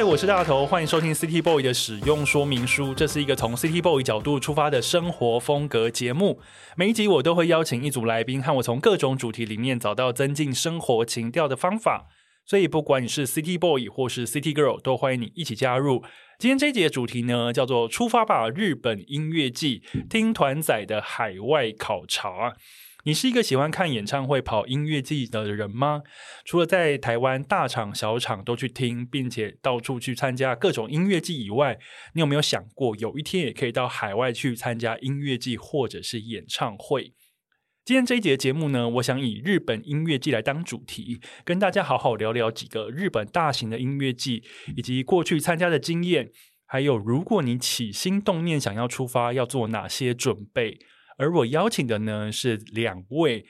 [0.00, 2.94] 嗨我是大头，欢迎收听 City Boy 的使用说明书。
[2.94, 6.40] 这是一个从 City Boy 角度出发的生活风格节目。
[6.74, 12.06] 每一集我都会邀请一组来宾，和我从各种主题里面找到增进生活情调的方法。
[12.46, 16.02] 所以，不管你是 City Boy 或是 City Girl，都欢迎你一起加入。
[16.38, 22.54] 今天这一集的主题呢，叫做“出发吧，日本音乐季”，听团仔的海外考察。
[23.04, 26.02] 你是一个喜欢看演唱会、跑音乐季的人吗？
[26.44, 31.78] 除了在台湾大场小场都去听，并且到处去参加各种音乐季以外，
[32.14, 37.14] 你有没有想过有一天也可以到海外去参加音乐季或者是演唱会？
[37.86, 44.42] 今天这一节节目呢，我想以日本音乐季来当主题，跟大家好好聊聊几个日本大型的音乐季，
[44.76, 46.30] 以及过去参加的经验，
[46.66, 50.78] 还有如果你起心动念想要出发，要做哪些准备。
[51.20, 53.44] 而我邀请的呢是两位，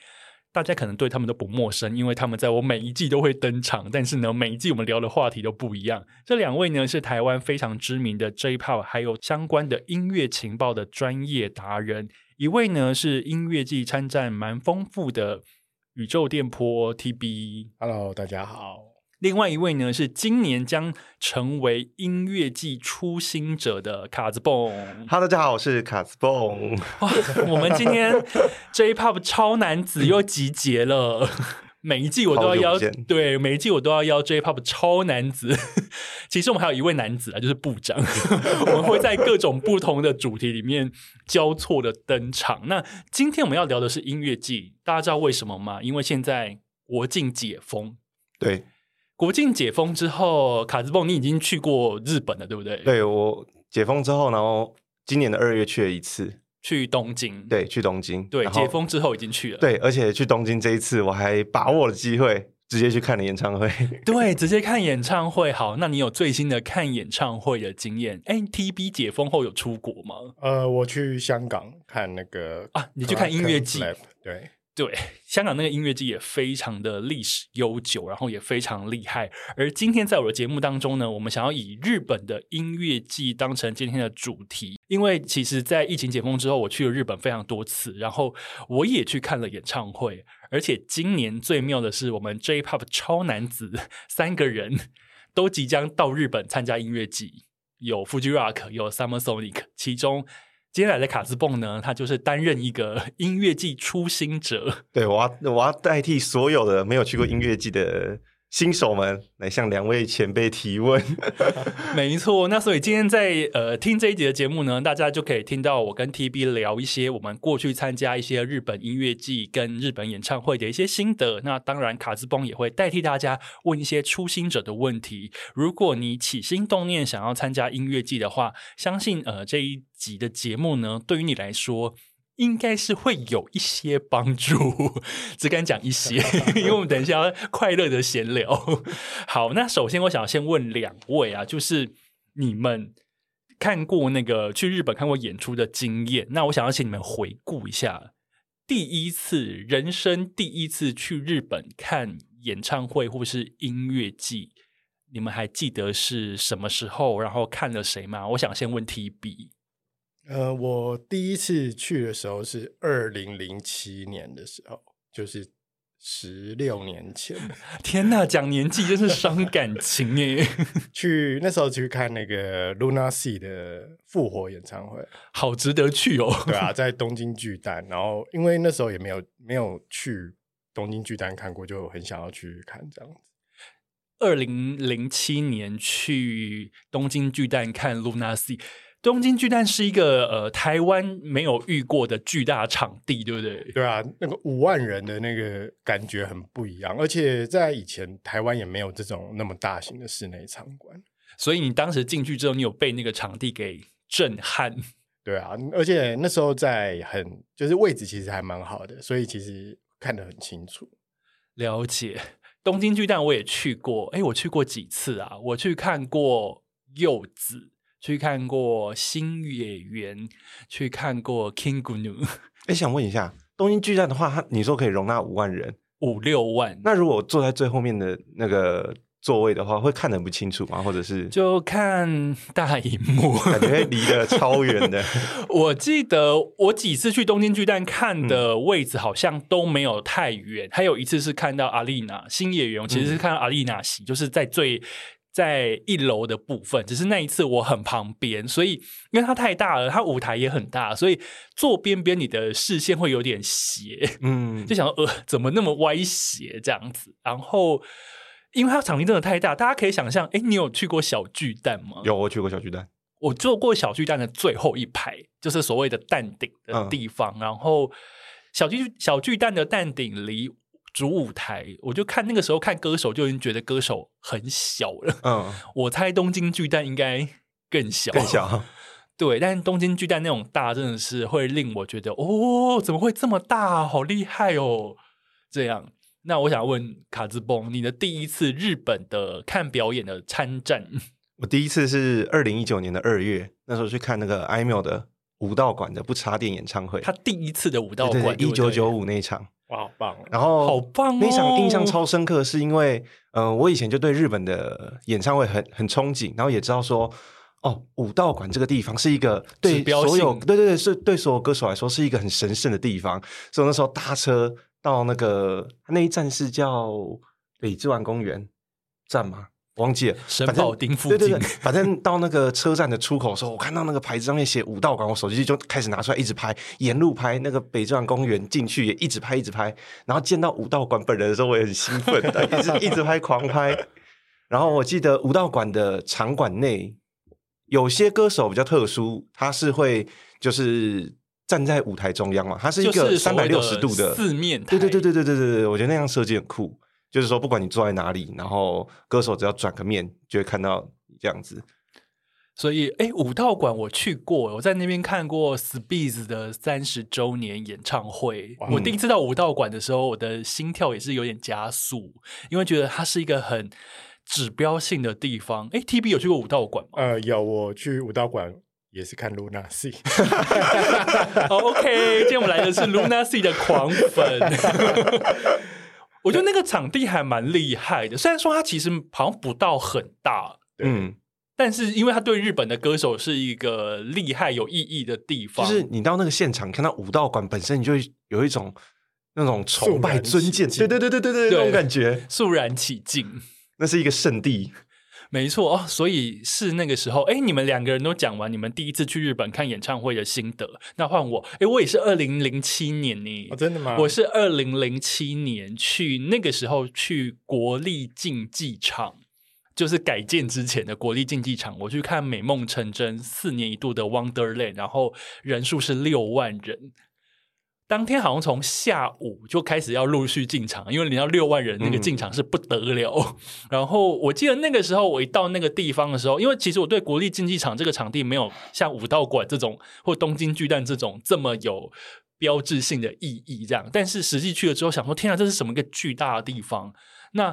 [0.53, 3.89] 大家可能对他们都不陌生，因为他们在我每一季都会登场。
[3.89, 6.05] 但是呢，每一季我们聊的话题都不一样。
[6.27, 12.09] 这两位呢是台湾非常知名的 J-Pop 还有相关的音乐情报的专业达人。
[12.39, 15.41] 一位呢是音乐祭参战蛮丰富的
[15.95, 17.69] 宇宙电波 TB。
[17.79, 18.90] Hello，大家好。
[19.21, 24.71] 另外一位呢是今年将成为音乐季初心者的卡子蹦。
[25.07, 26.75] 哈喽，大家好，我是卡子蹦。
[27.01, 27.13] 哇，
[27.47, 28.15] 我们今天
[28.73, 31.29] J-Pop 超男子又集结了，
[31.83, 35.55] 每一季我都要邀，对，每一季我都要邀 J-Pop 超男子。
[36.31, 37.99] 其实我们还有一位男子啊，就是部长。
[38.69, 40.91] 我们会在各种不同的主题里面
[41.27, 42.63] 交错的登场。
[42.65, 45.83] 那今天我们要聊的是音乐季，大家知道为什么吗？
[45.83, 47.99] 因为现在国境解封，
[48.39, 48.65] 对。
[49.21, 52.79] 国境解封之后，卡兹蹦，你已经去过日本了，对不对？
[52.79, 57.47] 对，我解封之后，然后今年的二月去了一次，去东京。
[57.47, 58.27] 对，去东京。
[58.29, 59.59] 对，解封之后已经去了。
[59.59, 63.69] 对，而且去东京这一次，我还把握了机会，直接去看了演唱会。
[64.07, 65.53] 对，直接看演唱会。
[65.53, 68.23] 好，那你有最新的看演唱会的经验？
[68.25, 70.15] 哎，TB 解封后有出国吗？
[70.41, 73.81] 呃，我去香港看那个啊，你去看音乐季？
[74.25, 74.49] 对。
[74.73, 74.95] 对，
[75.27, 79.31] 香港那个音乐季也非常的历史悠久，然后也非常厉害。
[79.57, 88.35] 而今天在我的节目当中呢，我们想要以日本的音乐季当成今天的主题，因为其实，在疫情解封之后，我去了日本非常多次，然后
[88.69, 90.25] 我也去看了演唱会。
[90.51, 93.73] 而且今年最妙的是，我们 J-Pop 超男子
[94.09, 94.73] 三个人
[95.35, 97.45] 都即将到日本参加音乐季，
[97.79, 100.25] 有 Fuji Rock，有 Summer Sonic，其中。
[100.73, 104.85] 接下来的卡兹蹦呢，他就是担任一个音乐季初心者。
[104.93, 108.19] 对，我要我要代替所有的没有去过音乐季的
[108.51, 111.01] 新手们来向两位前辈提问，
[111.95, 112.49] 没错。
[112.49, 121.41] 那所以今天在呃听这一集的节目呢，大家就可以听到我跟 TB 聊一些我们过去参加一些日本音乐季跟日本演唱会的一些心得。
[121.45, 125.31] 那当然，卡兹蹦也会代替大家问一些初心者的问题。
[125.55, 131.95] 如果你起心动念想要参加音乐季的话，相信呃这一集的节目呢，对于你来说。
[132.41, 134.57] 应该是会有一些帮助，
[135.37, 136.17] 只敢讲一些，
[136.57, 138.83] 因为我们等一下要快乐的闲聊。
[139.29, 141.93] 好，那首先我想先问两位啊，就是
[142.37, 142.95] 你们
[143.59, 148.15] 看过那个去日本看过演出的经验，那我想要请你们回顾一下
[148.67, 154.53] 第一次人生第一次去日本看演唱会或是音乐季，
[155.13, 158.27] 你们还记得是什么时候，然后看了谁吗？
[158.29, 159.51] 我想先问 TB。
[160.31, 164.81] 呃，我第一次去的时候是二零零七年的时候，
[165.13, 165.45] 就是
[165.99, 167.37] 十六年前。
[167.83, 170.47] 天哪，讲年纪真是伤感情耶！
[170.95, 176.33] 去那时候去看那个 Luna Sea 的复活演唱会，好值得去哦。
[176.47, 180.33] 对啊， 在东京巨蛋，然后因为那时候也没有没有去
[180.73, 183.21] 东京巨蛋看过，就很想要去看这样子。
[184.21, 188.61] 二零零七年去东京巨蛋看 Luna Sea。
[189.03, 193.65] 东京巨蛋是一个呃台湾没有遇过的巨大场地，对不对？
[193.73, 201.03] 对啊，那个五万人的那个感觉很不一样，而且在以前台湾也没有这种那么大型的室内场馆，
[201.39, 204.77] 所以你当时进去之后，你有被那个场地给震撼？
[205.25, 210.91] 对啊，而且那时候在很就是位置其实还蛮好的，所以其实看得很清楚。
[211.55, 212.21] 了解，
[212.63, 215.39] 东京巨蛋我也去过，哎，我去过几次啊？
[215.39, 216.63] 我去看过
[216.97, 217.71] 柚子。
[218.01, 220.29] 去看过星野源，
[220.69, 222.27] 去看过 King Gnu。
[222.67, 226.81] 哎，想问一下，东京巨蛋的话，它你说可以容纳五万人，五六万。
[226.83, 230.83] 那如果坐在最后面的那个座位的话，会看得不清楚吗？
[230.83, 235.03] 或者是就看大荧幕， 感觉离得超远的。
[235.49, 244.81] 我记得我几次去东京巨蛋看的位置好像都没有太远，嗯、还有一次是看到阿丽娜星野源，其实是看到阿丽娜席，就是在最。
[245.33, 248.73] 在一楼的部分，只是那一次我很旁边，所以
[249.13, 251.21] 因为它太大了，它舞台也很大，所以
[251.55, 257.15] 坐边边你的视线会有点斜，嗯， 就想说呃怎么那么歪斜这样子。
[257.23, 257.81] 然后
[258.55, 262.03] 因为它场地真的太大，大家可以想象，哎，你有去过小巨蛋吗？
[262.05, 262.89] 有，我去过小巨蛋，
[263.21, 267.33] 我坐过小巨蛋的最后一排，就是所谓的蛋顶的地方。
[267.37, 267.91] 嗯、然后
[268.53, 270.51] 小巨小巨蛋的蛋顶离。
[270.93, 275.17] 主舞台，我就看那个时候看歌手就已经觉得歌手很小了。
[275.23, 277.29] 嗯， 我猜东京巨蛋应该
[277.71, 278.65] 更小，更小。
[279.17, 283.87] 对，但是东京巨蛋那种大，真的是会令我觉得哦，怎么会这么大？
[283.87, 284.97] 好厉害哦！
[285.51, 285.93] 这样，
[286.23, 290.87] 那我想问卡兹崩，你的第一次日本的看表演的参战？
[291.43, 295.09] 我第一次是二零一九年的二月，那时候去看那个 Aimer 的
[295.41, 299.49] 武道馆的不插电演唱会，他第一次的武道馆，一九九五那一场。
[299.71, 300.17] 哇，好棒！
[300.31, 303.03] 然后好棒，那场印象超深刻，是因为，
[303.33, 307.11] 嗯、呃，我以前就对日本的演唱会很很憧憬，然后也知道说，
[307.63, 313.23] 哦，武道馆这个地方是一个对所有，对对对，是对所有歌手来说是一个很神圣的地方，
[313.53, 314.53] 所以那时候搭车
[314.83, 316.91] 到那个那一站是叫
[317.61, 318.49] 北之丸公园
[319.09, 319.47] 站吗？
[319.81, 321.19] 忘记了，神保町附近。
[321.19, 329.75] 对对对，反正到那个车站的出口的时候，我看到那个牌子上面写武道馆，我手机就开始拿出来一直拍，沿路拍那个北站公园进去也一直拍一直拍，
[330.07, 332.23] 然后见到武道馆本人的时候，我也很兴奋，
[332.59, 333.77] 一直一直拍狂拍。
[334.49, 336.97] 然后我记得武道馆的场馆内
[337.67, 340.07] 有些歌手比较特殊，他是会
[340.41, 341.15] 就是
[341.47, 344.71] 站在舞台中央嘛，他是一个三百六十度的四面台。
[344.71, 346.77] 对对对对对对对对，我觉得那样设计很酷。
[347.11, 351.63] 就是说，不管你坐在哪里，然后歌手只要转个面，就会看到这样子。
[352.55, 358.57] 所以，哎，武道馆我去过，我在那边看过 Speeds 的三十周年演唱会。
[358.71, 362.13] 我第一次到武道馆的时候，我的心跳也是有点加速，
[362.51, 363.71] 因为觉得它是一个很
[364.27, 365.69] 指标性的地方。
[365.73, 366.99] 哎，TB 有去过武道馆吗？
[367.03, 368.55] 呃，有，我去武道馆
[368.91, 369.97] 也是看 Luna Sea。
[371.49, 374.39] OK，今天我们来的是 Luna Sea 的狂粉。
[376.25, 381.15] 我觉得那个场地还蛮厉害的，虽然说它其实好像不到很大，嗯，
[381.57, 385.67] 但是因为它对日本的歌手是一个厉害有意义的地方。
[385.67, 388.75] 就是你到那个现场看到武道馆本身，你就会有一种
[389.35, 392.27] 那种崇拜尊敬，对对对对对对，那种感觉。
[392.29, 393.41] 肃然起敬，
[393.79, 394.73] 那是一个圣地。
[395.33, 403.97] 没错哦，所以是那个时候，哎，你们两个人都讲完你们第一次去日本看演唱会的心得，那换我，哎，我也是二零零七年呢，哦，真的吗？
[404.01, 409.15] 我是二零零七年去，那个时候去国立竞技场，
[409.77, 416.93] 就是改建之前的国立竞技场，我去看美梦成真四年一度的 Wonderland，然后人数是六万人。
[417.91, 423.13] 当天好像从下午就开始要陆续进场，因为你要六万人那个进场是不得了。
[423.19, 423.37] 嗯、
[423.69, 431.91] 然后我记得那个时候我一到那个地方的时候，因为其实我对国立竞技场这个场地没有像武道馆这种或东京巨蛋这种这么有
[432.39, 433.85] 标志性的意义，这样。
[433.93, 436.95] 但是实际去了之后，想说天啊，这是什么一个巨大的地方？
[437.33, 437.53] 那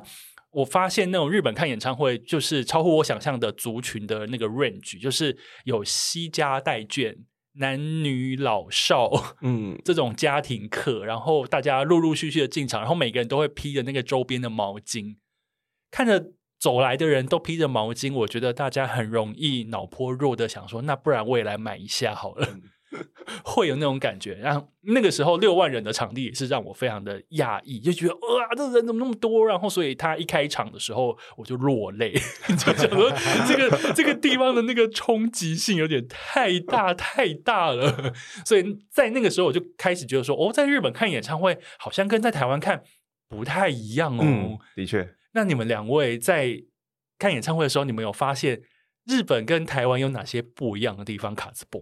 [0.52, 7.16] 我发现那种日本看演唱会，就是超乎我想象的族群的那个 range，就是有西家带眷。
[7.58, 9.12] 男女老少，
[9.42, 15.18] 嗯，这种家庭课，然后大家陆陆续续的进场，然后每个人都会披着那个周边的毛巾，
[15.92, 22.48] 看着走来的人都披着毛巾，我觉得大家很容易脑波弱的想说，那不然我也来买一下好了。
[22.54, 22.62] 嗯
[23.44, 29.46] 会有那种感觉，然后那个时候六万人的场地也是让我非常的讶异，就觉得哇，这人怎么那么多？
[29.46, 32.14] 然后所以他一开场的时候我就落泪，
[32.48, 33.12] 就想说
[33.48, 38.14] 这个这个地方的那个冲击性有点太大太大了。
[38.46, 42.84] 所以在那个时候我就开始觉得说，哦，在日本看演唱会好像跟在台湾看
[43.28, 44.22] 不太一样哦。
[44.24, 45.14] 嗯，的确。
[45.34, 46.64] 那你们两位在
[47.20, 48.62] 看演唱会的时候，你们有发现？
[49.06, 51.34] 日本跟台湾有哪些不一样的地方？
[51.34, 51.82] 卡兹蹦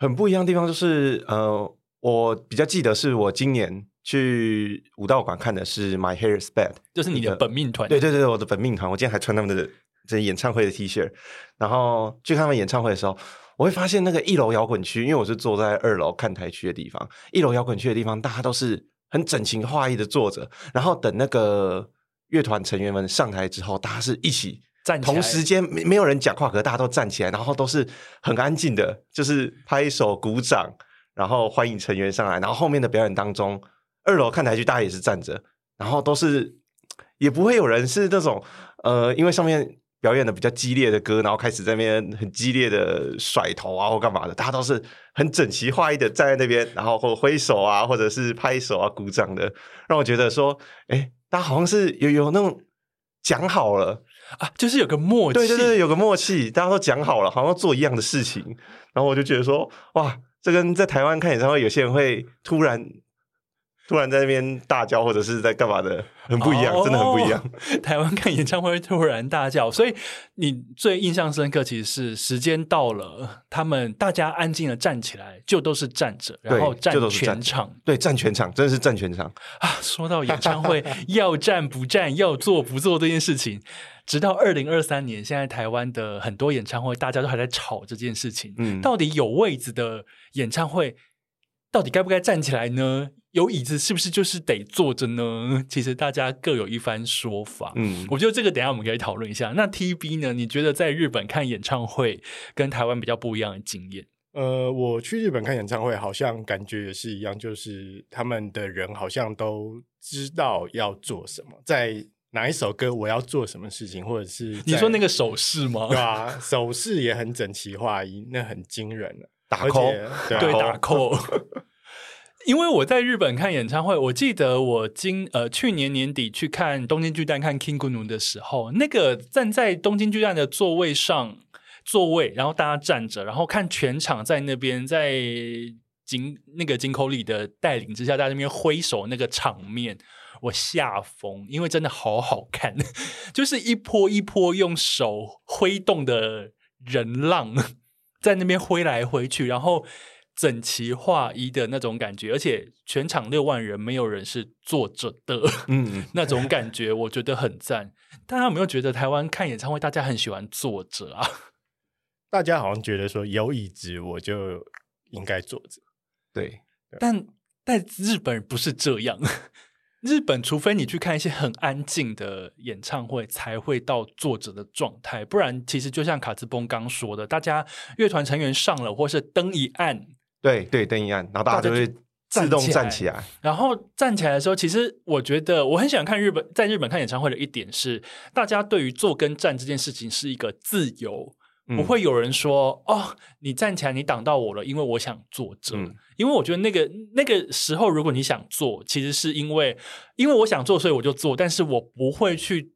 [0.00, 7.86] 很不一样的地方就是，呃，我比较记得是我今年去武道馆看的是 My Hair is Bad，就是你的本命团。
[7.86, 8.90] 对对对，我的本命团。
[8.90, 9.68] 我今天还穿他们的
[10.08, 11.12] 这演唱会的 T 恤，
[11.58, 13.14] 然后去看他们演唱会的时候，
[13.58, 21.90] 我会发现那个一楼摇滚区，因为我是坐在二楼看台区的地方，一楼摇滚区的地方，大家都是很整齐划一的坐着，然后等那个
[22.28, 24.62] 乐团成员们上台之后，大家是一起。
[24.84, 27.86] 站同时间没没有人讲话，可是大家都站起来，然后都是
[28.22, 30.72] 很安静的，就是拍手鼓掌，
[31.14, 32.40] 然后欢迎成员上来。
[32.40, 33.60] 然后后面的表演当中，
[34.04, 35.42] 二楼看台区大家也是站着，
[35.76, 36.56] 然后都是
[37.18, 38.42] 也不会有人是那种
[38.82, 44.82] 呃，因为上面表演的比较激烈的歌，然后开始在那边很激烈的甩头啊或干嘛的，大家都是
[45.12, 49.52] 很整齐划一的站在那边，然后或挥手啊，或者是拍手啊鼓掌的，
[49.88, 50.58] 让我觉得说，
[50.88, 52.62] 哎，大家好像是有有那种
[53.22, 54.02] 讲好了。
[54.38, 58.44] 啊，就是有个默契，对对对，有个默契，大家都讲好了，好像做一样的事情，
[58.92, 62.86] 然后我就觉得说，哇，这跟在台湾看演唱会，有些人会突然。
[63.88, 67.44] 突然在那边大叫，或者是在干嘛的，很不一样，oh, 真的很不一样。
[67.82, 69.92] 台湾看演唱会突然大叫，所以
[70.36, 79.26] 你最印象深刻，其实是时间到了，他们大家安静的站起来，就都是站着，然后站全场，对，站全场，真的是站全场
[79.58, 79.68] 啊！
[79.82, 83.60] 说到演唱会 要站不站，要坐不坐这件事情，
[84.10, 90.96] 直到二零二三年，现在台湾的很多演唱会，大家都还在吵这件事情，嗯，到底有位子的演唱会，
[91.70, 93.10] 到底该不该站起来呢？
[93.30, 95.64] 有椅子是不是就是得坐着呢？
[95.68, 97.72] 其实大家各有一番说法。
[97.76, 99.52] 嗯，我觉得这个等一下我们可以讨论一下。
[99.54, 100.32] 那 TB 呢？
[100.32, 102.20] 你觉得在日本看演唱会
[102.56, 104.04] 跟台湾比较不一样的经验？
[104.32, 115.88] 呃，我去日本看演唱会，好像感觉也是一样，就是他们的人好像都知道要做什么，在哪一首歌我要做什么事情，或者是你说那个手势吗？
[115.88, 119.30] 对啊，手势也很整齐划一，那很惊人了。
[119.48, 119.92] 打 call，
[120.28, 121.18] 对，打 call。
[122.46, 131.36] 因为我在日本看演唱会，我记得我今呃去年年底去看东京巨蛋看 KING-GNU 的时候，那个站在东京巨蛋的座位上
[131.84, 135.20] 座位，然后大家站着，然后看全场在那边在
[136.06, 139.98] 金那个金口里的带领之下，在那边挥手那个场面，
[140.42, 142.76] 我吓疯，因为真的好好看，
[143.34, 146.52] 就是一波一波用手挥动的
[146.84, 147.54] 人浪
[148.20, 149.86] 在那边挥来挥去，然后。
[150.36, 157.92] 整齐划一的那种感觉，而且全场六万人没有人是坐着的，嗯， 那种感觉我觉得很赞。
[158.26, 161.28] 大家有没有觉得台湾看演唱会，大家很喜欢坐着啊？
[162.30, 164.66] 大家好像觉得说有椅子我就
[165.10, 165.82] 应该坐着，
[166.32, 166.60] 对。
[166.98, 167.26] 但，
[167.62, 169.18] 但在日本不是这样。
[170.00, 177.66] 日本除非你去看一些很安静的演唱会，才会到作者的状态，不然其实就像卡兹崩刚说的，大家
[177.98, 180.06] 乐团成员上了，或是灯一暗。
[180.40, 181.86] 对对，灯一暗，然后大家就会
[182.30, 183.22] 自动站起来。
[183.42, 188.02] 然后站起来的时候，其实我觉得我很喜欢看日本，在日本看演唱会的一点是，
[188.32, 191.39] 大家对于坐跟站这件事情是一个自由，嗯、
[191.76, 195.76] 不会有人说哦，你站起来你挡到我了，因为我想坐着。
[195.76, 199.76] 嗯、因为我觉得那个那个时候，如果你想坐，其实是因为
[200.16, 202.72] 因为我想坐，所以我就坐，但是我不会去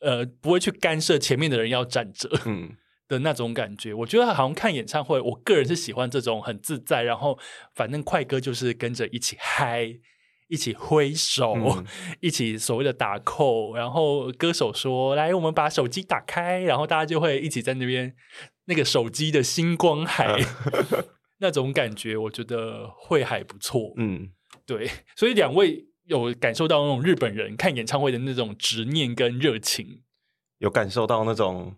[0.00, 2.30] 呃不会去干涉前面的人要站着。
[2.46, 2.76] 嗯。
[3.06, 7.38] 的那种感觉，我觉得好像看演唱会，我个人是喜欢这种很自在，然后
[7.74, 9.94] 反正快歌就是跟着一起嗨，
[10.54, 11.84] 一起挥手，嗯、
[12.20, 18.14] 一起所谓的打扣，然后歌手说：“来，我们把手机打开”，然后大家就会一起在那边
[18.66, 20.38] 那个手机的星光海，啊、
[21.38, 23.92] 那种感觉，我觉得会还不错。
[23.96, 24.30] 嗯，
[24.64, 30.02] 对，所以两位有感受到那种日本人看演唱会的那种执念跟热情，
[30.58, 31.74] 有感受到那种。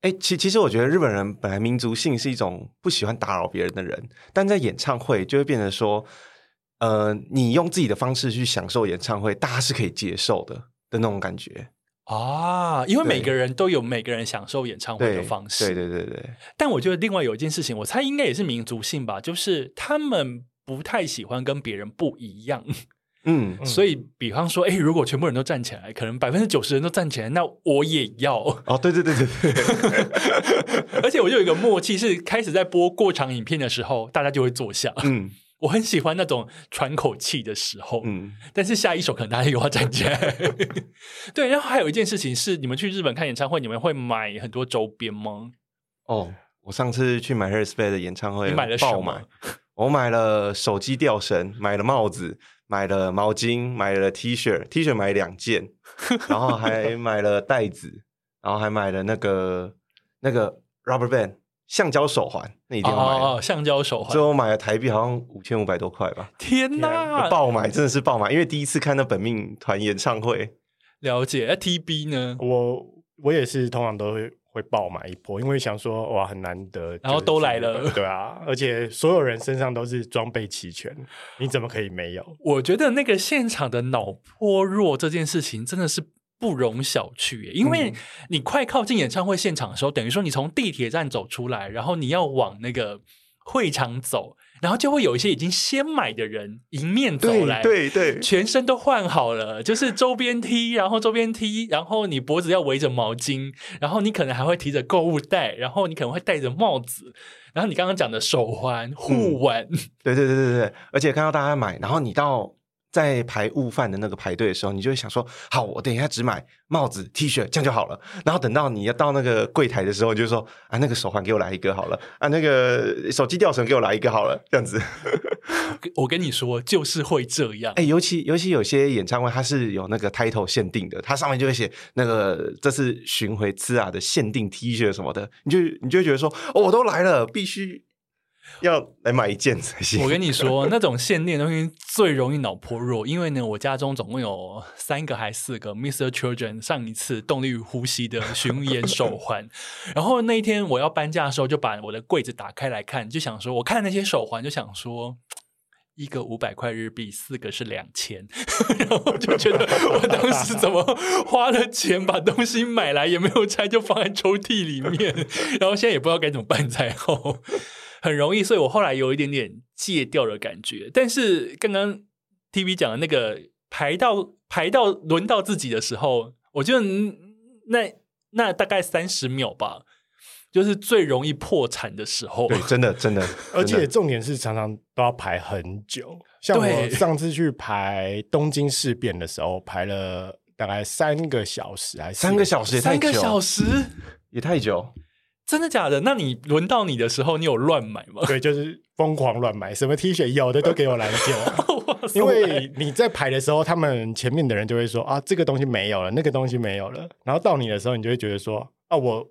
[0.00, 6.06] 哎，其其实我觉得日本人本来民族性是一种不喜欢打扰别人的人，但在演唱会就会变成说，
[6.78, 10.54] 呃，你用自己的方式去享受演唱会，大家是可以接受的
[10.90, 11.68] 的那种感觉
[12.04, 12.84] 啊。
[12.86, 16.30] 因为每个人都有每个人享受演唱会的方式，对对对对对。
[16.56, 22.64] 但我觉得另外有一件事情，我猜应该也是民族性吧，就是他们不太喜欢跟别人不一样。
[23.24, 28.38] 嗯， 所以比方说，哎，如果全部人都站起来，可能百分之九十人都站起来，那我也要。
[28.66, 29.52] 哦，对对对对对。
[31.02, 34.92] 而且我就有一个默契，是开始在播过场影片的时候，大家就会坐下。
[35.02, 38.02] 嗯，我很喜欢那种喘口气的时候。
[38.04, 40.36] 嗯，但是下一首可能大家又要站起来。
[41.34, 45.50] 对，然后还有一件事情是，你们去日本看演唱会，你们会买很多周边吗？
[46.06, 49.22] 哦，我上次去买 Respect 的演唱会，你买了什么？
[49.74, 52.38] 我买了手机吊绳，买了帽子。
[52.70, 55.70] 买了毛巾，买了 T 恤，T 恤买两件，
[56.28, 58.04] 然后还买了袋子，
[58.42, 59.74] 然后还买了那个
[60.20, 61.36] 那个 Rubber Band
[61.68, 66.30] 橡胶手环，那一定要买哦，哦，橡胶手环，最后买了台币好像五千五百多块吧。
[66.38, 70.54] 天哪，爆买真的是爆买，因为第一次看那本命团演唱会。
[71.00, 72.36] 了解，那 TB 呢？
[72.40, 72.84] 我
[73.22, 80.96] 我也是通常都会会爆买一波，因为想说哇很难得，然后都来了，对啊，而且所有人身上都是装备齐全，
[81.38, 82.24] 你怎么可以没有？
[82.40, 86.02] 我觉得那个现场的脑波弱这件事情真的是
[86.38, 87.92] 不容小觑，因为
[88.28, 93.00] 你快靠近演唱会现场的时候，等于说你从地铁站走出来，然后你要往那个
[93.44, 94.36] 会场走。
[94.60, 107.14] 然后就会有一些已经先买的人迎面走来，对对，对全身都换好了，就是周边 T，然后周边 T，然后你脖子要围着毛巾，然后你可能还会提着购物袋，然后你可能会戴着帽子，
[107.54, 112.57] 然后你刚刚讲的手环、护腕，嗯、对对对对对，而且看到大家买，然后你到。
[112.90, 118.00] 在排悟饭的那个排队的时候，你就会想说：好，我等一下只买帽子、T 恤，这样就好了。
[118.24, 124.80] 然后等到你要到那个柜台的时候，你就说：啊，那个手环给我来一个好了，啊，那个手机吊绳给我来一个好了，这样子。
[125.96, 127.72] 我跟你说，就是会这样。
[127.74, 137.84] 哎、欸，尤其尤其有些演唱会，它是有那个 title 限定的，它上面就会写那个这次巡回刺啊的限定 T 恤什么的，你就你就会觉得说：哦，我都来了，必须。
[138.62, 140.02] 要来买一件才行。
[140.02, 146.10] 我跟你说，那种限定的东西最容易脑破弱，因为呢，我家中总共有三个还四个 Mr.
[146.10, 149.48] Children 上一次动力与呼吸的巡演手环。
[149.94, 155.16] 然后那一天我要搬家的时候，就把我的柜子打开来看，就想说，我看那些手环，就想说，
[155.94, 158.26] 一个五百块日币，四个是两千，
[158.78, 160.82] 然后我就觉得我当时怎么
[161.26, 165.14] 花了钱把东西买来也没有拆，就放在抽屉里面，
[165.60, 167.38] 然后现在也不知道该怎么办才好。
[168.02, 170.90] 很容易，所以我后来有一点点戒掉的感觉。
[170.92, 172.00] 但是刚刚
[172.52, 173.40] TV 讲的那个
[173.70, 176.80] 排到排到轮到自己的时候，我觉得
[177.68, 177.94] 那
[178.30, 179.82] 那大概三十秒吧，
[180.50, 182.48] 就是最容易破产的时候。
[182.48, 186.18] 对，真的真的， 而且重点是常常都要排很久。
[186.40, 193.62] 像我上次去排东京事变的时候，排了大概三个小时，还是三个小时也太久，三个小时
[194.30, 194.86] 也太久。
[195.48, 196.02] 真的假的？
[196.02, 198.22] 那你轮到你的时候，你有乱买吗？
[198.26, 201.34] 对，就是疯狂乱买，什么 T 恤有的都给我来件。
[202.14, 207.08] 因为你在排的时候，他们前面的人就会说啊，这个东西没有了，那个东西没有了。
[207.24, 209.26] 然后到你的时候，你就会觉得说啊，我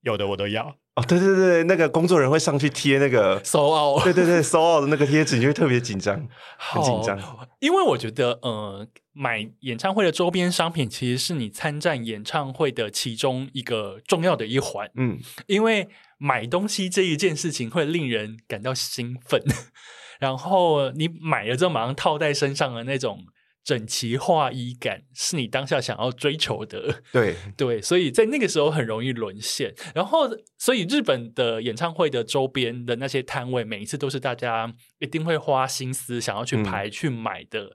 [0.00, 0.74] 有的我都要。
[0.94, 6.28] 哦，对对对，那个工作人员会上去贴那个 sold out，对对对，sold out 的那个贴纸，你就会特别紧张，
[6.58, 7.18] 很紧张。
[7.60, 14.90] 因为我觉得，呃，买演唱会的周边商品其实是你参战演唱会的其中一个重要的一环。
[14.96, 19.42] 嗯，因为买东西这一件事情会令人感到兴奋，
[20.20, 23.24] 然后你买了之后马上套在身上的那种。
[23.64, 29.72] 整齐划一感是你当下想要追求的，对 对，所以在那个时候很容易沦陷。
[29.94, 37.70] 然后，所以日本的演唱会的周边的那些摊位，每一次都是大家一定会花心思想要去排、嗯、去买的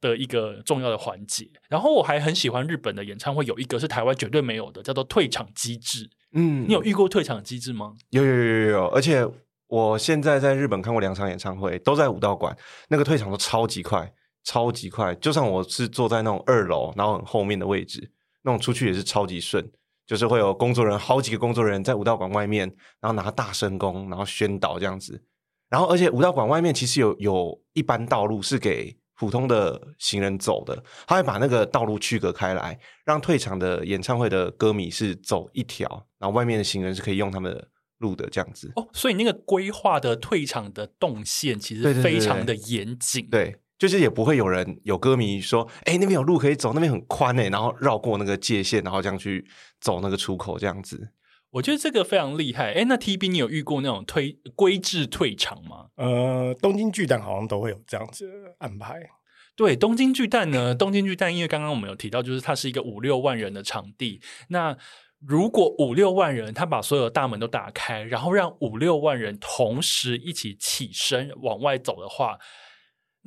[0.00, 1.48] 的一个重要的环节。
[1.68, 6.08] 然后，我还很喜欢日本的演唱会，有一个是台湾绝对没有的，叫做退场机制。
[6.34, 7.94] 嗯，你有遇过退场机制吗？
[8.10, 9.26] 有有有有有，而且
[9.66, 12.56] 我现在在日本看过两场演唱会，都在武道馆，
[12.88, 14.12] 那个退场都超级快。
[14.46, 19.68] 超级快，就算我是坐在那种二楼，然后很后面的位置，那种出去也是超级顺，
[20.06, 25.24] 就是会有工作人员，好几个工作人员在武道馆外面，然后拿大声公，然后宣导这样子。
[25.68, 38.70] 然后，而且武道馆外面其实有有一般道路是给普通的行人走的，他会把那个道路区隔开来，让退场的演唱会的歌迷是走一条，然后外面的行人是可以用他们的路的这样子。
[38.76, 43.28] 哦，所以那个规划的退场的动线其实非常的严谨。
[43.28, 43.56] 对。
[43.78, 49.46] 就是也不会有人有歌迷说，哎，那边有路可以走，那边很宽哎，然后绕过那个界限，然后这样去
[49.80, 51.12] 走那个出口，这样子。
[51.50, 52.72] 我觉得这个非常厉害。
[52.72, 55.86] 哎，那 TB 你有遇过那种推规制退场吗？
[55.96, 58.98] 呃，东京巨蛋好像都会有这样子安排。
[59.54, 64.20] 对，东京巨蛋呢，东京巨蛋因为刚刚我们有提到，就是它是一个五六万人的场地。
[64.48, 64.76] 那
[65.26, 72.38] 如果五六万人，他把所有的大门都打开，然后让五六万人同时一起起身往外走的话。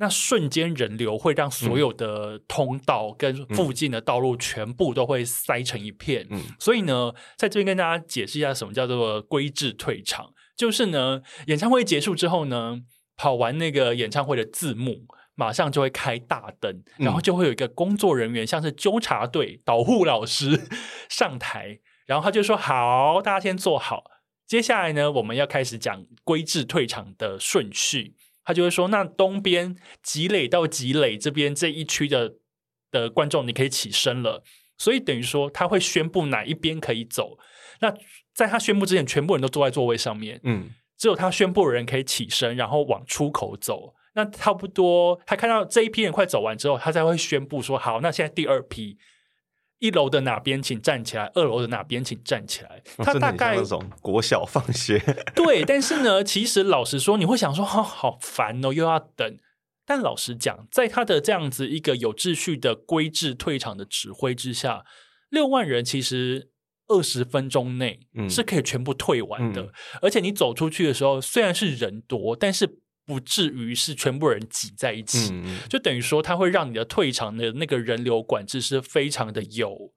[0.00, 6.26] 那瞬间人流会让所有的通道跟附近的道路全部都会塞成一片。
[6.30, 12.80] 嗯，所以呢，在这边跟大家解释一下什么叫做规制退场，就是呢，演唱会结束之后呢，
[13.14, 20.58] 跑完那个演唱会的字幕，马上就会开大灯，然后就会有一个工作人员，像是纠察队、导护老师
[21.10, 24.04] 上台，然后他就说：“好，大家先坐好，
[24.46, 28.14] 接下来呢，我们要开始讲规制退场的顺序。”
[28.50, 32.34] 他就会说：“那东边积累到积累这边这一区的
[32.90, 34.42] 的观众，你可以起身了。
[34.76, 37.38] 所以等于说，他会宣布哪一边可以走。
[37.80, 37.94] 那
[38.34, 43.94] 在他宣布之前，全部人都坐在座位上面，嗯，只有他宣布的人可以起身，然后往出口走。
[44.14, 48.98] 那差不多，他看到这一批人快走完之后，他才会宣布说：“好，那现在第二批，
[49.80, 54.98] 一楼的哪边请站起来，二楼的哪边请站起来。”他大概那种国小放学，
[55.34, 55.64] 对。
[55.64, 59.36] 但是呢，其实老实说，你会想说：“哦，好烦哦，又要等。”
[59.84, 64.84] 但老实讲，在他的这样子一个有秩序的规制退场的指挥之下，
[65.30, 66.50] 六万人其实
[66.86, 69.62] 二十分钟内是可以全部退完的。
[69.62, 72.79] 嗯嗯、而且你走出去的时候，虽然是人多，但是。
[73.10, 79.92] 不至于是全部人挤在一起，嗯、就等于说它会让你的退场的那个人流管制是非常的有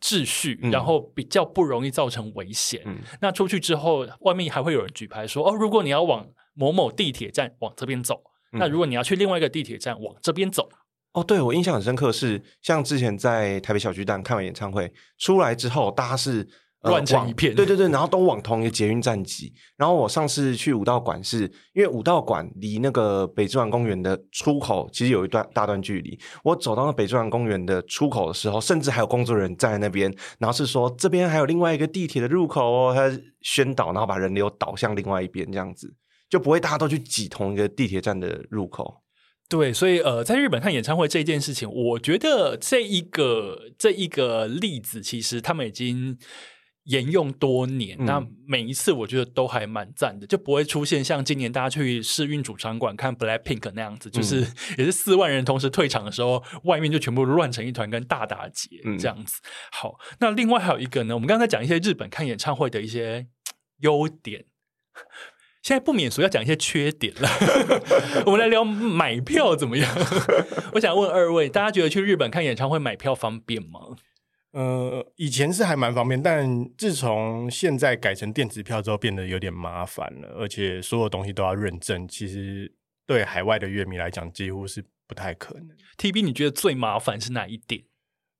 [0.00, 2.82] 秩序，嗯、然后比较不容易造成危险。
[2.86, 10.68] 嗯、那出去之后，外面还会有人举牌说：“哦，如果你要往某某地铁站往这边走，嗯、那如果你要去另外一个地铁站往这边走。”
[11.14, 16.48] 哦，对，我印象很深刻是，像之前在台北小巨蛋看完演唱会出来之后，大家是。
[16.84, 19.52] 乱成一片，对对对，然后都往同一个捷运站挤。
[19.76, 26.18] 然后我上次去武道馆是，是因为武道馆离那个北之丸公园的出口其实有一段大段距离。
[26.42, 35.94] 我走到那北之丸公园的出口的时候，甚至还有工作人员站在那边，然后是说这边还有另外一个地铁的入口哦，他宣导，然后把人流导向另外一边，这样子
[36.28, 39.02] 就不会大家都去挤同一个地铁站的入口。
[39.48, 46.18] 对，所以呃，在日本看演唱会这件事情，我觉得这一个这一个例子，其实他们已经。
[46.84, 54.40] 沿用多年，那每一次我觉得都还蛮赞的，嗯、就不会出现像今年大家去世运主场馆看 Blackpink 那样子，就是
[54.76, 58.68] 也是四万人同时退场的时候，外面就全部乱成一团，跟大打劫
[58.98, 59.40] 这样子。
[59.44, 63.28] 嗯、好，那另外还有一个呢，我们刚才讲一些日本看演唱会的一些
[63.80, 64.44] 优点，
[65.62, 67.28] 现在不免俗要讲一些缺点了。
[68.26, 69.90] 我们来聊买票怎么样？
[70.74, 73.96] 我想问二位，大家觉得去日本看演唱会买票方便吗？
[74.54, 82.06] 呃，以前是还蛮方便，但自从现在改成电子票之后，变得有点麻烦了，而且所有东西都要认证。
[82.06, 82.72] 其实
[83.04, 85.70] 对海外的乐迷来讲，几乎是不太可能。
[85.98, 87.82] TB，你觉得最麻烦是哪一点？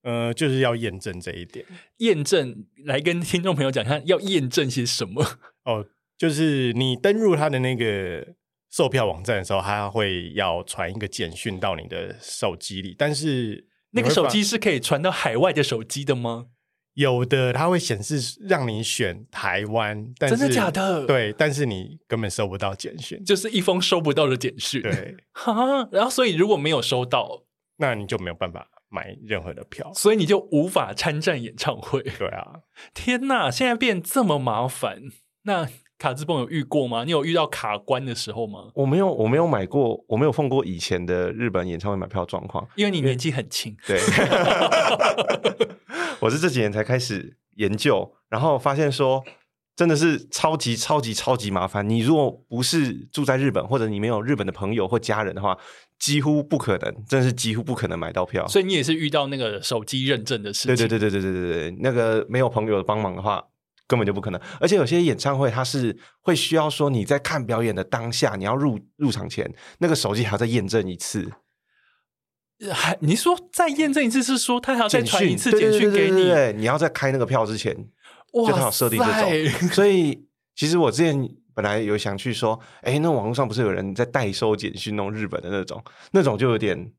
[0.03, 1.67] 呃，就是要验证这一点。
[1.97, 5.21] 验证，来跟听众朋友讲一下，要验证些什么？
[5.67, 5.85] 哦，
[6.17, 8.37] 就是你登入他的那个
[8.71, 13.67] 售票网站的时候，他会要传一个简讯到你的手机里，但是。
[13.95, 16.47] 那个手机是可以传到海外的手机的吗？
[16.95, 21.07] 有的，它会显示让你选台湾，但是真的假的？
[21.07, 24.81] 对，但是你根本收不到简讯，就是一封收不到的简讯。
[24.83, 27.43] 对，哈，然后所以如果没有收到，
[27.79, 32.01] 那你就没有办法买任何的票，所以你就无法参战演唱会。
[32.03, 32.61] 对啊，
[32.93, 35.03] 天哪，现在变这么麻烦，
[35.43, 35.69] 那。
[36.05, 37.03] 卡兹蹦有遇过吗？
[37.03, 38.69] 你有遇到卡关的时候吗？
[38.75, 43.75] 我没有，我没有买过，我没有碰过以前的日本演唱会买票状况，因为你年纪很轻。
[43.87, 43.99] 对，
[46.21, 49.25] 我是这几年才开始研究，然后发现说
[49.75, 51.89] 真的是超级超级超级麻烦。
[51.89, 55.57] 你如果不是住在日本，或者你没有日本的朋友或家人的话，
[55.99, 58.47] 几乎不可能，真的是几乎不可能买到票。
[58.47, 60.77] 所以你也是遇到那个手机认证的事情。
[60.77, 63.43] 对对对对对对对对，那个没有朋友的帮忙的话。
[63.87, 71.31] 根本就不可能，而且有些演唱会它是会需要说你在看表演的当下，你要入入场前，那个手机还要再验证一次。
[72.73, 76.25] 还你说再验证一次，是说他还要再传一次简讯给你？
[76.25, 77.77] 对，你要在开那个票之前，
[78.33, 79.69] 就他有设定这种。
[79.71, 86.93] 所以其实我之前本来有想去说，哎，那网络上不是有人在代收简讯，弄日本的那种，那种就有点。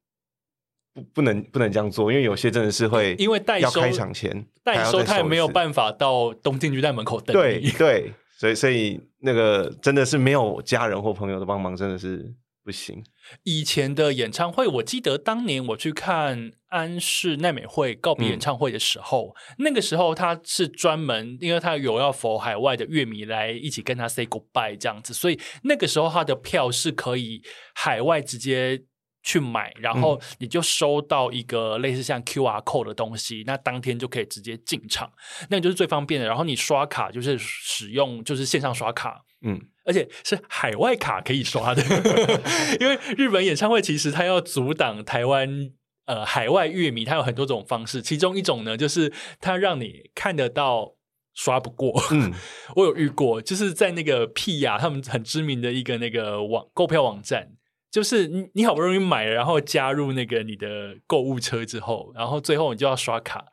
[0.95, 7.69] 不不能不能这样做，因为有些真的是会，因为代收开场前代收，他也没有办法到东京巨蛋门口等你。
[7.69, 13.03] 对对，所以所以那个真的是没有家人或朋友的帮忙，真的是不行。
[13.43, 27.41] 以前的演唱会，我记得当年我去看安室奈美惠告别演唱会的时候，嗯、那个时候他是专门，因为他有要 for 海外的乐迷来一起跟他 say goodbye 这样子，所以那个时候他的票是可以
[27.73, 28.85] 海外直接。
[29.25, 35.11] 去买，然后你就收到一个类似像 QR code 的东西，嗯、那当天就可以直接进场，
[35.49, 36.27] 那个就是最方便的。
[36.27, 41.83] 然后你刷卡就是使用就是线上刷卡，嗯，而且是海外卡可以刷的，
[42.79, 45.71] 因为日本演唱会其实它要阻挡台湾
[46.05, 49.11] 呃海外乐迷，它有很多种方式，其中一种呢就是
[49.41, 50.93] 它让你看得到
[51.33, 51.99] 刷不过。
[52.11, 52.31] 嗯，
[52.77, 57.53] 我有遇过，就是在那个 P 呀，他们很知名的一个那个网购票网站。
[57.95, 63.45] 就是你，你好不容易买了，然后加入那个你的购物车之后，然后最后你就要刷卡，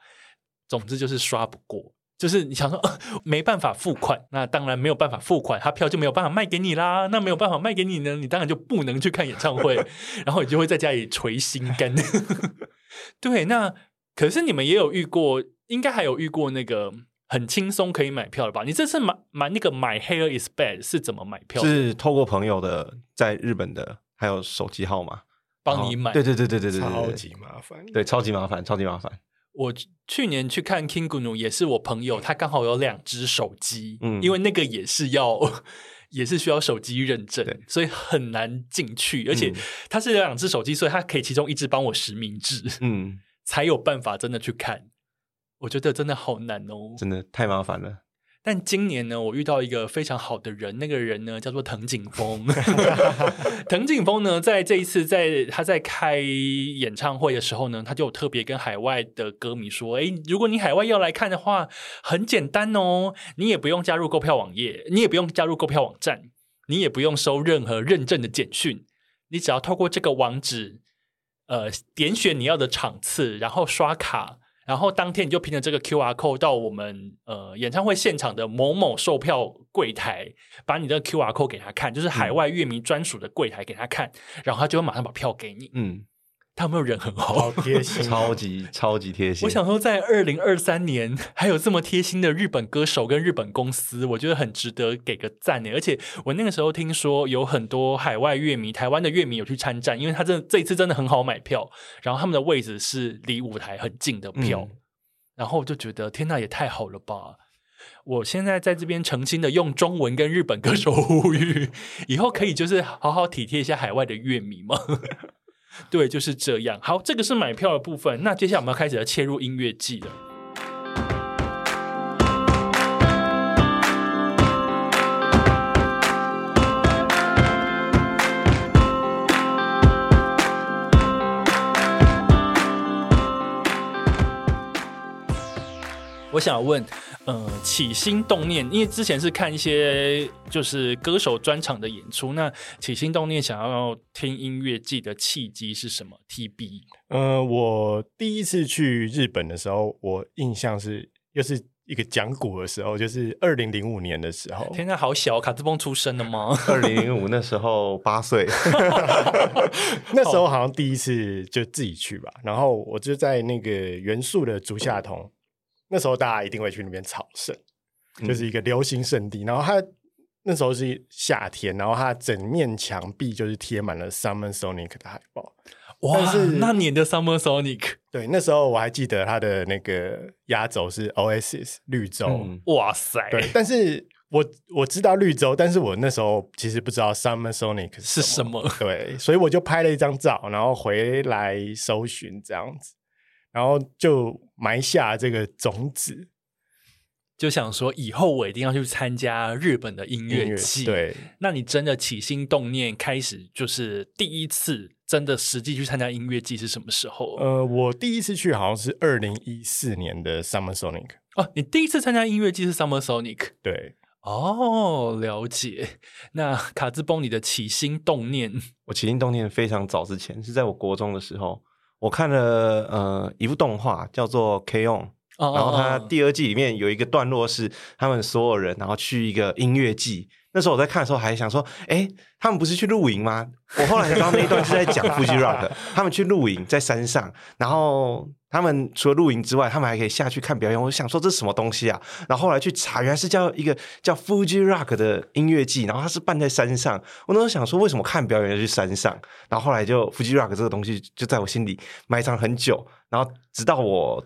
[0.66, 1.94] 总之就是刷不过。
[2.18, 7.06] 就是你想说，呃， 没办法付款，那当然没有办法付款，他票就没有办法卖给你啦。
[7.12, 9.76] 那没有办法卖给你呢，你当然就不能去看演唱会，
[10.26, 11.94] 然后你就会在家里捶心肝。
[13.22, 13.72] 对，那
[14.16, 16.92] 可是你们也有遇过，应该还有遇过那个。
[17.28, 18.62] 很轻松可以买票的吧？
[18.62, 21.62] 你这次买买那个买 Hair is Bad 是怎么买票？
[21.62, 25.22] 是透过朋友的在日本的，还有手机号码
[25.64, 26.12] 帮你买。
[26.12, 29.12] 对对对对对对，超级麻烦，对，超级麻烦，超级麻烦。
[29.52, 29.74] 我
[30.06, 35.40] 去年去看 KINGGNU 也是我朋友，他刚好有两只手机，嗯，因为那个也是要
[36.10, 39.28] 也是需要手机认证，所以很难进去。
[39.28, 39.52] 而且
[39.90, 44.86] 他是有两只手机，所以他可以其中一只帮我实名制，嗯， 才有办法真的去看。
[45.58, 47.98] 我觉得真的好难哦，真的太麻烦了。
[48.44, 52.44] 但今年呢，我遇到一个非常好的人，那个人呢叫做藤井风。
[53.70, 61.68] 藤井风呢，在这一次在他在开演唱会的时候呢，他就特别跟海外的歌迷说：“哎，如果你海外要来看的话，
[62.02, 66.30] 很简单哦，你也不用加入购票网页，你也不用加入购票网站，
[66.66, 68.84] 你也不用收任何认证的简讯，
[69.28, 70.80] 你只要透过这个网址，
[71.46, 80.32] 呃，点选你要的场次，然后刷卡。”然后当天你就凭着这个 QR code 到我们呃演唱会现场的某某售票柜台，
[80.64, 85.70] 把你的 QR code 给他看，就是海外乐迷专属的柜台给他看，嗯、然后他就会马上把票给你。
[85.74, 86.04] 嗯。
[86.54, 89.46] 他有没有人很好，好贴心，超级超级贴心。
[89.46, 95.70] 我想说，在二零二三年还有这么贴心的日本歌手跟日本公司，我觉得很值得给个赞呢。
[95.72, 101.70] 而且我那个时候听说有很多海外乐迷、台湾的乐迷有去参战，因为他这这一次真的很好买票，
[102.02, 104.76] 然后他们的位置是离舞台很近的票，嗯、
[105.36, 107.38] 然后我就觉得天呐，也太好了吧！
[108.04, 111.70] 我现在在这边诚心的用中文跟日本歌手呼吁，
[112.08, 114.76] 以后可以就是好好体贴一下海外的乐迷吗？
[115.90, 116.78] 对，就是这样。
[116.82, 118.22] 好，这个是买票的部分。
[118.22, 120.08] 那接下来我们要开始要切入音乐季了。
[136.34, 136.82] 我想问，
[137.24, 146.80] 呃，起心动念，因为之前是看一些就是歌手专场的演出，那起心动念想要听音乐季的契机是什么？TB，
[147.10, 154.68] 呃，我第一次去日本的时候，我印象是又是一个讲古的时候，就是二零零五年的时候。
[154.74, 156.58] 天哪，好小，卡兹崩出生的吗？
[156.66, 158.44] 二零零五那时候八岁，
[160.12, 165.30] 那时候好像第一次就自己去吧，然后我就在那个元素的竹下通。
[165.92, 167.54] 那时候大家一定会去那边朝圣，
[168.26, 169.44] 就是一个流行圣地。
[169.44, 169.86] 嗯、然后它
[170.44, 175.54] 那时候是夏天，然后它整面墙壁就是贴满了 Summer Sonic 的海报。
[176.00, 182.26] 哇，是那年的 Summer Sonic，对，那时候我还记得它的那个压轴是 Oasis 绿洲。
[182.26, 183.28] 嗯、哇塞！
[183.30, 188.62] 对，但是我我知道绿洲，但是我那时候其实不知道 Summer Sonic 是什么。
[188.62, 188.74] 是什么？
[188.80, 192.94] 对，所以我就拍了一张照，然后回来搜寻这样子。
[193.52, 196.28] 然后就埋下这个种子，
[197.36, 200.84] 就想说以后我一定要去参加日本的音乐季。
[200.84, 207.34] 对，那你真的起心动念开始，就是第一次真的实际去参加音乐季是什么时候？
[207.38, 211.08] 呃，我第一次去好像是二零一四年的 Summer Sonic。
[211.34, 213.54] 哦，你第一次参加音乐季是 Summer Sonic？
[213.64, 215.98] 对，哦，了解。
[216.34, 218.52] 那卡兹崩，你的起心动念，
[218.84, 221.64] 我起心动念非常早之前，是在我国中的时候。
[222.02, 225.08] 我看了呃一部动画叫做《K-ON》，
[225.54, 230.28] 然后它第二季里面有一个段落是他们所有人然后去一个音乐季。
[230.52, 232.06] 那时候我在看的时候还想说，哎，
[232.38, 233.46] 他们不是去露营吗？
[233.78, 240.80] 我后来才知道那一段是在讲 Fuji Rock，他们去露营在山上，然后他们除了露营之外，他们还可以下去看表演。
[240.80, 241.98] 我想说这是什么东西啊？
[242.28, 247.02] 然后后来去查，原来是叫一个叫 Fuji Rock 的音乐季，然后它是办在山上。
[247.26, 249.18] 我那时候想说，为什么看表演要去山上？
[249.48, 254.22] 然后后来就 Fuji Rock 这个东西就在我心里埋藏很久，然后直到我。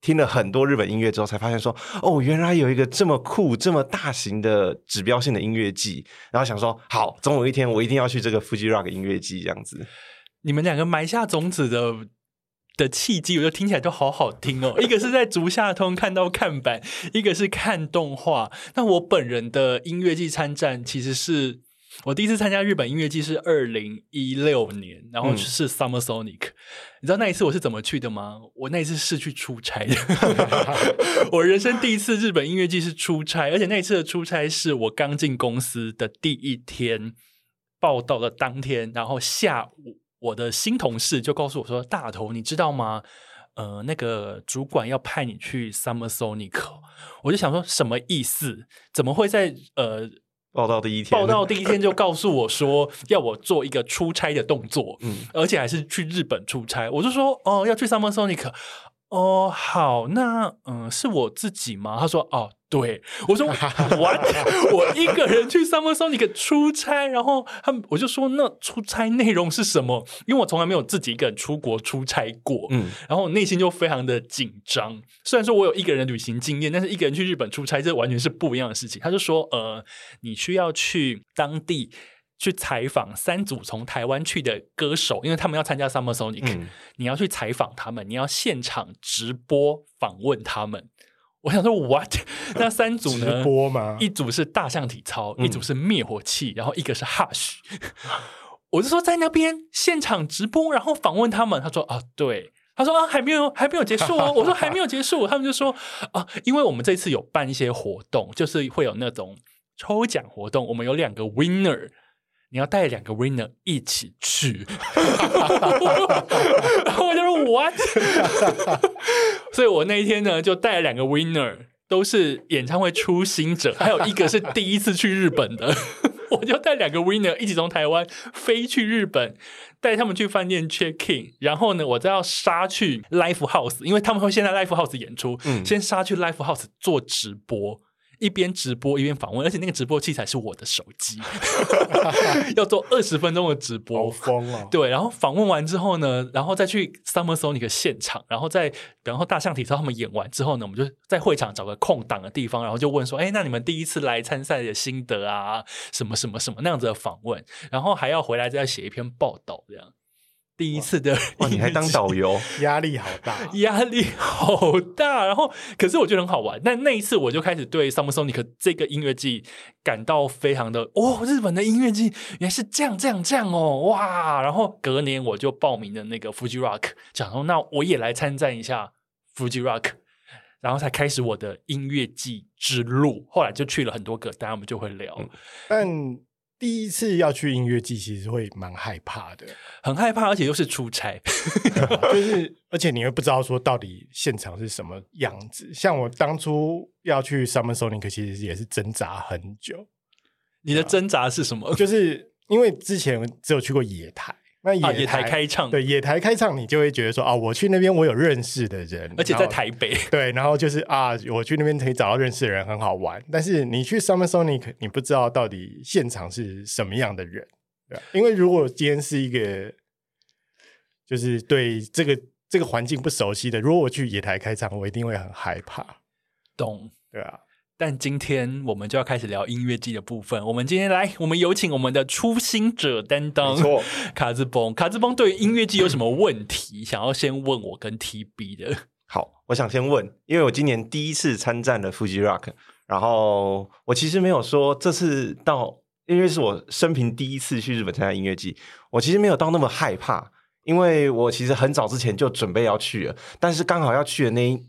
[0.00, 6.06] 听了很多日本音乐之后，才发现说，哦，原来有一个这么酷、这么大型的指标性的音乐季。
[6.30, 9.86] 然后想说，好，总有一天我一定要去这个 Fuji Rock 音乐季这样子。
[10.42, 12.06] 你们两个埋下种子的
[12.76, 14.74] 的契机，我觉得听起来都好好听哦。
[14.80, 16.80] 一个是在竹下通看到看板，
[17.12, 18.52] 一个是看动画。
[18.74, 21.60] 那我本人的音乐季参战其实是。
[22.04, 26.46] 我第一次参加日本音乐季是二零一六年，然后是 Summer Sonic。
[26.46, 26.54] 嗯、
[27.02, 28.38] 你知道那一次我是怎么去的吗？
[28.54, 29.94] 我那一次是去出差的。
[31.32, 37.14] 我人生第一次日本音乐季是出差，而且那一次的出差是我刚进公司的第一天，
[37.80, 43.02] 报到的当天，然后下午我的新同事就告诉我说：“大头，你知道吗？
[43.56, 46.54] 呃，那个主管要派你去 Summer Sonic。”
[47.24, 48.68] 我就想说什么意思？
[48.94, 50.08] 怎么会在呃？
[50.58, 56.90] 报道第一天，报道第一天就告诉我说要我做一个出差的动作，嗯，而且还是去日本出差。
[56.90, 58.52] 我就说哦，要去 Summer Sonic，
[59.10, 61.96] 哦，好，那嗯，是我自己吗？
[62.00, 62.50] 他说哦。
[62.70, 63.56] 对，我说完，
[64.72, 70.06] 我一个人去 Summer Sonic 出差，然后他们我就说那出差内容是什么？
[70.26, 75.00] 因为我从来没有自己一个人出国出差过，嗯，然后我内心就非常的紧张。
[75.24, 79.00] 虽然说我有一个人旅行经验，但是一个人去日本出差，这完全是不一样的事情。
[79.00, 79.82] 他就说，呃，
[80.20, 81.90] 你需要去当地
[82.38, 90.90] 去采访三组从台湾去的歌手，因为他们要参加 Summer Sonic，嗯，你要去采访他们，你要现场直播访问他们。
[91.48, 92.14] 我想说，what？
[92.56, 93.38] 那三组呢？
[93.38, 93.96] 直播吗？
[93.98, 97.54] 一组是大象体操，嗯、一组是灭火器，然后一个是 Hush。
[98.72, 101.62] 我就说在那边现场直播，然后访问他们。
[101.62, 102.52] 他说啊，对。
[102.76, 104.30] 他说啊，还没有，还没有结束哦。
[104.36, 105.26] 我说还没有结束。
[105.26, 105.74] 他们就说
[106.12, 109.34] 啊，因为我们这次有办一些活动，就是会有那种
[109.78, 111.88] 抽奖活动，我们有两个 winner。
[112.50, 114.66] 你要带两个 winner 一起去，
[116.86, 117.74] 然后我就说 what？
[119.52, 125.74] 所以我那一天呢，就带了两个 winner，都是演唱会初心者，还有一个是第一次去日本的，
[126.32, 129.34] 我就带两个 winner 一起从台湾飞去日本，
[129.80, 137.80] 带他们去饭店 check in，然后呢，我再要杀去 live house，因为他们会先在 live house 演出，嗯、先杀去 live house 做直播。
[138.18, 141.20] 一边直播一边访问，而且那个直播器材是我的手机，
[142.56, 144.66] 要做二十分钟的直播，好疯哦！
[144.70, 148.72] 对，然后访问完之后呢，然后再去 Summer Sonic 现场，然后再
[149.04, 159.92] 然后大象体操他们演完之后呢，我们就在会场找个空档的地方，然后就问说：“哎，那你们第一次来参赛的心得啊，什么什么什么那样子的访问，然后还要回来再写一篇报道这样。”
[160.58, 165.24] 第一次的哇，你还当导游， 压力好大，压力好大。
[165.24, 166.60] 然后，可是我觉得很好玩。
[166.64, 169.44] 但那一次，我就开始对 Summer Sonic 这个音乐季
[169.84, 174.42] 感到非常的哦，日本的音乐季原来是这样这样这样哦，哇！
[174.42, 178.92] 然后隔年我就报名了那个 Fuji Rock，讲说那我也来参战一下
[179.36, 179.92] Fuji Rock，
[180.60, 183.24] 然后才开始我的音乐季之路。
[183.30, 185.30] 后来就去了很多个，当然我们就会聊，嗯、
[185.68, 186.27] 但。
[186.58, 189.46] 第一次要去音乐季，其实会蛮害怕的，
[189.82, 191.20] 很害怕，而且又是出差，
[192.12, 195.72] 就是而且你会不知道说到底现场是什么样子。
[195.72, 199.86] 像我当初要去 Summer Sonic，其实也是挣扎很久。
[200.62, 201.72] 你的挣扎是什么？
[201.76, 204.34] 就是因为之前只有去过野台。
[204.62, 213.22] 那野台，啊、野台开唱，对野台开唱，你就会觉得说啊，我去那边我有认识的人，而且在台北， 对，然后就是啊，我去那边可以找到认识的人，很好玩。
[213.30, 217.46] 但是你去 Summer Sonic，你不知道到底现场是什么样的人，
[217.88, 219.72] 对，因为如果今天是一个
[221.06, 225.84] 就是对这个这个环境不熟悉的，如果我去野台开唱，我一定会很害怕，
[226.56, 226.90] 懂？
[227.12, 227.40] 对啊。
[227.80, 230.44] 但今天我们就要开始聊音乐季的部分。
[230.44, 233.82] 我们今天来，我们有请我们的初心者担当，没错，
[234.16, 234.74] 卡兹崩。
[234.74, 238.76] 卡兹崩对于音乐季有什么问题，想要先问我跟 TB 的？
[239.06, 242.48] 好，我想先问，因为我今年第一次参战了 Fuji Rock，
[242.88, 248.56] 然后我其实没有说这次到，因为是我生平第一次去日本参加音乐季，
[248.90, 250.32] 我其实没有到那么害怕，
[250.64, 254.66] 因为我其实很早之前就准备要去了，但是刚好要去的那一。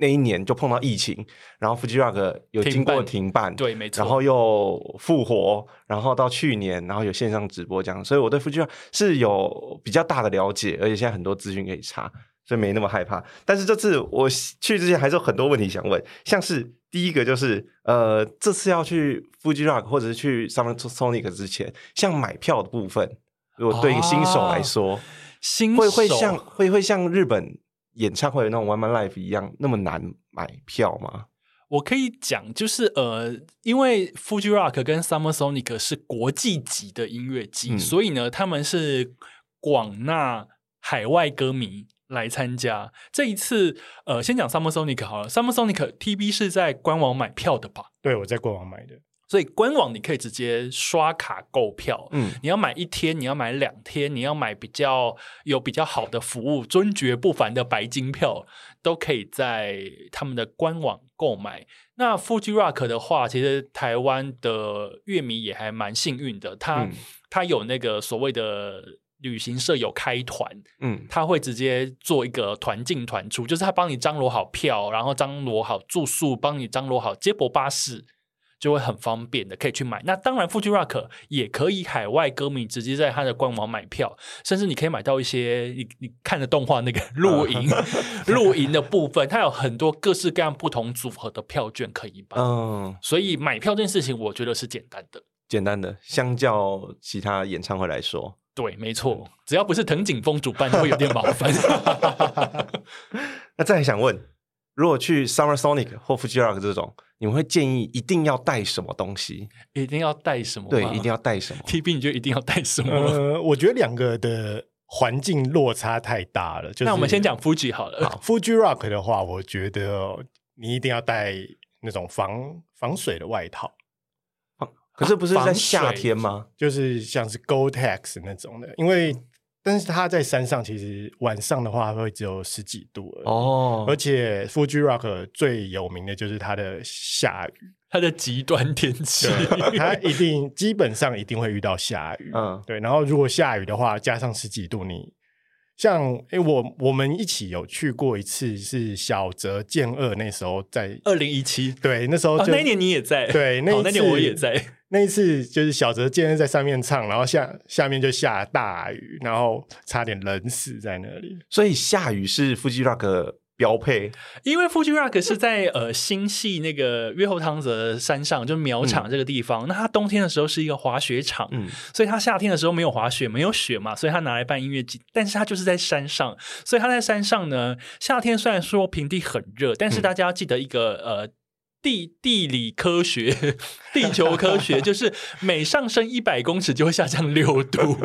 [0.00, 1.14] 那一年就碰到疫情，
[1.58, 12.10] 然后 Fuji Rock 有经过停办，对，没错，然后又复活，然后到去年，然后有线上直播这样，所以我对 Fuji Rock 是有比较大的了解，而且现在很多资讯可以查，
[12.46, 13.22] 所以没那么害怕。
[13.44, 23.18] 但是这次我去之前还是有很多问题想问，像是第一个就是，呃，这次要去 Fuji Rock 或者是去 Summer Sonic 之前，像买票的部分，
[23.58, 25.00] 如果对一个新手来说，啊、
[25.42, 27.58] 新手会会像会会像日本。
[27.94, 31.26] 演唱会那种 One Man Life 一样那么难买票吗？
[31.68, 39.14] 我可以讲，就是呃，因为 Fuji Rock 跟 Summer Sonic 是国际级的音乐季，嗯、所以呢，他们是
[39.60, 40.48] 广纳
[40.80, 42.92] 海外歌迷来参加。
[43.12, 47.92] 这一次，呃，先讲 Summer Sonic 好了，Summer Sonic TV 是在官网买票的吧？
[48.02, 49.00] 对，我在官网买的。
[49.30, 58.44] 所以官网你可以直接刷卡购票，嗯，你要买一天，你要买两天，你要买比较有比较好的服务，尊爵不凡的白金票，
[58.82, 61.64] 都可以在他们的官网购买。
[61.94, 66.90] 那 Fuji Rock 的话，其实台湾的乐迷也还蛮幸运的，他、嗯、
[67.30, 68.82] 他有那个所谓的
[69.18, 70.50] 旅行社有开团，
[70.80, 78.04] 嗯，他会直接做一个团进团出，就是他帮你张罗好票，然后张罗好住宿，帮你张罗好接驳巴士。
[78.60, 80.02] 就会很方便的，可以去买。
[80.04, 87.68] 那当然，Fuji Rock 也可以海外歌迷直接在他的官网买票，甚至你可以买到一些你你看的动画那个露营
[88.26, 92.36] 露营的部分，它有很多各式各样不同组合的票券可以买。
[92.36, 101.50] 嗯，所以买票这件事情，我觉得是简单的，简单的，相较其他演唱会来说，对，没错，只要不是藤井风主办，就会有点麻烦。
[103.56, 104.20] 那再来想问，
[104.74, 109.48] 如果去 Summer Sonic 或 Fuji Rock 这种，你们会建议一定要带什么东西？
[109.74, 110.68] 一定要带什么？
[110.70, 111.62] 对，一定要带什么？
[111.68, 112.92] TB，你就一定要带什么？
[112.92, 116.70] 呃，我觉得两个的环境落差太大了。
[116.72, 118.08] 就是、那我们先讲 Fuji 好了。
[118.08, 121.34] 好，Fuji Rock 的话，我觉得你一定要带
[121.82, 123.72] 那种防防水的外套。
[124.92, 126.46] 可是不是在夏天吗？
[126.58, 129.16] 就是像是 Gore-Tex 那种的，因为
[129.62, 133.84] 但是它在山上，其实晚上的话会只有十几度哦。
[133.86, 137.52] 而且 Fuji Rock 最有名的就是它的下雨，
[137.90, 139.28] 它的极端天气，
[139.76, 142.30] 它一定基本上一定会遇到下雨。
[142.34, 142.80] 嗯，对。
[142.80, 145.12] 然后如果下雨的话，加上十几度，你
[145.80, 154.62] 像诶、欸，我我们一起有去过一次，是小泽健二那时候在二零一七，对，那时候那一年你也在，对， 那那年我也在。
[154.90, 161.38] 那一次就是小泽健二在上面唱，然后下下面就下大雨，然后差点冷死在那里。
[161.48, 164.10] 所以下雨是 Fuji Rock 标配，
[164.42, 169.66] 因为 Fuji Rock 是在呃新系那个越后汤泽山上，就苗场这个地方。
[169.66, 174.98] 嗯、那它冬天的时候是一个滑雪场，嗯，所以它夏天的时候没有滑雪，没有雪嘛，所以它拿来办音乐节。
[175.12, 176.34] 但是它就是在山上，
[176.64, 181.28] 所以它在山上呢，夏天虽然说平地很热，但是大家要记得一个、嗯、呃。
[181.82, 183.34] 地地理科学，
[183.94, 187.96] 地球科学就是每上升一百公尺就会下降六度，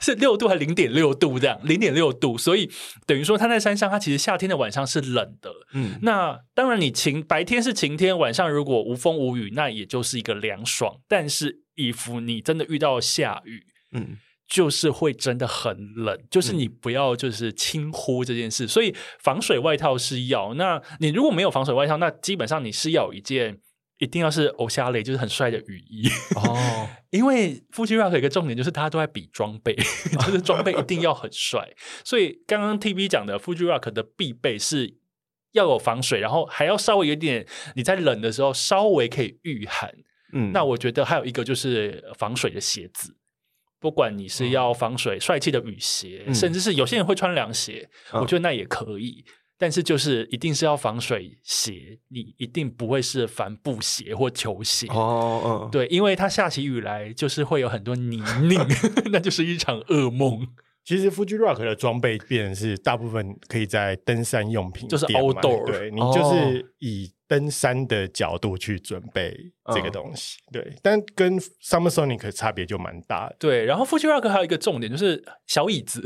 [0.00, 1.60] 是六度还是零点六度这样？
[1.62, 2.70] 零点六度，所以
[3.06, 5.50] 等于说它在山上，它其实夏天的晚上是冷的。
[5.72, 10.96] 嗯，那当然你晴白天是晴天，晚上如果无风无雨，那也就是一个凉爽。
[11.06, 14.16] 但是，以服你真的遇到下雨，嗯。
[14.46, 20.54] 就是会真的很冷，就是你不要就是轻忽这件事，嗯、所以防水外套是要。
[20.54, 23.58] 那你如果没有防水外套，那基本上你是要有一件
[23.98, 26.88] 一定要是欧夏类，就是很帅的雨衣哦。
[27.10, 29.74] 因为 Fuji Rock 有一个重点就是大家都在比装备，
[30.26, 31.72] 就是装备一定要很帅。
[32.04, 34.96] 所以刚刚 TV 讲的 Fuji Rock 的必备是
[35.52, 39.94] 要有防水，然后还要稍微有点你在冷的时候稍微可以御寒。
[40.32, 43.16] 嗯，那我觉得还有一个就是防水的鞋子。
[43.84, 49.22] 不管你是要防水、帅气的雨鞋，嗯、甚至是有些人会穿凉鞋，嗯、我觉得那也可以。
[49.58, 54.96] 但是就是一定是要防水鞋，你一定不会是帆布鞋或球鞋哦。
[54.96, 58.66] 哦、对，因为它下起雨来就是会有很多泥泞，
[59.12, 60.48] 那就是一场噩梦。
[60.82, 67.12] 其实 Fuji Rock 的装备变是大部分可以在登山用品，就是 outdoor，对，你就是以。
[67.26, 69.34] 登山的角度去准备
[69.74, 73.36] 这个东西，嗯、对，但跟 Summer Sonic 差别就蛮大的。
[73.38, 76.04] 对，然后 Fuji Rock 还有一个重点就是小椅子，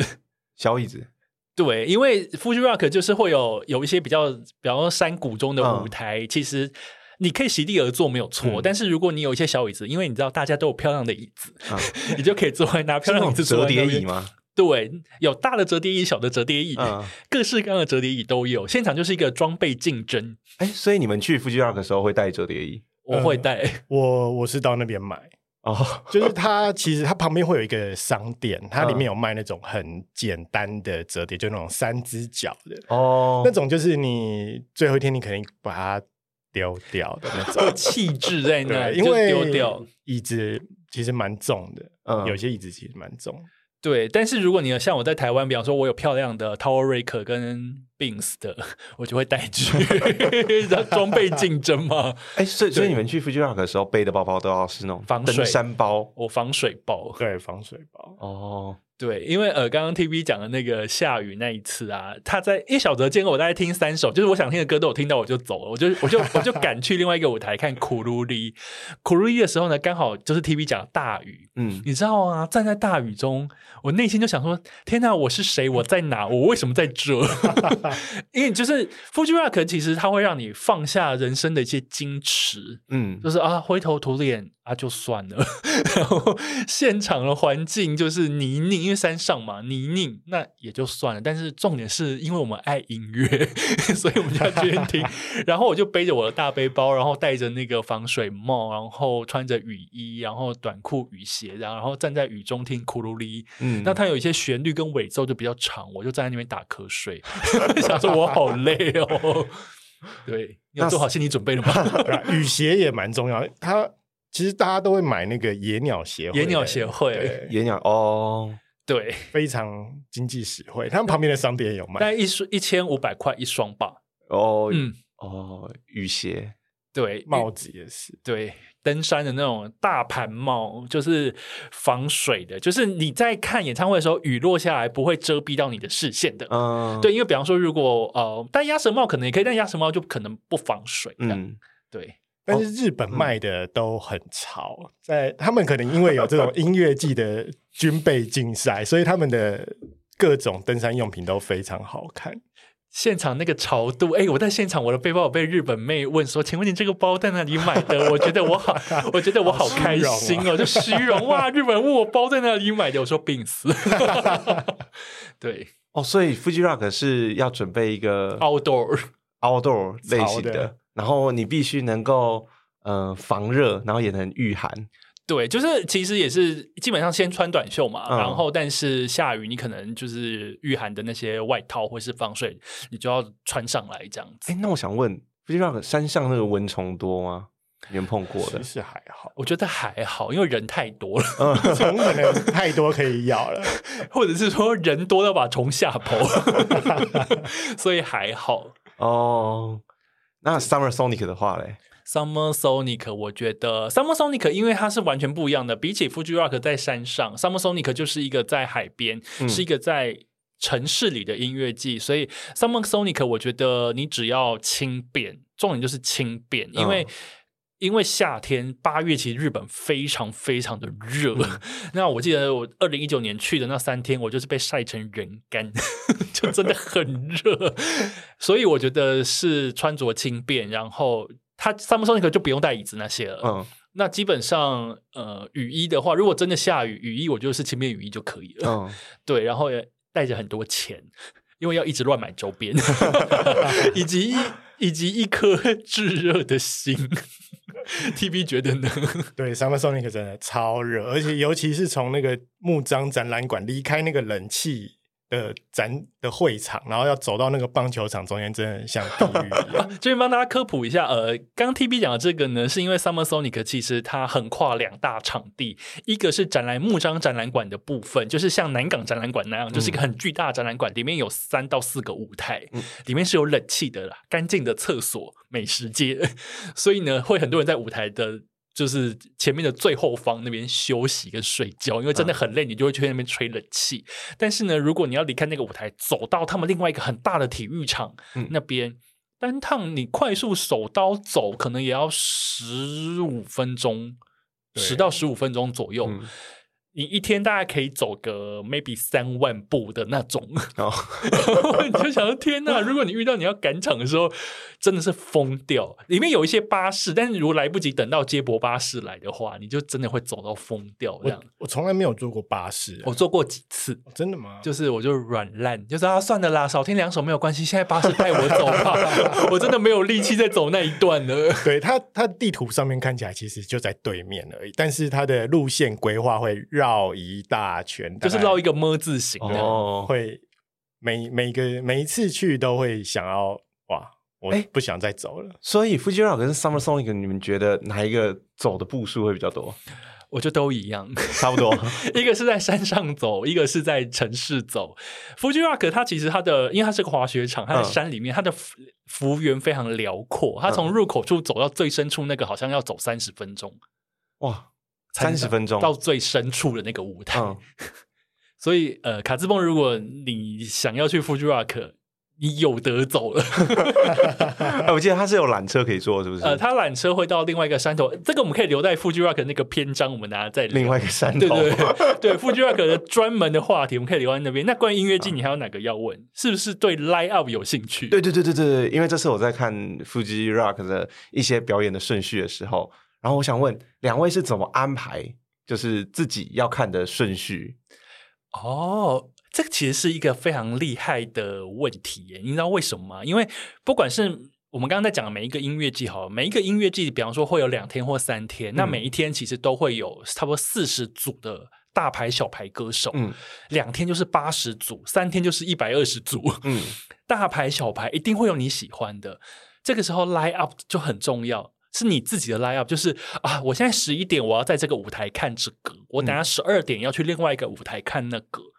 [0.56, 1.08] 小椅子，
[1.56, 6.70] 对，因为 Fuji Rock 就是会有有一些比较，比方说山谷中的舞台，嗯、其实
[7.18, 11.78] 你可以席地而坐没有错，嗯、但是如果你有一些小椅子，因为你知道大家都有漂亮的椅子，嗯、
[12.16, 14.24] 你就可以坐在拿漂亮椅子折叠椅吗？
[14.58, 14.90] 对，
[15.20, 18.66] 有大的折叠椅，小的折叠椅，嗯、各式各样的折叠椅都有。
[18.66, 20.36] 现场就是一个装备竞争。
[20.56, 22.82] 哎，所以你们去 Fuji Rock 的时候会带折叠椅？
[23.04, 25.16] 我会带，呃、我我是到那边买
[25.62, 26.02] 哦。
[26.10, 33.42] 就是它其实它旁边会有一个商店，它里面有卖那种很简单的折叠，就那种三只脚的哦。
[33.44, 36.06] 那种就是你最后一天你肯定把它
[36.52, 43.40] 丢掉的那种 气质在那，因为丢掉椅子其实蛮重的，嗯，有些椅子其实蛮重。
[43.80, 48.56] 对，但是如果你有像我在台湾，比方说我有漂亮的 Tower Raker 跟 Beams 的，
[48.98, 49.72] 我就会带去，
[50.90, 52.14] 装备竞争嘛。
[52.36, 58.16] 哎，所以所以你们去 Fuji Rock 的时候背的包包都要是那种防水登山包，我防水包，对，防水包。
[58.18, 58.76] 哦。
[58.98, 68.56] 对，因为呃，刚刚 TV 讲的那个下雨那一次啊，他在因为小泽见过我大概听三首，就是我想听的歌都有听到，我就走了，我就我就我就赶去另外一个舞台看苦鲁里。
[69.04, 73.48] 苦鲁里的时候呢，刚好就是 TV 讲大雨，嗯，你知道啊，站在大雨中，
[73.84, 75.68] 我内心就想说：天哪，我是谁？
[75.68, 76.26] 我在哪？
[76.26, 77.14] 我为什么在这？
[78.34, 84.50] 因为就是 Fuji Rock 其实它会让你放下人生的一些矜持，嗯，就是啊，灰头土脸。
[84.68, 85.38] 那、啊、就算了，
[85.96, 91.20] 然后现场的环境就是泥泞，因为山上嘛，泥泞那也就算了。
[91.22, 93.46] 但是重点是因为我们爱音乐，
[93.96, 95.02] 所以我们就要决定听。
[95.46, 103.46] 然后我就背着我的大背包，然后戴着那个防水帽，然后穿着雨衣，然后短裤、雨鞋，然后站在雨中听库鲁里。
[103.60, 107.22] 嗯，那它有一些旋律跟尾奏就比较长，我就站在那边打瞌睡，
[107.80, 109.46] 想说我好累哦。
[110.26, 112.22] 对，你要做好心理准备了吗？
[112.30, 113.88] 雨鞋也蛮重要，它。
[114.30, 119.66] 其实大家都会买那个野鸟协会，野鸟协会，对野鸟哦，对，非常
[120.10, 120.88] 经济实惠。
[120.88, 124.02] 他们旁边的商店也有卖，大概一双一千五百块一双吧。
[124.28, 126.52] 哦，嗯，哦，雨鞋，
[126.92, 128.52] 对，帽子也是，对，
[128.82, 131.34] 登山的那种大盘帽，就是
[131.72, 136.46] 防水的，就是你在看演唱会的时候，雨落下来不会遮蔽到你的视线的。
[136.50, 141.14] 嗯，对，因为比方说，如果呃戴鸭舌帽可能也可以，但鸭舌帽就可能不防水。
[141.18, 141.56] 嗯，
[141.90, 142.16] 对。
[142.48, 149.76] 但是日本卖的都很潮，在他们可能因为有这种音乐季的军备竞赛， 所以他们的
[150.16, 152.40] 各种登山用品都非常好看。
[152.90, 158.74] 现场那个潮度，哎，我在现场，我的背包我被日本妹问说：“请问你这个包在哪里买的？”我觉得我好，
[159.12, 161.50] 我觉得我好开心哦，就虚荣哇！
[161.50, 163.68] 日本问我包在哪里买的，我说病死。
[165.38, 168.98] 对哦，所以 Fuji Rock 是要准备一个 outdoor
[169.42, 170.78] outdoor 类型的。
[170.98, 172.46] 然后你必须能够
[172.82, 174.68] 呃防热，然后也能御寒。
[175.26, 182.58] 对，就是其实也是基本上先穿短袖嘛，嗯、然后但是下雨你可能就是御寒的那些外套或是防水，
[182.90, 184.50] 你就要穿上来这样子。
[184.50, 187.48] 哎，那我想问，不知道山上那个蚊虫多吗？
[187.90, 188.58] 你们碰过的？
[188.58, 193.62] 其实还好，我觉得还好，因为人太多了，虫可能太多可以咬了，
[194.10, 196.16] 或者是说人多到把虫吓跑，
[197.76, 199.82] 所以还好哦。
[200.48, 201.76] 那 Summer Sonic 的话嘞
[202.06, 210.18] ？Summer Sonic，我觉得 Summer Sonic 因为它是完全不一样的，比起 Fuji Rock 在山上，Summer Sonic 就是一个在海边，嗯、是一个在
[210.58, 212.26] 城市里的音乐季，所以
[212.56, 217.06] Summer Sonic 我觉得你只要轻便，重点就是轻便，因为、嗯、
[217.78, 221.60] 因为夏天八月其实日本非常非常的热，嗯、
[221.94, 225.72] 那我记得我二零一九年去的那三天，我就是被晒成人干。
[226.32, 227.74] 就真的很热，
[228.38, 233.40] 所以我觉得是穿着轻便，然后它 Summer Sonic 就不用带椅子那些了。
[233.44, 238.70] 嗯，那基本上呃雨衣的话，如果真的下雨，雨衣我觉得是轻便雨衣就可以了。
[238.70, 241.02] 嗯，对，然后也带着很多钱，
[241.58, 242.72] 因为要一直乱买周边，
[243.96, 244.32] 以及
[244.78, 246.96] 以及一颗炙热的心。
[248.16, 248.90] TB 觉得呢？
[249.36, 254.97] 对，Summer Sonic 真的超热，而且尤其是从那个木章展览馆离开那个冷气。
[255.28, 259.88] 的展的会场，然后要走到那个棒球场中间，真的像地狱一样。
[260.00, 276.18] 这边帮大家科普一下，呃，刚 TB 讲的这个呢，是因为 Summer Sonic 其实它横跨两大场地，一个是展览木章展览馆的部分，就是像南港展览馆那样，就是一个很巨大的展览馆，里面有三到四个舞台，嗯、里面是有冷气的啦，干净的厕所、美食街，
[276.74, 278.40] 所以呢，会很多人在舞台的。
[278.78, 284.04] 就是前面的最后方那边休息跟睡觉，因为真的很累，你就会去那边吹冷气。
[284.06, 288.96] 嗯、但是呢，如果你要离开那个舞台，走到他们另外一个很大的体育场、嗯、那边，
[289.40, 294.16] 单趟你快速手刀走，可能也要十五分钟，
[294.76, 296.06] 十到十五分钟左右。
[296.08, 296.28] 嗯
[296.98, 300.42] 你一天大概可以走个 maybe 三万步的那种，
[300.78, 300.92] 哦、
[301.86, 302.80] 你就想说天哪！
[302.82, 304.28] 如果你遇到你要赶场的时候，
[304.80, 305.96] 真的是疯掉。
[306.08, 311.40] 里面有一些巴士，但是如果来不及等到接驳巴士来的话，你就真的会走到疯掉这样。
[311.40, 314.58] 我我从来没有坐过巴士、啊，我坐过几次，哦、真的吗？
[314.60, 317.64] 就是我就软烂，就是啊算了啦，少听两首没有关系。
[317.64, 318.96] 现在巴士带我走吧，
[319.52, 321.54] 我真的没有力气再走那一段了。
[321.64, 326.87] 对，它，它地图上面看起来其实就在对面而已，但是它的路线规划会绕。
[326.88, 330.06] 绕一大圈，就是绕一个么字形哦。
[330.08, 330.40] 会
[330.98, 333.50] 每每个每一次去都会想要
[333.88, 334.10] 哇，
[334.40, 335.50] 我不想再走了。
[335.50, 339.74] 欸、所以 Fuji Rock 跟 Summer Sonic，你们觉得哪一个走的步数会比较多？
[340.30, 341.74] 我觉得都一样，差不多。
[342.14, 344.96] 一个是在山上走，一个是在城市走。
[345.38, 348.52] Fuji Rock 它其实它的，因为它是个滑雪场，它在山里面，嗯、它的
[349.06, 350.58] 幅员非常辽阔。
[350.60, 353.74] 它从入口处走到最深处，那个好像要走三十分钟。
[354.38, 354.68] 哇！
[355.12, 357.56] 三十分钟到最深处的那个舞台，嗯、
[358.58, 361.92] 所以呃，卡兹蹦，如果你想要去 Fuji Rock，
[362.40, 363.42] 你有得走了。
[364.86, 366.44] 哎我记得他是有缆车可以坐，是不是？
[366.44, 371.48] 呃，他缆车会到另外一个山头，这个我们可以留在 Fuji Rock 那个篇章，我们大家再另外一个山头。
[371.56, 371.76] 对对
[372.20, 374.64] 对，对 Fuji Rock 的专门的话题，我们可以留在那边。
[374.64, 376.16] 那关于音乐季，你还有哪个要问？
[376.16, 378.08] 嗯、是不是对 Line Up 有兴趣？
[378.08, 382.90] 对对对对对，因为这次我在看 Fuji Rock 的一些表演的顺序的时候。
[383.20, 385.34] 然后我想问两位是怎么安排，
[385.66, 387.76] 就是自己要看的顺序？
[388.52, 393.24] 哦，这个其实是一个非常厉害的问题耶，你知道为什么吗？
[393.24, 393.46] 因为
[393.84, 394.22] 不管是
[394.70, 403.32] 我们刚刚在讲的每一个音乐季，好，每一个音乐季，比方说会有两天或三天，嗯、那每一天其实都会有差不多四十组的大牌、小牌歌手，嗯，
[403.70, 406.82] 两天就是八十组，三天就是一百二十组，嗯，
[407.26, 409.40] 大牌、小牌一定会有你喜欢的，
[409.82, 411.72] 这个时候 line up 就很重要。
[411.92, 418.60] 是你自己的 line up，就是啊，我现在十一点我要在这个舞台看这个，我等下十二点要去另外一个舞台看那个。
[418.60, 418.72] 嗯、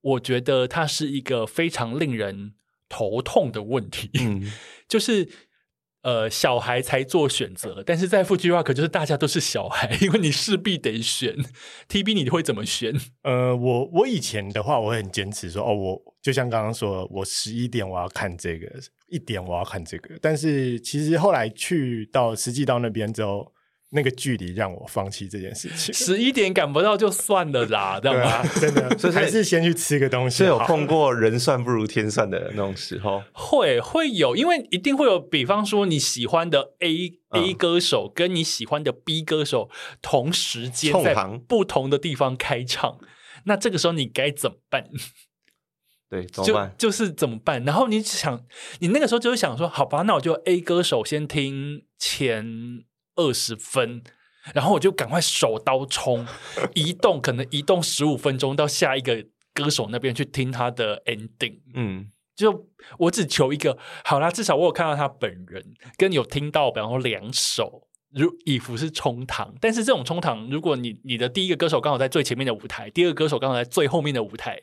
[0.00, 2.54] 我觉得它是一个非常令人
[2.88, 4.52] 头痛的问题，嗯、
[4.88, 5.28] 就是
[6.02, 11.36] 呃小孩才做选择，但是在 Fuji Rock 就是大家都是小孩，因为你势必得选。
[11.88, 12.94] TB 你会怎么选？
[13.22, 18.66] 呃，我我以前的话，我会很坚持说，哦，我就像刚刚说，我十一点我要看这个，
[19.08, 20.16] 一点我要看这个。
[20.22, 23.52] 但是其实后来去到实际到那边之后。
[23.90, 25.94] 那个距离让我放弃这件事情。
[25.94, 28.20] 十一点赶不到就算了啦， 知道吗？
[28.20, 30.38] 啊、真的，所以还是先去吃个东西。
[30.38, 35.18] 是有碰过人算不如天算的那种时候， 会会有，因为一定会有。
[35.18, 39.70] 比方说你喜欢的 A、嗯、A 歌手跟你喜欢的 B 歌手
[40.02, 41.14] 同时间在
[41.46, 42.98] 不同的地方开唱，
[43.44, 44.84] 那这个时候你该怎么办？
[46.10, 46.74] 对，怎么办？
[46.78, 47.64] 就就是怎么办？
[47.64, 48.44] 然后你想，
[48.80, 52.84] 你那个时候就会想说，好吧，那我就 A 歌手先听前。
[53.18, 54.02] 二十分，
[54.54, 56.26] 然后我就赶快手刀冲，
[56.74, 61.58] 移动可能移动十五分钟到下一个歌手那边去听他的 ending。
[61.74, 65.62] 嗯，就我只求一个，好啦，至少我有看到他本人，
[65.96, 74.60] 跟有听到，比方说两首，如以服是冲堂，但是这种冲堂，如果你你的第一个歌手刚好在最前面的舞台，第二个歌手刚好在最后面的舞台，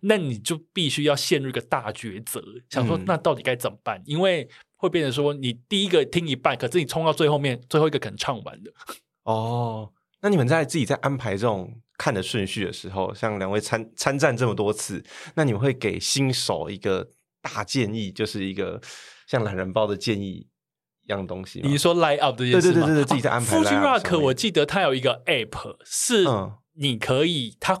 [0.00, 3.98] 那你就必须要陷入一个大抉择，想说那到底该怎么办？
[3.98, 4.48] 嗯、因为
[4.84, 8.70] 会变成说，你第一个听一半，可是你冲到最后面，最后一个可能唱完的。
[9.24, 15.04] 哦，那你们在自己在安排这种看的顺序的时候，像两位参参战这么多次，
[15.34, 17.08] 那你们会给新手一个
[17.42, 18.80] 大建议，就是一个
[19.26, 20.46] 像懒人包的建议
[21.02, 21.60] 一样东西？
[21.64, 22.62] 你说 line up 的意思吗？
[22.62, 23.56] 对对对对，自己在安排。
[23.56, 26.26] Fuji Rock，我记得它有一个 app，是
[26.74, 27.80] 你可以它。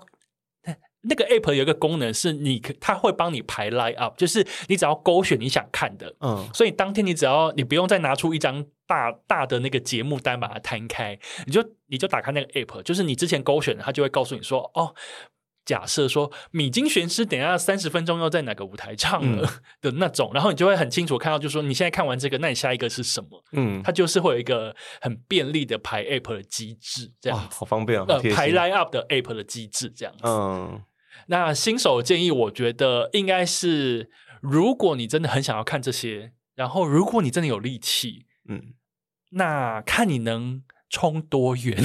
[1.04, 14.94] 那个 app 有一个功能是你，它会帮你排 line up，就是你只要勾选你想看的，嗯，所以当天你只要你不用再拿出一张大大的那个节目单把它摊开，你就你就打开那个 app，就是你之前勾选的，它就会告诉你说，哦，
[15.64, 19.48] 假设说米津玄师等下三十分钟要在哪个舞台唱了
[19.80, 23.42] 的那种，嗯，然后你就会很清楚看到，就是说你现在看完这个，那你下一个是什么？
[23.52, 30.82] 嗯，它就是会有一个很便利的排 app 的机制，这样好方便啊，呃，排 line up 的 app 的机制这样子，嗯。
[31.28, 34.10] 那新手建议，我觉得应该是，
[34.40, 38.74] 如果你真的很想要看这些，然后如果你真的有力气，嗯，
[39.30, 41.76] 那看你能冲多远，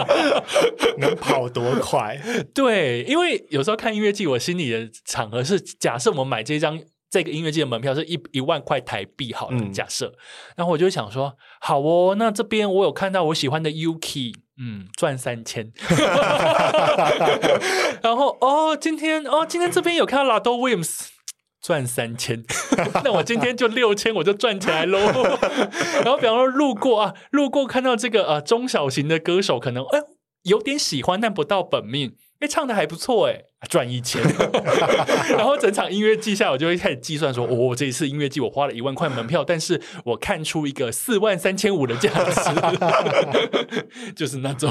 [0.98, 2.20] 能跑多快。
[2.54, 6.80] 对，因为有时候看音乐季，我心里的场合是，假设我们买这张
[7.10, 10.12] 这个音乐季的门票是一一万块台币，好了，嗯、假设，
[10.56, 14.34] 然后我就想说，好哦，那这边我有看到我喜欢的 Yuki。
[14.60, 15.72] 嗯，赚三千，
[18.02, 21.06] 然后哦，今天哦，今天这边有看到 Lado Williams
[21.62, 22.42] 赚三千，
[23.04, 24.98] 那我今天就六千，我就赚起来喽。
[26.02, 30.00] 然后比方说路过啊，路过看到这个呃中小型的歌手，可能哎
[30.42, 32.16] 有点喜欢，但不到本命。
[32.40, 34.22] 哎，唱的还不错哎，赚一千，
[35.36, 42.40] 然后整场音乐季下，我就会开始计算说，哦，这一次音乐季我花了一万块门票，但是我看出一个四万三千五的价值，
[44.14, 44.70] 就是那种。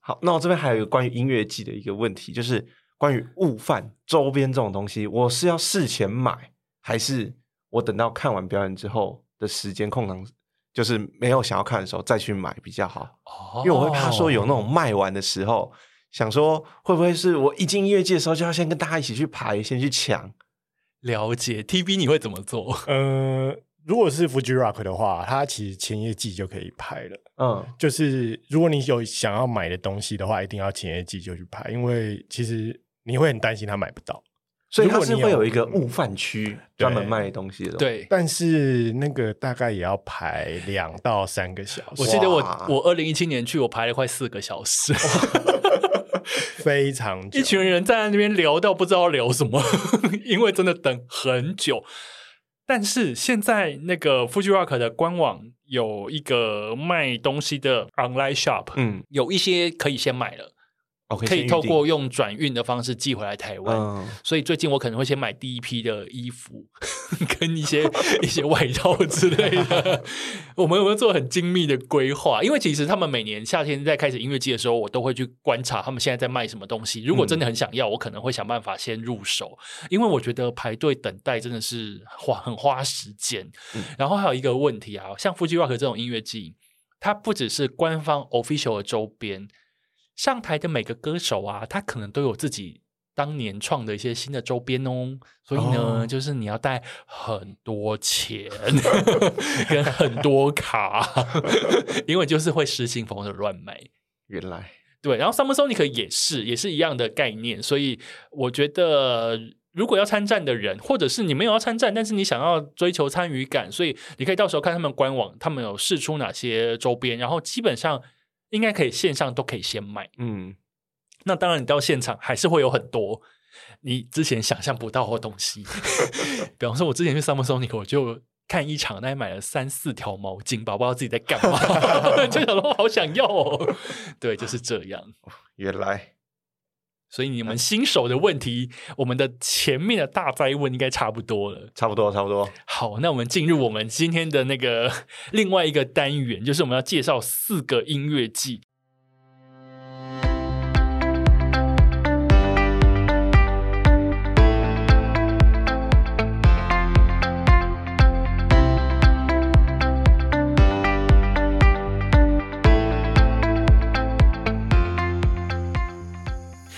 [0.00, 2.66] 好，那我这边还有一个关于音乐季的一个问题，就是
[2.98, 6.52] 关于物贩周边这种东西，我是要事前买，
[6.82, 7.32] 还是
[7.70, 10.22] 我等到看完表演之后的时间空档，
[10.74, 13.08] 就是没有想要看的时候再去买比较好？
[13.24, 15.72] 哦，因为我会怕说有那种卖完的时候。
[16.16, 20.32] 想说会不会是我一进音乐季的时候就要先跟大家一起去排，先去抢？
[21.02, 22.72] 了解 TB 你会怎么做？
[22.86, 23.54] 呃，
[23.84, 27.20] 如果是 Fuji Rock 的话，它其实前一季就可以排了。
[27.36, 34.22] 嗯，就是如果你有想要买的东西的话，一定要前一季就去排，因为其实你会很担心他买不到。
[34.68, 37.76] 所以它是会有一个悟饭区专门卖东西的。
[37.76, 42.02] 对，但是那个大概也要排两到三个小时。
[42.02, 42.36] 我记得我
[42.68, 44.92] 我二零一七年去，我排了快四个小时。
[46.56, 49.62] 非常久，一群人站在那边聊到不知道聊什么，
[50.26, 51.84] 因为真的等很久。
[52.66, 60.55] 但是现在那个 Fuji Rock 的官网有一个卖东西的 online shop，嗯，有一些可以先买了。
[61.24, 66.66] 可以透过用转运的方式寄回来台湾，嗯，所以最近我可能会先买第一批的衣服，
[67.38, 67.88] 跟一些
[68.22, 70.02] 一些外套之类的。
[70.56, 72.42] 我们有没有做很精密的规划？
[72.42, 77.04] 因为其实他们每年夏天在开始音乐季的时候，我都会去观察他们现在在卖什么东西。
[77.04, 79.56] 如果真的很想要，我可能会想办法先入手，
[79.90, 83.48] 因为我觉得排队等待真的是花很花时间。
[83.76, 86.56] 嗯，然后还有一个问题啊，像 Fuji Rock 这种音乐季，
[86.98, 89.46] 它不只是官方 official 的周边。
[90.16, 92.80] 上台的每个歌手啊，他可能都有自己
[93.14, 98.50] 当年创的一些新的周边哦，所以呢，哦、就是你要带很多钱
[99.70, 101.06] 跟很多卡，
[102.08, 103.80] 因为就是会失心疯的乱买。
[104.26, 104.72] 原来。
[105.02, 108.00] 对，然后 Summer Sonic 也是也是一样的概念，所以
[108.32, 109.38] 我觉得
[109.72, 118.02] 如果要参战的人，或者是你没有要参战，但是你想要追求参与感，所以你可以到时候看他们官网，他们有试出哪些周边，然后基本上
[118.50, 120.08] 应该可以线上都可以先买。
[120.18, 120.56] 嗯，
[121.24, 123.20] 那当然你到现场还是会有很多
[123.80, 125.64] 你之前想象不到的东西，
[126.58, 131.58] 比方说我之前去 Summer Sonic，我就看一场，那里买了三四条毛巾，我不知道自己在干嘛，
[132.28, 133.76] 就想说好想要哦。
[134.20, 135.02] 对，就是这样。
[135.56, 136.15] 原来。
[137.08, 142.48] 所以你们新手的问题，我们的前面的大灾问应该差不多了，差不多，差不多。
[142.66, 144.92] 好，那我们进入我们今天的那个
[145.32, 148.60] 另外一个单元，就是我们要介绍四个音乐祭。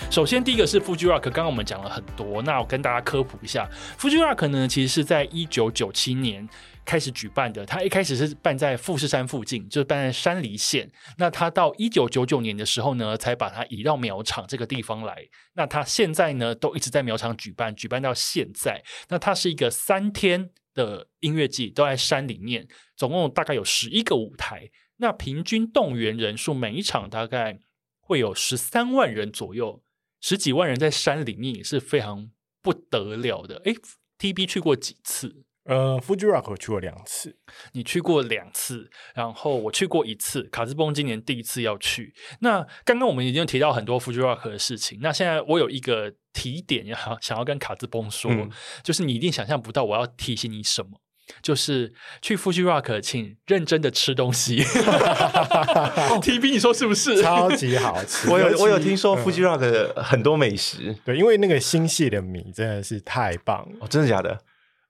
[0.09, 6.49] 首先，第一个是 Fuji Rock，刚刚我们讲了很多，那我跟大家科普一下，Fuji Rock 呢，其实是在一九九七年
[6.83, 7.63] 开始举办的。
[7.63, 10.89] 它一开始是办在富士山附近，就是办在山梨县。
[11.19, 15.15] 那它到一九九九年的时候呢，才把它移到苗场这个地方来。
[15.53, 18.83] 那它现在呢，都一直在苗场举办，举办到现在。
[19.09, 24.71] 那它是一个三天的音乐季，都在山里面，总共大概有十一个舞台。
[24.97, 27.59] 那平均动员人数，每一场大概
[28.01, 29.83] 会有十三万人左右。
[30.21, 32.29] 十几万人在山里面也是非常
[32.61, 33.61] 不得了的。
[33.65, 33.75] 诶
[34.17, 35.43] ，TB 去过几次？
[35.65, 37.37] 呃，Fuji Rock 我去过两次，
[37.73, 40.41] 你去过两次，然后我去过一次。
[40.43, 42.11] 卡兹崩今年第一次要去。
[42.39, 44.97] 那刚刚我们已经提到很多 Fuji Rock 的事情。
[45.01, 48.49] 那现在我有一个提点要想要跟卡兹崩说，嗯，
[48.83, 50.99] 就是你一定想象不到我要提醒你什么。
[51.41, 54.63] 就是去 Fuji Rock，请认真的吃东西。
[56.21, 57.21] TB，你说是不是？
[57.21, 58.29] 超级好吃。
[58.29, 63.77] 我有我有听说 Fuji Rock 的很多美食，嗯，对，因为那个新系的米真的是太棒了。
[63.81, 64.39] 哦，真的假的？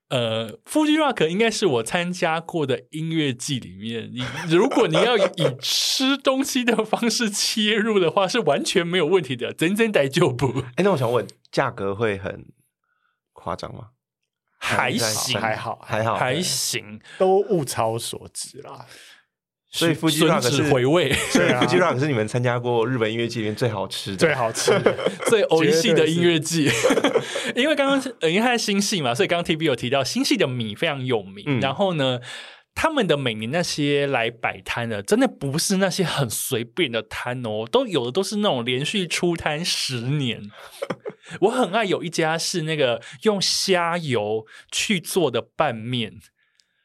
[0.10, 4.26] 呃，Fuji Rock 应该是我参加过的音乐季里面，你
[4.56, 10.64] 如果你要以吃东西的方式切入的话，是完全没有问题的，真真大丈夫。
[10.78, 12.46] 哎，那我想问，价格会很
[13.34, 13.90] 夸张吗？
[14.60, 18.86] 还行，还好，还好，还行，都物超所值啦。
[19.72, 24.72] 所以夫妻浪可是回味， 所以 Fuji Rock 是你们参加过日本音乐季里面最好吃的、最好吃。
[24.80, 24.96] 的、
[25.30, 26.68] 最欧系的音乐季。
[27.56, 31.44] 因为刚刚因为它是新系嘛，所以刚刚 TB 有提到新系的米非常有名。
[31.46, 32.20] 嗯、然后呢，
[32.82, 40.50] 他们的每年那些来摆摊的，真的不是那些很随便的摊哦，都有的都是那种连续出摊十年。
[41.42, 46.22] 我很爱有一家是那个用虾油去做的拌面，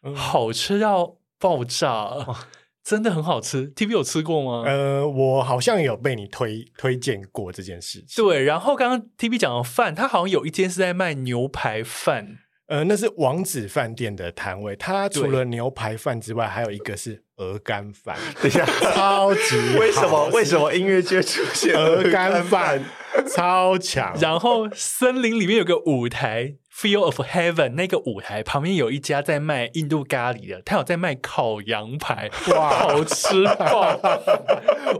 [0.02, 2.38] 嗯、好吃到爆炸，哦、
[2.82, 3.72] 真的很好吃。
[3.72, 4.64] TB 有吃过吗？
[4.66, 8.24] 呃，我好像有被你推推荐过这件事情。
[8.24, 12.40] 对，然后刚刚 TB 讲的饭，他好像有一间是在卖牛排饭。
[12.66, 18.16] 呃，那是王子饭店的摊位，它除了牛排饭之外，还有一个是鹅肝饭。
[18.40, 20.30] 等一下，超级 为什么？
[20.32, 22.82] 为什么音乐界出现鹅肝饭？
[23.28, 24.16] 超强！
[24.20, 26.54] 然后森林里面有个舞台。
[26.74, 34.00] Feel of Heaven 那个舞台旁边有一家在卖印度咖喱的，他有在卖烤羊排，哇，好吃爆！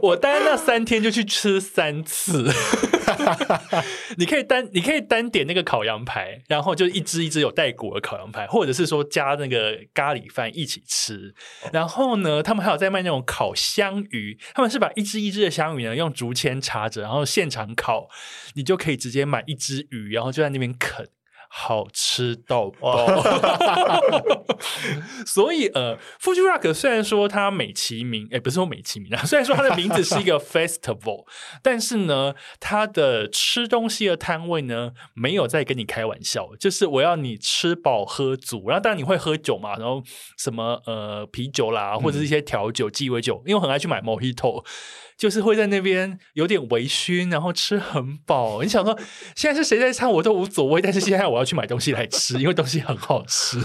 [0.01, 2.49] 我待那三天就去吃三次。
[4.17, 11.35] 你可以单你可以单点那个烤羊排，然后就一只一只有带骨的烤羊排，或者是说加那个咖喱饭一起吃。
[11.73, 18.07] 然后呢，他们还有在卖那种烤香鱼，他们是把一只一只的香鱼呢用竹签插着，然后现场烤，
[18.53, 21.05] 你就可以直接买一只鱼，然后就在那边啃。
[21.57, 23.07] 好吃到爆！
[25.25, 31.25] 所以呃，Fuji Rock 虽然说它美其名，哎，不是说美其名啊， 虽然说它的名字是一个 festival，
[31.63, 40.03] 但是呢，它的吃东西的摊位呢，没有在跟你开玩笑，就是我要你吃饱喝足，然后当然你会喝酒嘛，然后
[40.37, 44.65] 什么呃啤酒啦，或者是一些调酒、鸡尾酒，因为我很爱去买 Mojito。
[45.17, 48.61] 就是会在那边有点微醺，然后吃很饱。
[48.61, 48.97] 你想说
[49.35, 53.57] 现在是谁在唱我都无所谓，但是现在我要去买东西来吃，因为东西很好吃。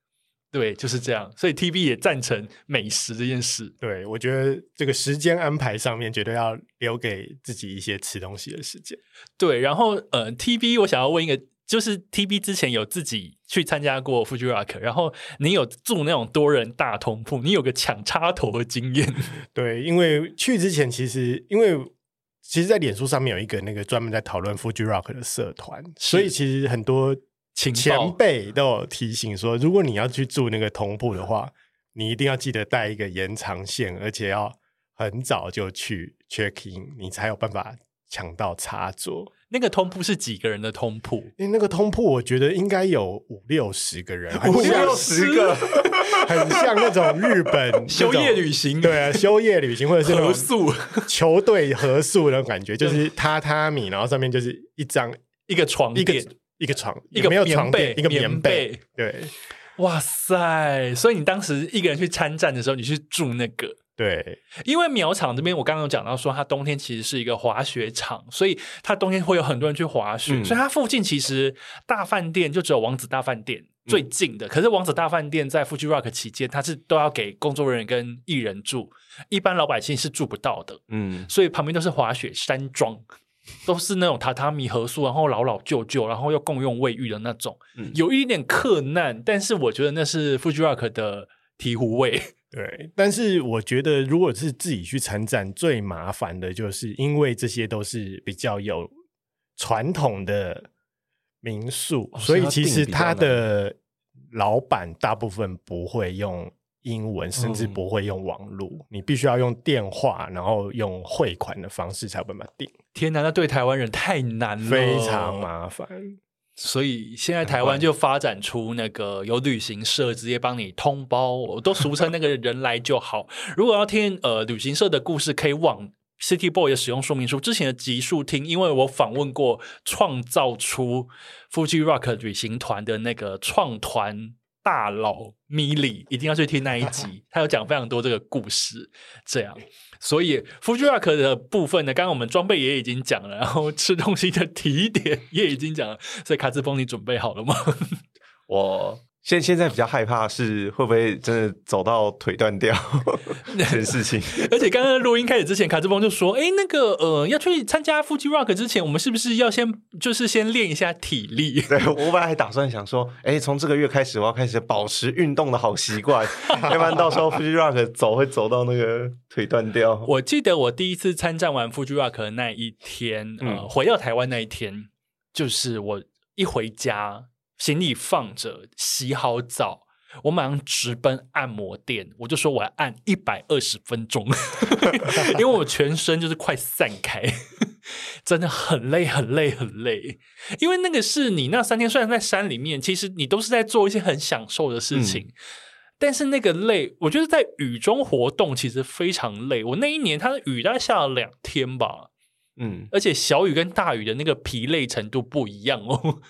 [0.50, 1.30] 对，就是这样。
[1.36, 3.74] 所以 TB 也赞成美食这件事。
[3.78, 8.98] 对，我觉得这个时间安排上面绝对要留给自己一些吃东西的时间。
[9.36, 11.40] 对，然后呃，TB 我想要问一个。
[11.68, 19.14] 就是 TB 之前有自己去参加过 Fuji Rock，然后你有住那种多人大通铺，你有个抢插头的经验。
[19.52, 21.76] 对，因为去之前其实，因为
[22.40, 27.14] 其实，在脸书上面有一个那个专门在讨论 Fuji Rock 的社团，所以其实很多
[27.54, 27.72] 前
[28.16, 31.52] 辈都有提醒说，如果你要去住那个通铺的话，
[31.92, 34.58] 你一定要记得带一个延长线，而且要
[34.94, 37.76] 很早就去 check in，你才有办法。
[38.10, 39.30] 抢到插座。
[39.50, 41.24] 那个通铺是几个人的通铺？
[41.38, 45.54] 因为那个通铺，我觉得应该有五六十个人，五六十个，
[46.28, 48.80] 很像那种日本休业旅行。
[48.80, 50.72] 对啊，休业旅行或者是合宿
[51.08, 55.10] 球队合宿那种感觉，就是榻榻米，然后上面就是一张
[55.46, 58.78] 一个床垫，一个一个床，一个没有床被，一个棉被。
[58.94, 59.14] 对，
[59.78, 60.94] 哇塞！
[60.94, 63.68] 所以你当时一个人去参战的时候，你去住那个。
[63.98, 71.52] 对，因为苗场这边，我刚刚有讲到说，它冬天其实是一个滑雪场，所以它冬天会有很多人去滑雪，嗯、所以它附近其实
[71.84, 74.46] 大饭店就只有王子大饭店最近的。
[74.46, 78.88] 嗯、可是王子大饭店在 Fuji Rock 期间，它是都要给工作人员跟艺人住，
[79.30, 80.78] 一般老百姓是住不到的。
[80.90, 82.96] 嗯，所以旁边都是滑雪山庄，
[83.66, 91.26] 都是那种榻榻米合宿，然后老老旧旧，然后又共用卫浴的那种，嗯、有一点克难，但是我觉得那是 Fuji Rock 的
[91.58, 92.22] 醍醐味。
[92.50, 98.90] 对，但是我觉得，如果是自己去参展，最麻烦的就是，因为这些都是比较有
[99.56, 100.70] 传统的
[101.40, 103.76] 民宿，哦、所以其实他的
[104.32, 106.50] 老板大部分不会用
[106.82, 112.66] 英文，甚至不会用网络，嗯、你必须要用电话，然后用汇款的方式才有办法订。
[112.94, 115.86] 天哪，那对台湾人太难了，非常麻烦。
[116.60, 123.28] 所以现在台湾就发展出那个有旅行社直接帮你通包，我都俗称那个人来就好。
[123.56, 131.06] 如果要听呃旅行社的故事，可以往 City Boy 的使用说明书之前的集数听，因为我访问过创造出
[131.52, 134.34] Fuji Rock 旅行团的那个创团
[134.64, 138.90] 大佬 Milly，一定要去听那一集， 他有讲非常多这个故事，
[139.24, 139.56] 这样。
[140.00, 147.54] 所以 Fuji Rock 的部分呢，刚刚我们装备也已经讲了，然后吃东西的提点也已经讲了，所以卡兹风，你准备好了吗？
[148.48, 149.07] 我。
[149.22, 152.74] 现现在比较害怕是会不会真的走到腿断掉
[153.58, 166.26] 这件事情，而且刚刚录音开始之前，卡兹峰就说：“哎，那个呃，要去参加 Fuji Rock 之前，我们是不是要先就是先练一下体力？” 对，我本来还打算想说：“哎，从这个月开始，我要开始保持运动的好习惯，
[166.62, 174.86] 要不然到时候 Fuji Rock 走会走到那个腿断掉。”我记得我第一次参战完 Fuji Rock 的那一天，呃，回到台湾那一天，
[175.34, 176.02] 就是我
[176.36, 177.24] 一回家。
[177.58, 179.82] 行李放着，洗好澡，
[180.24, 182.10] 我马上直奔按摩店。
[182.20, 184.26] 我就说我要按一百二十分钟，
[185.34, 187.22] 因为我全身就是快散开，
[188.24, 190.18] 真的很累，很累，很累。
[190.60, 195.32] 因为那个是你那三天，虽然在山里面，其实你都是在做一些很享受的事情，嗯、
[195.98, 199.64] 但是那个累，我觉得在雨中活动其实非常累。
[199.64, 202.10] 我那一年，它的雨大概下了两天吧，
[202.56, 206.20] 嗯，而且小雨跟大雨的那个疲累程度不一样哦。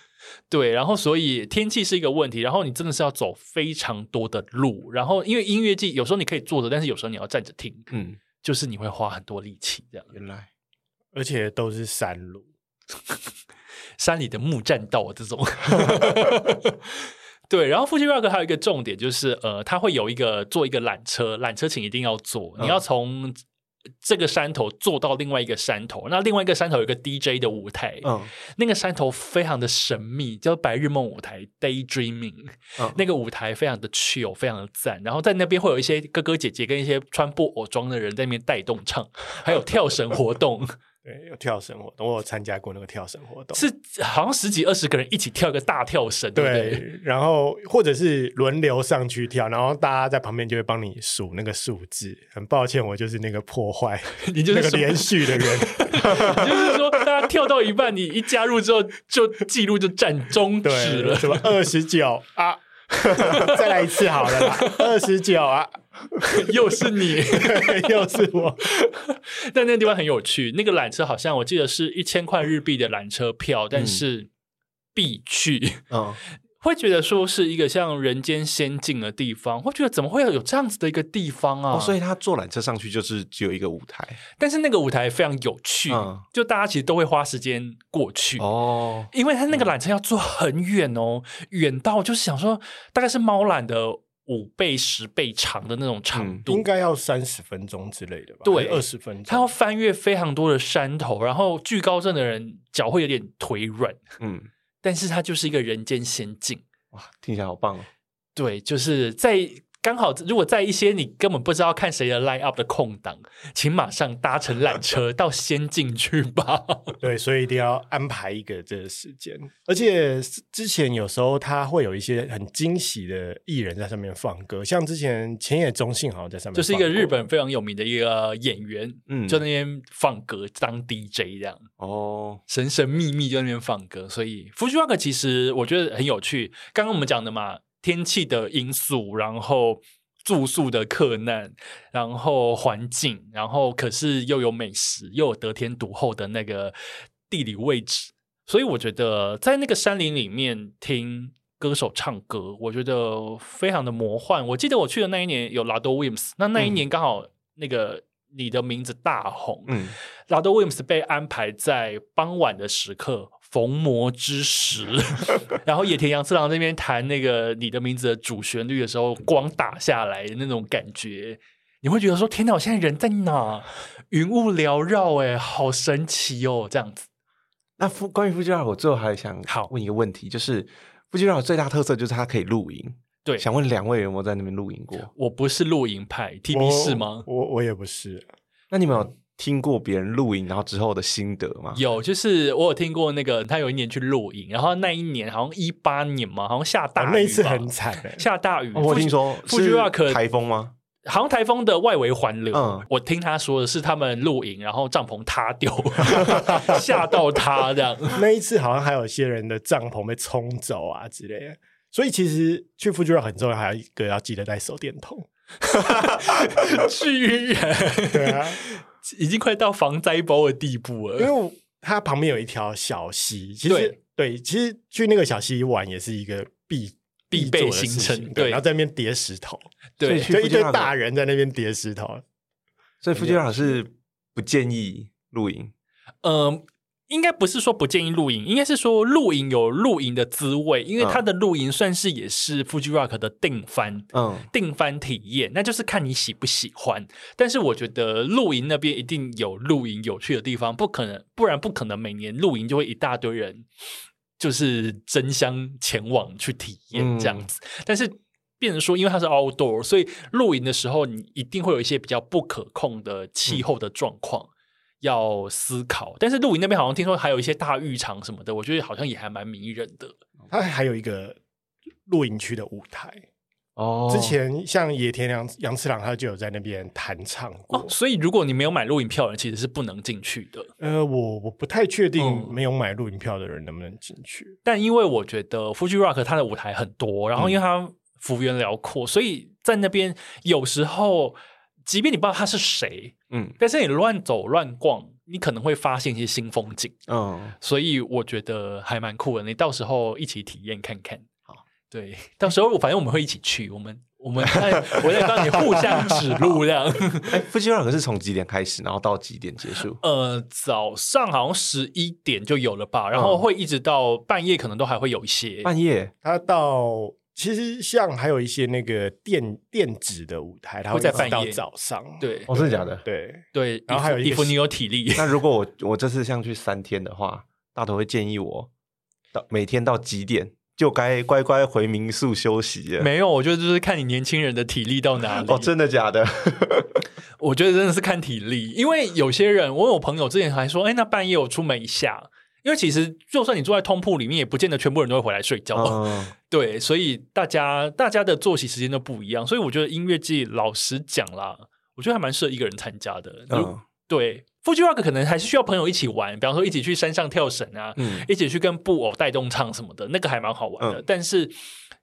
[0.48, 10.06] 对，然后所以天气是一个问题，然后你真的是要走非常多的路，然后因为音乐季有时候你可以坐着，但是有时候你要站着听，嗯，就是你会花很多力气这样。
[10.12, 10.48] 原来，
[11.12, 12.46] 而且都是山路，
[13.98, 15.38] 山里的木栈道这种。
[17.48, 23.34] 对，然后 Fuji Rock 还有一个重点就是，呃，它会有一个坐一个缆车，缆车请一定要坐，你要从。
[24.00, 28.22] 这个山头坐到另外一个山头，那另外一个山头有一个 DJ 的舞台，嗯，
[28.56, 32.48] 那个山头非常的神秘，叫白日梦舞台 （Daydreaming）。
[32.78, 35.00] 嗯，那个舞台非常的 chill，非常的赞。
[35.04, 39.08] 然后在那边会有一些哥哥姐姐跟一些穿布偶装的人在那边带动唱，
[39.44, 40.66] 还有跳绳活动。
[41.08, 52.14] 对，有跳绳活动，我有参加过那个跳绳活动，是好像十几二十个人一起跳一个大跳绳，对，对，对，然后或者是轮流上去跳，然后大家在旁边就会帮你数那个数字。
[52.30, 53.98] 很抱歉，我就是那个破坏，
[54.34, 55.58] 你就是那个连续的人，
[56.46, 60.68] 就是说大家跳到一半，你一加入之后就记录就占终止
[61.00, 62.54] 了，什么二十九啊，
[63.56, 65.66] 再来一次好了啦，二十九啊。
[66.52, 67.16] 又是你，
[67.88, 68.56] 又是我。
[69.54, 74.30] 但那个地方很有趣，那个缆车好像我记得是一千块日币的缆车票，但是
[74.94, 75.74] 必去。
[75.90, 76.14] 嗯，
[76.60, 81.76] 会觉得说是一个像人间仙境的地方，会觉得怎么会有这样子的一个地方啊？
[81.76, 84.06] 哦，所以他坐缆车上去就是只有一个舞台，
[84.38, 92.60] 但是那个舞台非常有趣，嗯，就大家其实都会花时间过去哦，因为他那个缆车要坐很远哦，远到就是想说
[92.92, 93.76] 大概是猫缆的。
[94.28, 98.40] 五倍、十倍长的那种长度，嗯、应该要三十分钟之类的吧？
[98.44, 99.24] 对，二十分钟。
[99.24, 103.94] 他要翻越非常多的山头，然后惧高症的人脚会有点腿软。
[104.20, 104.40] 嗯，
[104.80, 106.62] 但是他就是一个人间仙境。
[106.90, 107.84] 哇，听起来好棒哦！
[108.34, 109.50] 对，就是在。
[109.88, 113.18] 刚好如果在一些你根本不知道看谁的 line up 的空档，
[113.54, 116.62] 请马上搭乘缆车 到先进去吧。
[117.00, 119.34] 对，所以一定要安排一个这个时间。
[119.64, 120.20] 而且
[120.52, 131.58] 之前有时候他会有一些很惊喜的艺人在上面放歌，像之前前野忠信好像在上面，就是一个日本非常有名的一个演员，嗯就那边放歌当 DJ 这样。
[131.78, 136.52] 哦，神神秘秘就在那边放歌，所以 Fuji Rock 其实我觉得很有趣。
[136.74, 137.56] 刚刚我们讲的嘛，
[137.88, 139.80] 天气的因素，然后
[140.22, 141.54] 住宿的客难，
[141.90, 146.74] 然后环境，然后可是又有美食，又有得天独厚的那个
[147.30, 148.12] 地理位置，
[148.44, 154.46] 所以我觉得在那个山林里面听歌手唱歌，我觉得非常的魔幻。
[154.48, 157.24] 我记得我去的那一年有 Lado Williams，那那一年刚好
[157.54, 158.04] 那个。
[158.36, 159.88] 你的名字大红，嗯，
[160.26, 164.86] 拉多威廉姆斯被安排在傍晚的时刻逢魔之时，
[165.64, 171.38] 然后野田洋次郎那边弹那个你的名字的主旋律的时候，光打下来的那种感觉，
[171.80, 173.62] 你会觉得说：天哪，我现在人在哪？
[174.10, 177.06] 云雾缭绕，哎，好神奇哦，这样子。
[177.78, 180.66] 那富关于 Fuji Rock，我最后还想好问一个问题，就是
[181.10, 182.94] Fuji Rock 最大特色就是它可以露营。
[183.22, 184.98] 对，想问两位有没有在那边露营过？
[185.14, 187.22] 我不是露营派，TB 是吗？
[187.26, 188.26] 我我也不是。
[188.70, 191.72] 那你们有听过别人露营然后之后的心得吗？
[191.76, 198.72] 有，就是我有听过那个他有一年去露营，然后那一年好像一八年嘛，好像下大雨，那一次很惨，下大雨。
[198.74, 200.72] 我听说 Fuji Rock 台风吗？
[201.04, 202.54] 好像台风的外围环流。
[202.54, 205.72] 嗯，我听他说的是他们露营，然后帐篷塌掉，
[206.78, 207.96] 吓到他这样。
[208.20, 211.56] 那一次好像还有一些人的帐篷被冲走啊之类的。
[211.90, 215.28] 所以其实去 Fuji 很重要，还有一个要记得带手电筒。
[216.90, 217.56] 巨人
[218.12, 218.46] 对啊，
[219.18, 221.20] 已经快到防灾包的地步了。
[221.20, 226.92] 因为它旁边有一条小溪，其实对，对，其实去那个小溪玩也是一个必
[227.28, 228.24] 必备行程。
[228.32, 229.58] 对，对，然后在那边叠石头，
[229.96, 232.22] 对，就一堆大人在那边叠石头。
[233.00, 233.94] 所以 Fuji Rock 是
[234.34, 235.72] 不建议露营。
[236.22, 236.64] 嗯。
[237.08, 247.06] 应该不是说不建议露营，应该是说露营有露营的滋味，因为它的露营算是也是 Fuji Rock 的定番，嗯，定番体验，那就是看你喜不喜欢。
[247.34, 253.64] 但是我觉得露营那边一定有露营有趣的地方，不可能，不然不可能每年露营就会一大堆人
[254.38, 257.58] 就是争相前往去体验这样子。
[257.62, 258.20] 嗯、但是
[258.58, 264.44] 变成说，因为它是 outdoor，所以露营的时候你一定会有一些比较不可控的气候的状况。
[264.44, 264.57] 嗯
[265.00, 270.08] 要思考，但是露营那边好像听说还有一些大浴场什么的，我觉得好像也还蛮迷人的。
[270.50, 271.36] 它还有一个
[272.06, 273.12] 露营区的舞台
[273.74, 277.78] 哦，之前像野田洋杨次郎他就有在那边弹唱过。
[277.78, 280.66] 哦，所以如果你没有买露营票的人，其实是不能进去的。
[280.78, 287.88] 呃，我我不太确定没有买露营票的人能不能进去，嗯，但因为我觉得 Fuji Rock 它的舞台很多，然后因为它
[288.18, 291.36] 幅员辽阔，所以在那边有时候。
[291.88, 299.44] 即便你不知道他是谁，嗯，但是你乱走乱逛，你可能会发现一些新风景，嗯，所以我觉得还蛮酷的。
[299.44, 301.54] 你到时候一起体验看看，好，
[301.88, 304.44] 对，到时候反正我们会一起去，我们我们
[305.02, 306.84] 我在帮你互相指路这样。
[307.32, 309.96] 哎，Fuji Rock 是从几点开始，然后到几点结束？
[310.04, 315.62] 呃，早上好像十一点就有了吧，然后会一直到半夜，可能都还会有一些。
[315.62, 317.14] 半夜，他到。
[317.38, 322.04] 其实像还有一些那个电电子的舞台，它会在半夜到早上。
[322.20, 322.96] 对，哦，真的假的？
[323.04, 323.84] 对对。
[323.86, 325.14] 然后还有衣服，你有体力。
[325.16, 328.70] 那如果我我这次像去三天的话，大头会建议我
[329.32, 332.98] 到每天到几点就该乖乖回民宿休息。
[333.04, 335.46] 没有，我觉得就是看你年轻人的体力到哪里。
[335.48, 336.26] 哦，真的假的？
[337.38, 342.30] 我觉得真的是看体力，因为有些人，我有朋友之前还说，哎，那半夜我出门一下。
[342.68, 345.74] 因为其实，就算你住在通铺里面，也不见得全部人都会回来睡觉。
[346.04, 349.46] 嗯、 对，所以大家大家的作息时间都不一样。
[349.46, 351.56] 所以我觉得音乐季，老实讲啦，
[351.96, 353.46] 我觉得还蛮适合一个人参加的。
[353.48, 361.00] 嗯、对，Fuji Rock 可能还是需要朋友一起玩，比方说一起去山上跳绳啊，嗯、一起去跟布偶带动唱什么的，那个还蛮好玩的。
[361.00, 361.50] 嗯、但是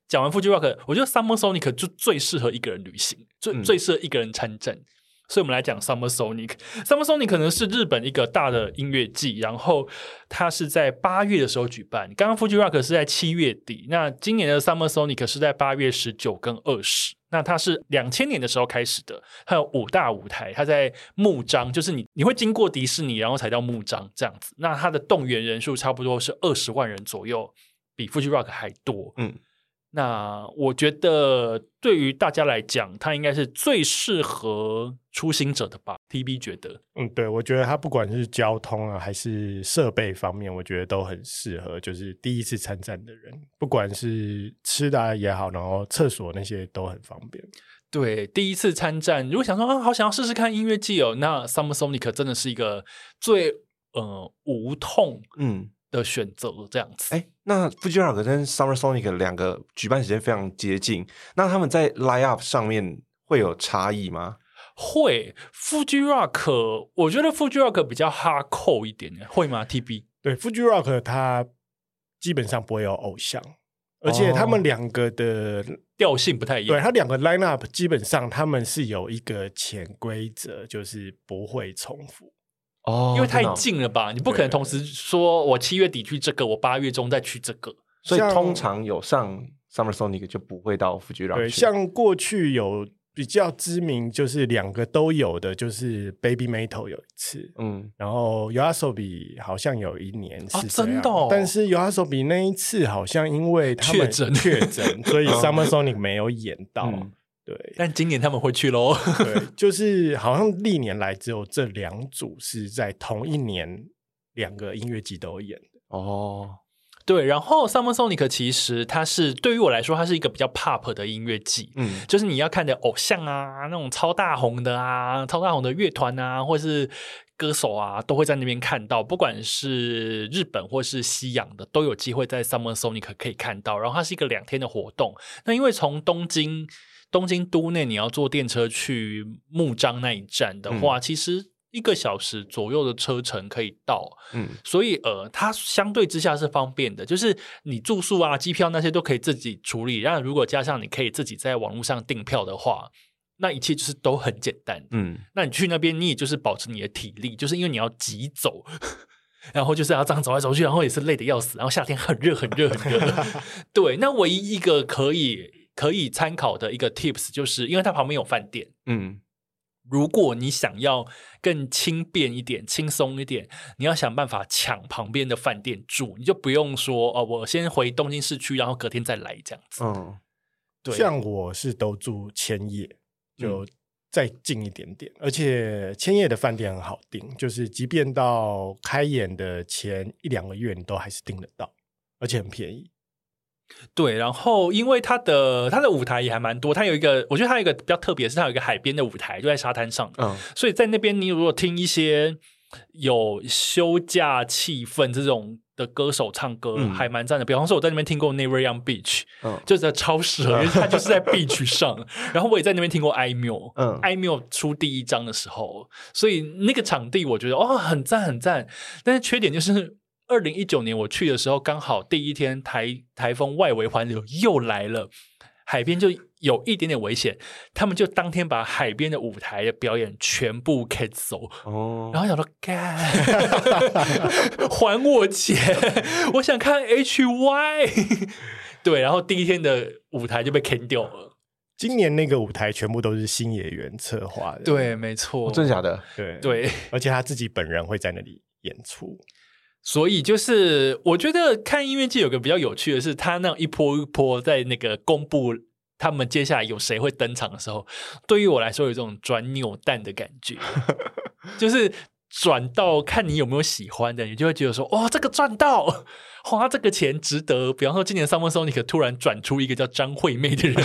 [0.08, 4.80] 讲完 Fuji Rock，我觉得 Summer Sonic 就最适合一个人旅行，最、嗯、最适合一个人参战。
[5.28, 6.52] 所以，我们来讲 Summer Sonic。
[6.84, 9.88] Summer Sonic 可能是日本一个大的音乐季，然后
[10.30, 12.12] 它是在八月的时候举办。
[12.16, 17.16] 刚刚 Fuji Rock 是在七月底，那今年的 Summer Sonic 是在八月十九跟二十。
[17.32, 24.54] 那它是两千年的时候开始的，它有五大舞台，它在木张，就是你你会经过迪士尼，然后才到木张这样子。
[24.58, 27.54] 那它的动员人数差不多是二十万人左右，
[27.96, 29.14] 比 Fuji Rock 还多。
[29.18, 29.34] 嗯。
[29.96, 47.42] 那我觉得对于大家来讲，它应该是最适合初心者的吧？TB 觉得，嗯，对，我觉得它不管是交通啊，还是设备方面，我觉得都很适合，就是第一次参战的人，不管是吃的也好，然后厕所那些都很方便。
[47.90, 52.84] 对，第一次参战，如果想说啊，好想要试试看音乐季哦，那 Summer Sonic 真的是一个
[53.22, 53.50] 最
[53.94, 57.16] 呃无痛嗯的选择，这样子。
[57.16, 64.38] 哎，那 Fuji Rock 跟 Summer Sonic 两个举办时间非常接近，那他们在 Line Up 上面会有差异吗？
[64.76, 71.46] 会，Fuji Rock 我觉得 Fuji Rock 比较 hardcore 一点，会吗？TB 对，Fuji Rock 它
[72.20, 73.42] 基本上不会有偶像。
[74.02, 75.66] 而且他们两个的
[75.98, 76.78] 调性不太一样。
[76.78, 82.32] 对，他两个 line up 基本上他们是有一个潜规则，就是不会重复
[82.86, 84.12] 哦，因为太近了吧？
[84.12, 87.74] 你不可能同时说我七月底去这个，我八月中再去这个，
[88.04, 89.42] 所以通常有上
[89.74, 91.36] Summer Sonic 就不会到 Fuji Rock。
[91.36, 92.88] 对，像过去有。
[93.16, 104.34] 比较知名就是两个都有的，就是 Baby Metal 有一次，嗯，然后 YOASOBI 好像有一年是、啊、真的、哦，但是 YOASOBI 那一次好像因为他们确诊。
[104.34, 107.10] 确诊，所以 Summer Sonic 没有演到，嗯、
[107.46, 107.74] 对。
[107.78, 113.86] 但今年他们会去喽，对，就是好像历年来只有这两组是在同一年
[114.34, 116.50] 两个音乐季都演的哦。
[117.06, 126.90] 对，然后 Summer Sonic 其实它是对于我来说，它是一个比较 pop 的音乐季，嗯，就是你要看的偶像啊，那种超大红的啊，超大红的乐团啊，或是
[127.38, 133.78] 歌手啊，都会在那边看到，不管是日本或是西洋的，都有机会在 Summer Sonic 可以看到。
[133.78, 135.14] 然后它是一个两天的活动，
[135.46, 136.68] 那因为从东京
[137.12, 141.52] 东京都内你要坐电车去木张那一站的话，嗯、其实。
[141.76, 150.00] 一个小时左右的车程可以到，嗯，所以呃，它相对之下是方便的，就是你住宿啊、机票那些都可以自己处理。
[150.00, 152.90] 然后如果加上你可以自己在网络上订票的话，
[153.38, 155.18] 那一切就是都很简单，嗯。
[155.36, 158.64] 那你去那边，你也就是保持你的体力，就是因为你要急走，
[159.54, 161.58] 然后就是要这样走来走去，然后也是累得要死。
[161.58, 163.14] 然后夏天很热，很热，很热。
[163.74, 169.20] 对，那唯一一个可以可以参考的一个 tips，就是因为它旁边有饭店，嗯。
[169.90, 171.06] 如果你想要
[171.42, 179.84] 更轻便一点、轻松一点，你要想办法抢旁边的饭店住，你就不用说哦，我先回东京市区，然后隔天再来这样子。
[179.84, 180.18] 嗯，
[180.82, 182.90] 对，像我是都住千叶，
[183.38, 183.66] 就
[184.10, 191.74] 再近一点点，嗯、而且千叶的饭店很好订，就是即便到开演的前一两个月，你都还是订得到，
[192.20, 192.90] 而且很便宜。
[193.94, 200.12] 对，然后因为他的他的舞台也还蛮多，它有一个，我觉得它有一个比较特别，是它有一个海边的舞台，就在沙滩上。
[200.18, 202.38] 嗯，所以在那边，你如果听一些
[202.94, 207.46] 有休假气氛这种的歌手唱歌，嗯、还蛮赞的。
[207.46, 212.06] 比方说，我在那边听过 Never Young Beach，嗯，就在超适合，因为它就是在 beach 上。
[212.34, 218.68] 然后我也在那边听过 Aimyon，嗯，Aimyon 出第一张的时候，所以那个场地我觉得哦很赞很赞，
[219.04, 219.98] 但是缺点就是。
[220.28, 225.10] 二零一九年我去的时候，刚好第一天台台风外围环流又来了，
[225.66, 226.10] 海边就
[226.40, 227.38] 有一点点危险。
[227.74, 232.98] 他们就当天把海边的舞台的表演全部 cancel 哦，然后想说干，
[234.70, 235.58] 还我钱，
[236.36, 238.30] 我想看 HY。
[238.84, 241.38] 对，然后第一天的舞台就被 cancel 掉了。
[241.78, 246.02] 今年那个舞台全部都是新野源策划的，对，没错，哦，真的假的？
[246.16, 249.20] 对对，而且他自己本人会在那里演出。
[249.88, 255.54] 所以就是，我觉得看音乐季有个比较有趣的是，他那一波一波在那个公布
[256.00, 257.86] 他们接下来有谁会登场的时候，
[258.28, 260.58] 对于我来说有一种转扭蛋的感觉，
[261.60, 261.94] 就是
[262.32, 266.06] 转到看你有没有喜欢的，你就会觉得说，哇，这个赚到，
[266.44, 267.72] 花这个钱值得。
[267.72, 270.76] 比方说，今年 Summer Sonic 突然转出一个叫张惠妹的人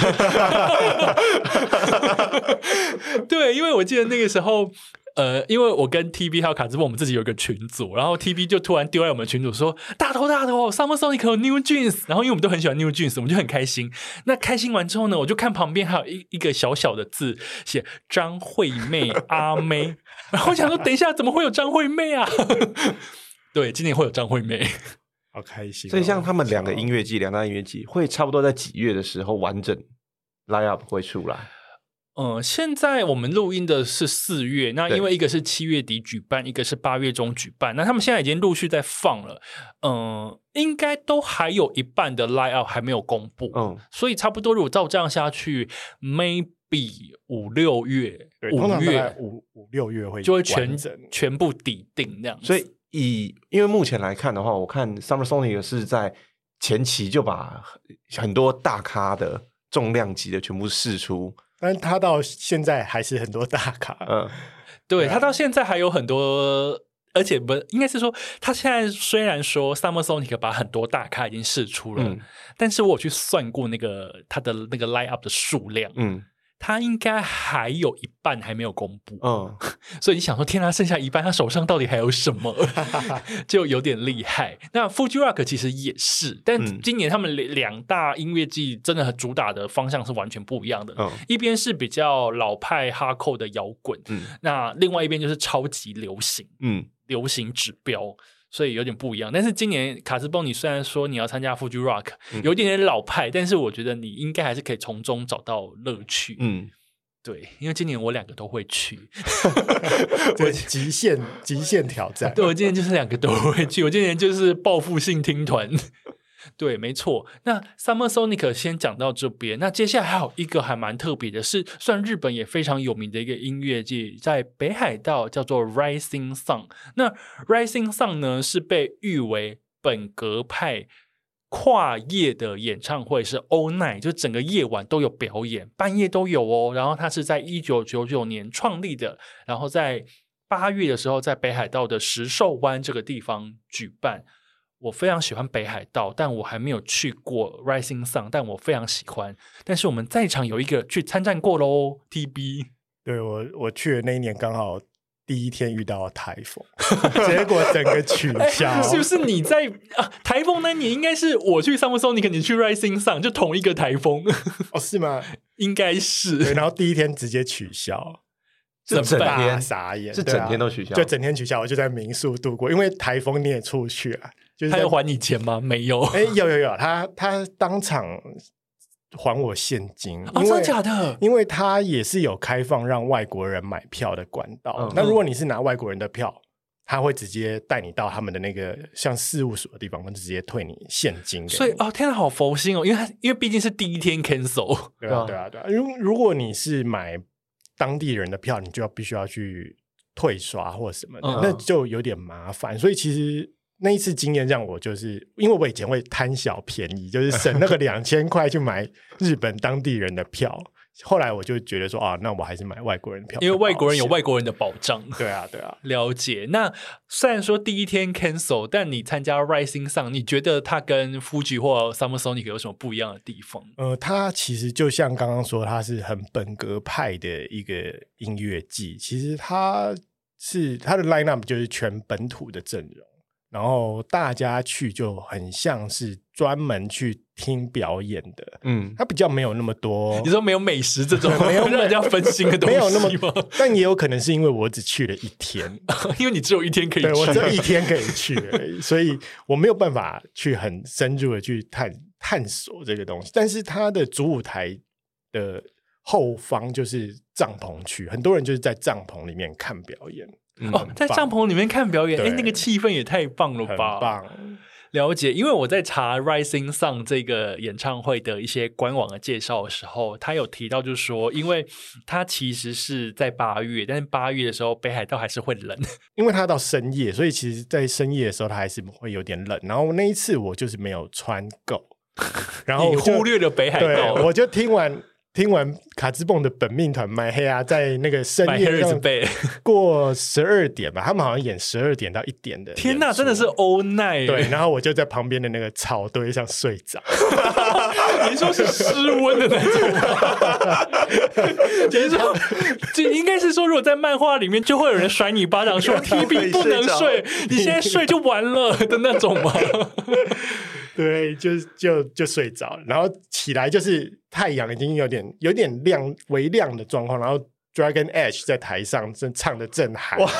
[3.26, 4.70] 对，因为我记得那个时候。
[5.16, 13.90] 呃，因为我跟 TB 还有卡兹布，我们自己有一个群组，然后 TB 就突然丢在我们群组说：“大头大头，Summer Sonic 有 New Jeans。”然后因为我们都很喜欢 New Jeans，我们就很开心。
[14.24, 19.96] 那开心完之后呢，我就看旁边还有一一个小小的字写张惠妹阿妹，
[20.30, 22.28] 然后我想说等一下怎么会有张惠妹啊？
[23.52, 24.66] 对，今年会有张惠妹，
[25.32, 25.92] 好开心哦。
[25.92, 29.76] 所以像他们两个音乐季，两大音乐季会差不多在几月的时候完整
[30.46, 31.36] line up 会出来？
[32.20, 39.40] 嗯，现在我们录音的是四月，那因为一个是七月底举办，一个是八月中举办，那他们现在已经陆续在放了，
[39.80, 45.70] 嗯，应该都还有一半的 line up 还没有公布，嗯，所以差不多如果照这样下去
[46.02, 50.92] ，maybe 五六月，五月五五六月会就会全整。
[51.10, 52.46] 全部抵定那样子。
[52.46, 56.14] 所以以因为目前来看的话，我看 Summer Sonic 是在
[56.60, 57.62] 前期就把
[58.18, 63.96] 很多大咖的重量级的全部试出，但他到现在还是很多大咖。
[64.08, 64.28] 嗯，
[64.88, 66.80] 对，他到现在还有很多。
[67.12, 72.20] 而且不应该是说，他现在虽然说 Summer Sonic 把很多大咖已经试出了，嗯、
[72.56, 76.22] 但是我有去算过那个他的那个 line up 的数量，嗯，
[76.60, 79.56] 他应该还有一半还没有公布，嗯，
[80.00, 82.54] 所以你想说，天啊，剩下一半，他手上到底还有什么？
[83.48, 84.58] 就有点厉害。
[84.74, 96.84] 那 Fuji Rock 其实也是，但今年他们两大音乐季真的很主打的方向是完全不一样的，嗯，一边是比较老派 Hardcore 的摇滚，嗯，那另外一边就是超级流行，嗯。
[97.06, 98.14] 流行指标，
[98.50, 99.30] 所以有点不一样。
[99.32, 102.08] 但是今年卡斯邦，你虽然说你要参加 Fuji Rock，
[102.42, 106.36] 有一点点老派，嗯、但是我觉得你应该还是可以从中找到乐趣。
[106.40, 106.68] 嗯，
[107.22, 109.08] 对，因为今年我两个都会去，
[110.40, 112.32] 我极限极限挑战。
[112.34, 115.70] 对，我今年就是两个都会去，我今年就是报复性听团。
[116.56, 117.26] 对，没错。
[117.44, 126.68] 那 Summer Sonic 先讲到这边，那接下来还有一个还蛮特别的是，算日本也非常有名的一个音乐季，在北海道叫做 Rising Sun。
[126.96, 127.14] 那
[127.46, 130.86] Rising Sun 呢，是被誉为本格派
[131.48, 136.72] 跨夜的演唱会，是 All Night，就整个夜晚都有表演，半夜都有哦。
[136.74, 140.04] 然后它是在一九九九年创立的，然后在
[140.48, 144.24] 八月的时候，在北海道的石兽湾这个地方举办。
[144.80, 149.36] 我非常喜欢北海道，但我还没有去过 Rising Sun，但我非常喜欢。
[149.64, 152.66] 但是我们在场有一个去参战过喽，TB。
[153.04, 154.80] 对，我我去的那一年刚好
[155.26, 156.64] 第一天遇到了台风，
[157.26, 158.70] 结果整个取 消。
[158.70, 159.66] 欸、是不是你在
[159.96, 160.10] 啊？
[160.24, 164.24] 台风那年应该是我去 Summer Sonic，你肯定去 Rising Sun，就同一个台风
[164.72, 164.80] 哦？
[164.80, 165.22] 是吗？
[165.56, 166.38] 应该是。
[166.54, 168.22] 然后第一天直接取消，
[168.86, 171.60] 整天傻眼，是整天都取消，就整天取消。
[171.60, 174.30] 我就在民宿度过，因为台风你也出不去啊。
[174.60, 175.58] 就是、他要还你钱吗？
[175.58, 176.02] 没有。
[176.02, 178.04] 哎、欸，有有有，他他当场
[179.16, 180.22] 还我现金。
[180.26, 181.16] 啊、哦，真的假的？
[181.18, 184.76] 因为他也是有开放让外国人买票的管道。
[184.78, 186.42] 嗯、那如果你是拿外国人的票，
[186.84, 191.48] 他会直接带你到他们的那个像事务所的地方，他直接退你现金。
[191.48, 192.84] 所以哦，天哪，好佛心哦！
[192.84, 194.90] 因为他因为毕竟是第一天 cancel。
[195.00, 195.66] 对啊，对啊，对啊。
[195.68, 197.18] 如如果你是买
[197.78, 199.78] 当地人的票，你就要必须要去
[200.14, 202.78] 退刷或什么的，嗯、那就有点麻烦。
[202.78, 203.54] 所以其实。
[203.80, 208.88] 那一次经验让我就是，因为我以前会贪小便宜，就是 省那个两千块去买
[209.18, 210.58] 日本当地人的票。
[211.02, 215.02] 后来我就觉得说啊，那我还是买外国人票，因为外国人有外国人的保障。
[215.16, 216.46] 对啊，对啊，了解。
[216.50, 216.70] 那
[217.08, 223.62] 虽然说第一天 cancel，但你参加 Rising Sun，你觉得它跟 Fuji 或 Summer Sonic 有什么不一样的地方？
[223.78, 227.74] 呃，它其实就像刚刚说，它是很本格派的一个
[228.18, 228.98] 音乐季。
[228.98, 229.94] 其实它
[230.38, 233.06] 是它的 lineup 就是全本土的阵容。
[233.50, 240.20] 然后大家去就很像是专门去听表演的，嗯，它比较没有那么多。
[240.20, 243.48] 你说没有美食这种， 没有让人家分心的东西，没有那么。
[243.58, 245.80] 但也有可能是因为我只去了一天，
[246.20, 253.30] 因为你只有一天可以去，对，我只有一天可以去而已，所以我没有办法去很深入的去探探索这个东西。
[253.34, 254.78] 但是它的主舞台
[255.32, 255.60] 的
[256.02, 260.28] 后方就是帐篷区，很多人就是在帐篷里面看表演。
[260.72, 263.98] 哦，在帐篷里面看表演，哎，那个气氛也太棒了吧！
[263.98, 264.24] 棒，
[264.92, 265.32] 了解。
[265.32, 271.66] 因为我在查 Rising Sun 这个演唱会的一些官网的介绍的时候，他有提到，就是说，因为
[272.06, 275.78] 他其实是在八月，但是八月的时候北海道还是会冷，
[276.16, 279.58] 因为他到深夜，所以其实，在深夜的时候，他还是会有点冷。
[279.62, 281.86] 然后那一次我就是没有穿够，
[282.66, 285.02] 然后忽略了北海道，我就听完。
[285.32, 288.84] 听完卡兹蹦的本命团麦黑啊，在那个深夜
[289.62, 292.72] 过十二点吧，他们好像演十二点到一点的。
[292.74, 294.26] 天哪，真的是 all night！
[294.26, 297.00] 对，然后我就在旁边的那个草堆上睡着。
[298.28, 299.80] 你说是失温的那种？
[301.88, 302.34] 其实说，
[302.92, 309.52] 这应该是说，如果在漫画里面，就会有人甩你巴掌，说 TB 不能睡， 你现在睡就完了的那种吗？
[310.96, 317.38] 对，就就就睡着了，然后起来就是太阳已经有点有点亮微亮的状况，然后
[317.74, 320.30] Dragon Edge 在台上正唱的正嗨，哇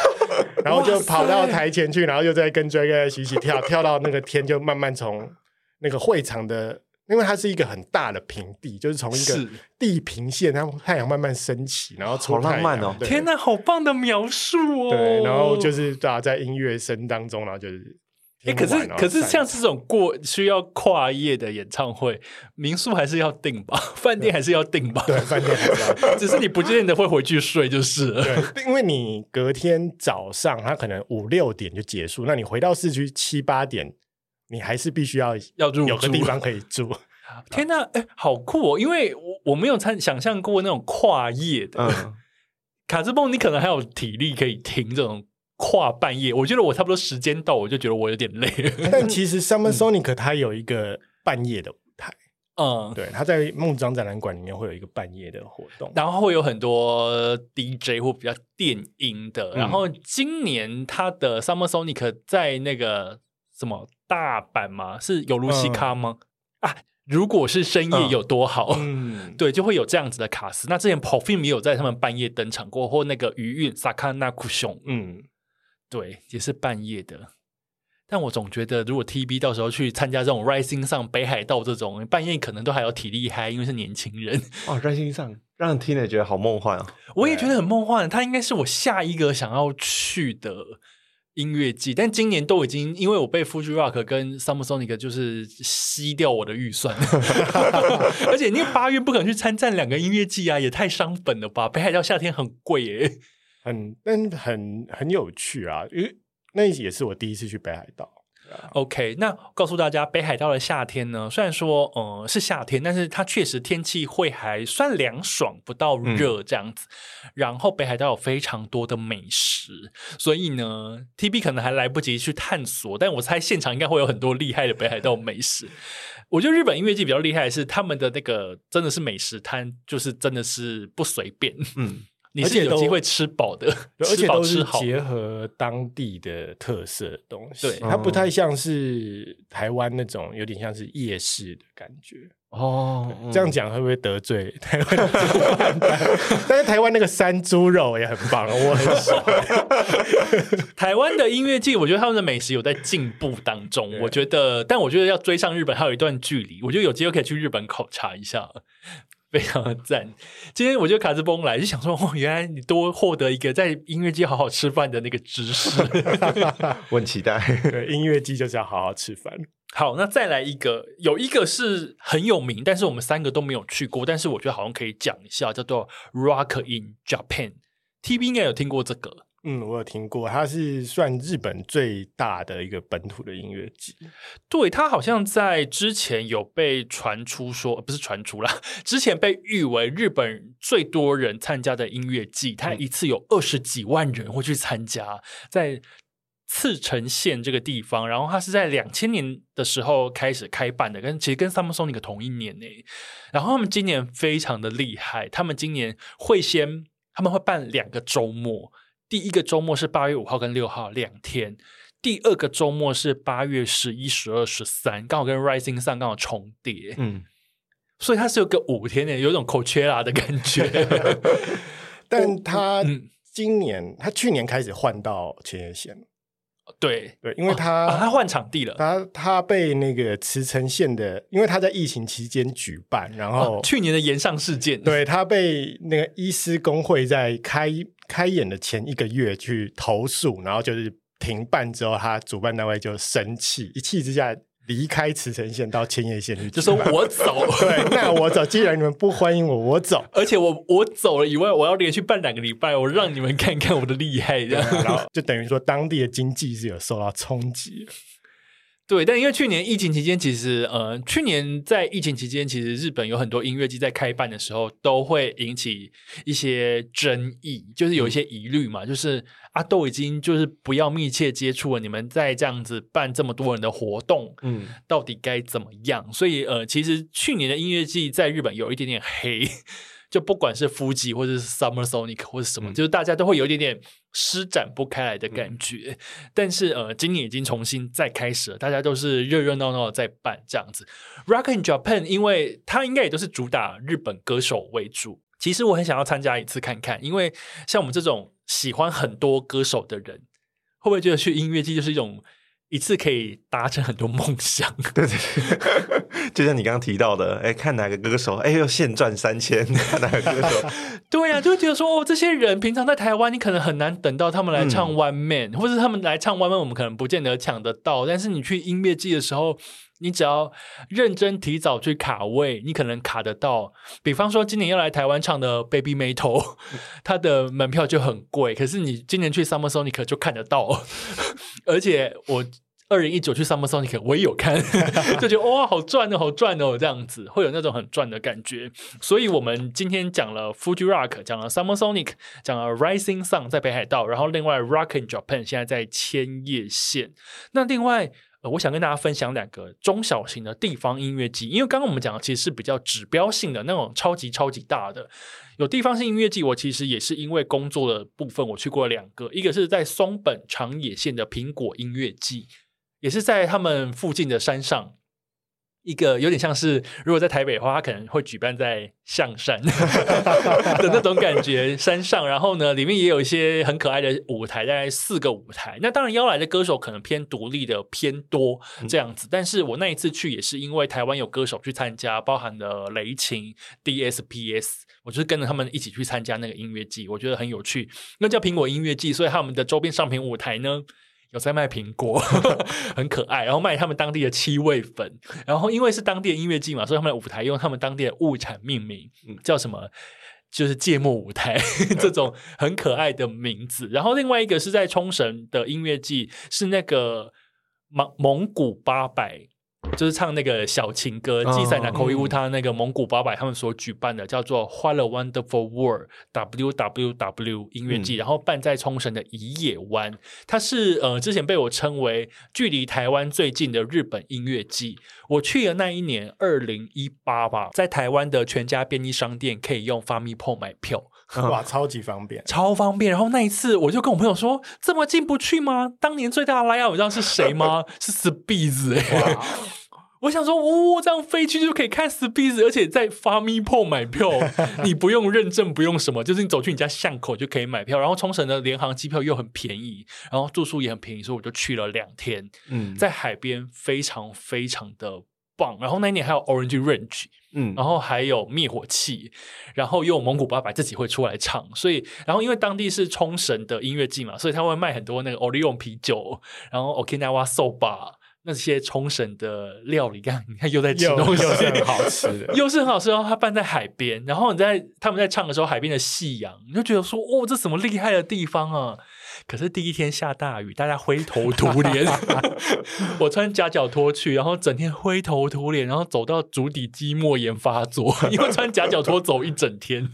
[0.65, 5.31] 然后就跑到台前去，然后又在跟 Dragon Edge 一起跳，跳到那个天就慢慢从
[5.79, 9.49] 那个会场的，因为它是一个很大的平地，就是从一个
[9.79, 12.97] 地平线，然后太阳慢慢升起，然后出太阳，好浪漫哦！
[12.99, 14.91] 对天哪，好棒的描述哦！
[14.91, 17.97] 对，然后就是大家在音乐声当中，然后就是。
[18.47, 22.19] 哎，可是可是像这种过需要跨夜的演唱会，
[22.55, 25.05] 民宿还是要订吧，饭店还是要订吧。
[25.07, 28.25] 对，饭店还是要， 只是你不见得会回去睡就是了。
[28.25, 33.93] 对，因为你隔天早上他可能五六点就结束，那你回到市区七八点，
[34.49, 36.91] 你还是必须要要住有个地方可以住。
[37.51, 38.79] 天哪，哎，好酷哦！
[38.81, 39.23] 因为我
[39.53, 42.15] 我没有参想象过那种跨夜的、嗯、
[42.89, 45.25] 卡兹蹦，你可能还有体力可以听这种
[45.61, 46.33] 跨半夜。
[46.33, 48.73] 我觉得我差不多时间到，我就觉得我有点累了。
[48.91, 52.11] 但其实 Summer Sonic 它有一个半夜的舞台，
[52.57, 59.53] 嗯，对，它在梦章展览馆里面会有一个半夜的活动，然后会有很多 DJ 或比较电音的。
[59.55, 63.21] 嗯、然后今年它的 Summer Sonic 在那个
[63.55, 64.99] 什么大阪吗？
[64.99, 66.17] 是有露西卡吗？
[66.61, 66.77] 嗯、啊。
[67.07, 70.69] 如果是深夜有多好，嗯， 对，就会有这样子的卡司。
[70.71, 70.97] 那之前
[71.43, 75.21] 也有在他们半夜登场过，或那个余韵 Sakanakushon，嗯，
[75.91, 77.33] 对，也是半夜的。
[78.09, 84.81] 但我总觉得，如果 TB 到时候去参加这种 Rising 上北海道这种半夜，可能都还有体力嗨，因为是年轻人哦。
[84.81, 86.87] Rising 上让人听了觉得好梦幻哦，
[87.17, 88.09] 我也觉得很梦幻。
[88.09, 90.55] 它应该是我下一个想要去的。
[91.35, 96.95] 音乐季，但今年都已经因为我被 Fuji Rock 跟 Summer Sonic 就是吸掉我的预算，
[98.27, 101.69] 而且你八月不可能去参战两个音乐季啊，也太伤本了吧！
[101.69, 103.13] 北海道夏天很贵耶，
[103.63, 106.17] 很但很很有趣啊，因为
[106.55, 108.11] 那也是我第一次去北海道。
[108.73, 116.89] OK，那告诉大家，北海道的夏天呢，虽然说呃是夏天，但是它确实天气会还算凉爽，不到热这样子。
[116.89, 125.69] 嗯、然后北海道有非常多的美食，所以呢，TB 可能还来不及去探索，但我猜现场应该会有很多厉害的北海道美食。
[126.31, 132.01] 我觉得日本音乐季比较厉害的是他们的那个真的是美食摊，就是真的是不随便，嗯。
[132.33, 133.67] 你是有机会吃饱的
[133.99, 137.69] 而且都是结合当地的特色的东西。
[137.69, 142.17] 对，它不太像是台湾那种有点像是夜市的感觉。
[142.51, 145.11] 哦，这样讲会不会得罪台湾？
[146.49, 150.75] 但是台湾那个山猪肉也很棒，我很喜欢。
[150.75, 153.97] 台湾的音乐季，我觉得他们的美食有在进步当中。
[154.01, 156.59] 我觉得，但我觉得要追上日本还有一段距离。
[156.63, 158.49] 我觉得有机会可以去日本考察一下。
[159.31, 160.13] 非常的赞！
[160.55, 165.83] 今天我就卡兹崩来，就想说，哦，原来你多获得一个在音乐季好好吃饭的那个知识，
[166.91, 167.39] 我很期待。
[167.71, 169.33] 对，音乐季就是要好好吃饭。
[169.73, 179.27] 好，那再来一个，有一个是很有名，但是我们三个都没有去过，但是我觉得好像可以讲一下，叫做 Rock in Japan，TB 应该有听过这个。
[179.43, 183.97] 嗯，我有听过，它是算日本最大的一个本土的音乐季。
[184.51, 195.81] 对，它好像在之前有被传出说，不是传出啦， 之前被誉为日本最多人参加的音乐季，它一次有二十几万人会去参加，在
[196.47, 198.07] 茨城县这个地方。
[198.07, 202.67] 然后它是在两千年的时候开始开办的，跟其实跟 Summer Sonic 同一年呢。
[203.33, 206.85] 然后他们今年非常的厉害，他们今年会先
[207.15, 208.71] 他们会办两个周末。
[209.11, 211.57] 第一个周末是八月五号跟六号两天，
[212.01, 217.25] 第二个周末是八月十一、十二、十三，刚好跟 Rising Sun 刚好重叠，嗯，
[217.99, 220.71] 所以它是有个五天的，有种 Coachella 的感觉。
[222.09, 222.85] 但他
[223.33, 225.97] 今年、嗯、他去年开始换到千叶县，
[226.81, 237.73] 对对，因为他、哦啊、他换场地了，他他被那个茨城县的，因为他在疫情期间举办，然后、哦、去年的延上事件，对他被那个医师工会在开。
[238.11, 244.35] 开演的前一个月去投诉，然后就是停办之后，他主办单位就生气，一气之下
[244.71, 248.47] 离开茨城县到千叶县去，就说我走， 对，那我走。
[248.47, 250.05] 既然你们不欢迎我，我走。
[250.13, 257.85] 而且我我走了以外，我要连续办两个礼拜，我让你们看看我的厉害，这样，然后就等于说当地的经济是有受到冲击。
[258.91, 265.93] 对，但因为去年疫情期间，其实呃，去年在疫情期间，其实日本有很多音乐季在开办的时候都会引起
[266.25, 276.13] 一些争议，就是有一些疑虑嘛，嗯、就是啊，都已经就是不要密切接触了，你们再这样子办这么多人的活动，嗯，到底该怎么样？
[276.13, 279.49] 所以呃，其实去年的音乐季在日本有一点点黑。
[280.11, 283.81] 就不管是 Fuji 或者是 Summer Sonic 或者什么，嗯、就是大家都会有一点点
[284.13, 285.93] 施展不开来的感觉。
[285.93, 285.99] 嗯、
[286.35, 290.87] 但是呃，今年已经重新再开始了，大家都是热热闹闹的在办这样子。
[291.27, 295.23] Rock in Japan，因为它应该也都是主打日本歌手为主。
[295.39, 297.33] 其实我很想要参加一次看看，因为
[297.67, 300.23] 像我们这种喜欢很多歌手的人，
[300.79, 302.23] 会不会觉得去音乐季就是一种？
[302.71, 310.69] 一次可以达成很多梦想，对 对对， 就像你刚刚提到的，哎，看哪个歌手，哎，又现赚三千， 看哪个歌手，
[311.11, 319.59] 对呀、啊，就会觉得说，哦，这些人平常在台湾，你可能很难等到他们来唱 One Man，、嗯、或者他们来唱 One Man，我们可能不见得抢得到，但是你去音乐季的时候。
[320.01, 320.51] 你只要
[320.89, 323.73] 认真提早去卡位，你可能卡得到。
[324.03, 326.57] 比方说，今年要来台湾唱的 Baby Metal，
[327.05, 328.55] 它的门票就很贵。
[328.55, 330.83] 可是你今年去 Summer Sonic 就看得到，
[331.67, 332.45] 而且我
[332.89, 334.57] 二零一九去 Summer Sonic，我也有看，
[335.21, 338.73] 就觉得哇，好赚哦，好赚哦，这样子会有那种很赚的感觉。
[339.01, 347.13] 所以，我们今天讲了 Fuji Rock，讲了 Summer Sonic，讲了 Rising Sun 在北海道，然后另外 Rock in Japan 现在在千叶县。
[347.53, 348.11] 那另外，
[348.43, 355.09] 呃，我想跟大家分享两个中小型的地方音乐祭，因为刚刚我们讲的其实是比较指标性的那种超级超级大的
[355.59, 356.43] 有地方性音乐祭。
[356.43, 362.49] 我其实也是因为工作的部分，我去过两个，一个是在松本长野县的苹果音乐祭。
[363.01, 364.95] 也是在他们附近的山上，
[365.83, 372.29] 一个有点像是，如果在台北的话，他可能会举办在象山 的那种感觉，山上。
[372.29, 375.79] 然后呢，里面也有一些很可爱的舞台，大概四个舞台。
[375.81, 379.27] 那当然邀来的歌手可能偏独立的偏多这样子。
[379.31, 387.89] 但是我那一次去也是因为台湾有歌手去参加，包含了雷琴、DSPS，我就是跟着他们一起去参加那个音乐季，我觉得很有趣。
[388.19, 390.83] 那叫苹果音乐季，所以他们的周边商品舞台呢，
[391.33, 392.19] 有在卖苹果，
[392.97, 399.11] 很可爱，然后卖他们当地的七味粉，然后因为是当地的音乐季嘛，所以他们的舞台用他们当地的物产命名，
[399.45, 399.91] 叫什么？
[400.51, 401.57] 就是芥末舞台
[402.01, 403.89] 这种很可爱的名字。
[403.93, 407.33] 然后另外一个是在冲绳的音乐季，是那个
[407.89, 409.50] 蒙蒙古八百。
[409.97, 424.99] 就是唱那个小情歌，祭赛那口义乌他那个蒙古八百他们所举办的叫做 What a Wonderful World WWW 音乐季，嗯、然后办在冲绳的一野湾，它是呃之前被我称为距离台湾最近的日本音乐季。
[425.29, 431.05] 我去的那一年二零一八吧，在台湾的全家便利商店可以用 FamiPort 买票，
[431.37, 433.13] 哇，超级方便，超方便。
[433.13, 435.93] 然后那一次我就跟我朋友说，这么进不去吗？
[436.01, 437.85] 当年最大的 line-up 你知道是谁吗？
[438.01, 439.37] 是 Spies 哎。
[440.21, 444.31] 我想说，哦，这样飞去就可以看 Spies，而且在 FamiPort 买票，
[444.85, 447.99] 你不用认证，不用什么，就是你走去你家巷口就可以买票。
[447.99, 452.51] 然后冲绳的联航机票又很便宜，然后住宿也很便宜，所以我就去了两天。
[452.69, 455.23] 嗯，在海边非常非常的
[455.57, 455.79] 棒。
[455.81, 457.25] 然后那一年还有 Orange Range，
[457.55, 459.33] 嗯，然后还有灭火器，
[459.75, 461.67] 然后又有蒙古八百自己会出来唱。
[461.75, 468.20] 所以，然后因为当地是冲绳的音乐季嘛，所以他会卖很多那个 Orion 啤酒，然后 Okinawa Soba。
[468.43, 473.11] 那些冲绳的料理，看你看又在吃东西，又是很好吃的，又是很好吃。
[473.11, 478.97] 然后它办在海边，然后你在他们在唱的时候，海边的夕阳，你就觉得说，哦，这什么厉害的地方啊！
[479.47, 482.07] 可是第一天下大雨，大家灰头土脸。
[483.21, 490.11] 我穿夹脚拖去，然后整天灰头土脸，然后走到足底肌膜炎发作，因为穿夹脚拖走一整天。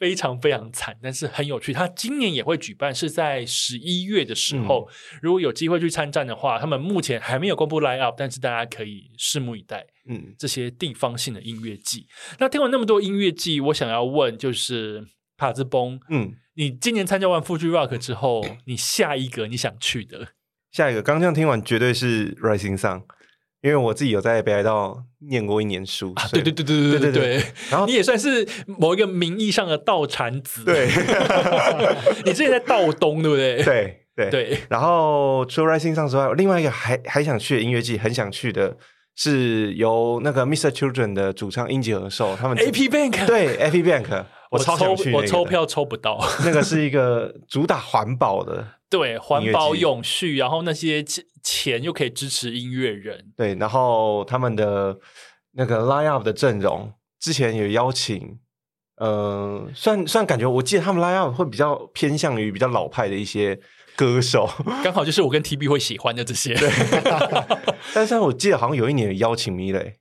[0.00, 1.74] 非常非常惨，但是很有趣。
[1.74, 4.88] 他今年也会举办，是在十一月的时候。
[4.90, 9.86] 嗯、如果有机会去参战的话，他们目前还没有公布 line up，但是大家可以拭目以待。
[10.08, 12.06] 嗯，这些地方性的音乐季。
[12.38, 15.06] 那听完那么多音乐季，我想要问，就是
[15.36, 20.28] 卡兹崩，嗯，你今年参加完 Fuji Rock 之后，你下一个你想去的？
[20.72, 23.02] 下一个，刚这样听完，绝对是 Rising Sun。
[23.62, 27.44] 因为我自己有在北海道念过一年书，啊、对对对对对对对，对。
[27.70, 30.64] 然后你也算是某一个名义上的道产子。
[30.64, 30.88] 对，
[32.24, 33.62] 你之前在道东，对不对？
[33.62, 34.58] 对对对。
[34.70, 38.74] 然后除了 Rising Sun 之外，另外一个还还想去的音乐季，很想去的
[39.14, 40.70] 是由那个 Mr.
[40.70, 46.20] Children 的主唱英吉和寿他们 AP Bank 对 AP Bank，我超想去，我抽票抽不到。
[46.44, 48.66] 那个是一个主打环保的。
[48.90, 51.04] 对，环保永续，然后那些
[51.44, 53.26] 钱又可以支持音乐人。
[53.36, 54.98] 对，然后他们的
[55.52, 58.40] 那个 line up 的阵容，之前有邀请，
[58.96, 63.60] 呃，算算感觉，我记得他们 line up 会比较偏向于比较老派的一些
[63.94, 64.50] 歌手，
[64.82, 66.52] 刚好就是我跟 TB 会喜欢的这些。
[66.56, 66.68] 对，
[67.94, 69.99] 但是我记得好像有一年有邀请米蕾。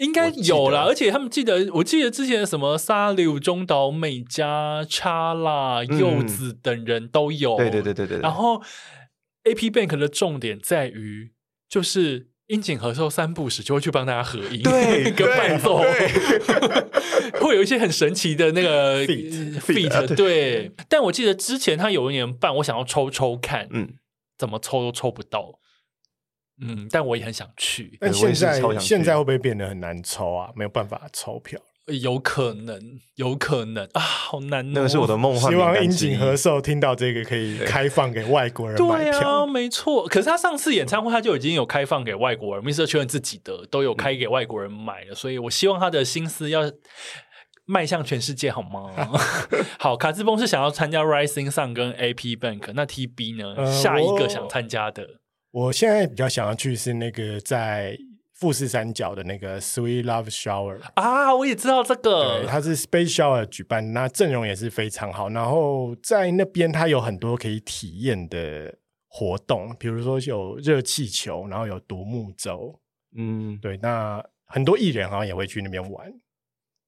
[0.00, 7.56] 应该有啦，而且他们记得，我记得之前什么沙柳、中岛美嘉、叉啦、柚子等人都有。
[7.56, 8.18] 对对对对对。
[8.18, 8.62] 然后
[9.44, 11.32] AP Bank 的重点在于，
[11.68, 15.82] 就是樱井和寿三不时就会去帮大家合音，对， 跟伴奏，
[17.40, 20.16] 会有一些很神奇的那个 feat feat。
[20.16, 23.94] 对，但我记得之前他有一年办，我想要抽抽看，嗯，
[24.38, 25.59] 怎么抽都抽不到。
[26.60, 27.96] 嗯，但我也很想去。
[28.00, 30.50] 但现在现在会不会变得很难抽啊？
[30.54, 31.58] 没有办法抽票？
[31.86, 34.72] 有可能，有可能啊，好难哦。
[34.74, 35.50] 那个是我的梦幻。
[35.50, 39.20] 希望樱井和寿听到这个可以开放给外国人买票。
[39.20, 40.06] 对啊，没错。
[40.06, 42.84] 可是他上次演唱会他就已经有开放给外国人，Mr.
[42.84, 46.70] Children 自己的都有开给外国人买了，嗯、所以我希望他的心思要
[47.66, 48.90] 迈向全世界，好吗？
[49.80, 53.54] 好，卡兹崩是想要参加 Rising Sun 跟 AP Bank，那 TB 呢？
[53.56, 55.19] 呃、下一个想参加的。
[55.52, 57.98] 我现在比较想要去是那个在
[58.34, 65.28] 富士山脚的那个 Sweet Love Shower 啊，我也知道这个，它是 Space Shower 举办，那阵容也是非常好。
[65.28, 68.78] 然后在那边，它有很多可以体验的
[69.08, 72.80] 活动，比如说有热气球，然后有独木舟，
[73.16, 76.12] 嗯，对，那很多艺人好像也会去那边玩，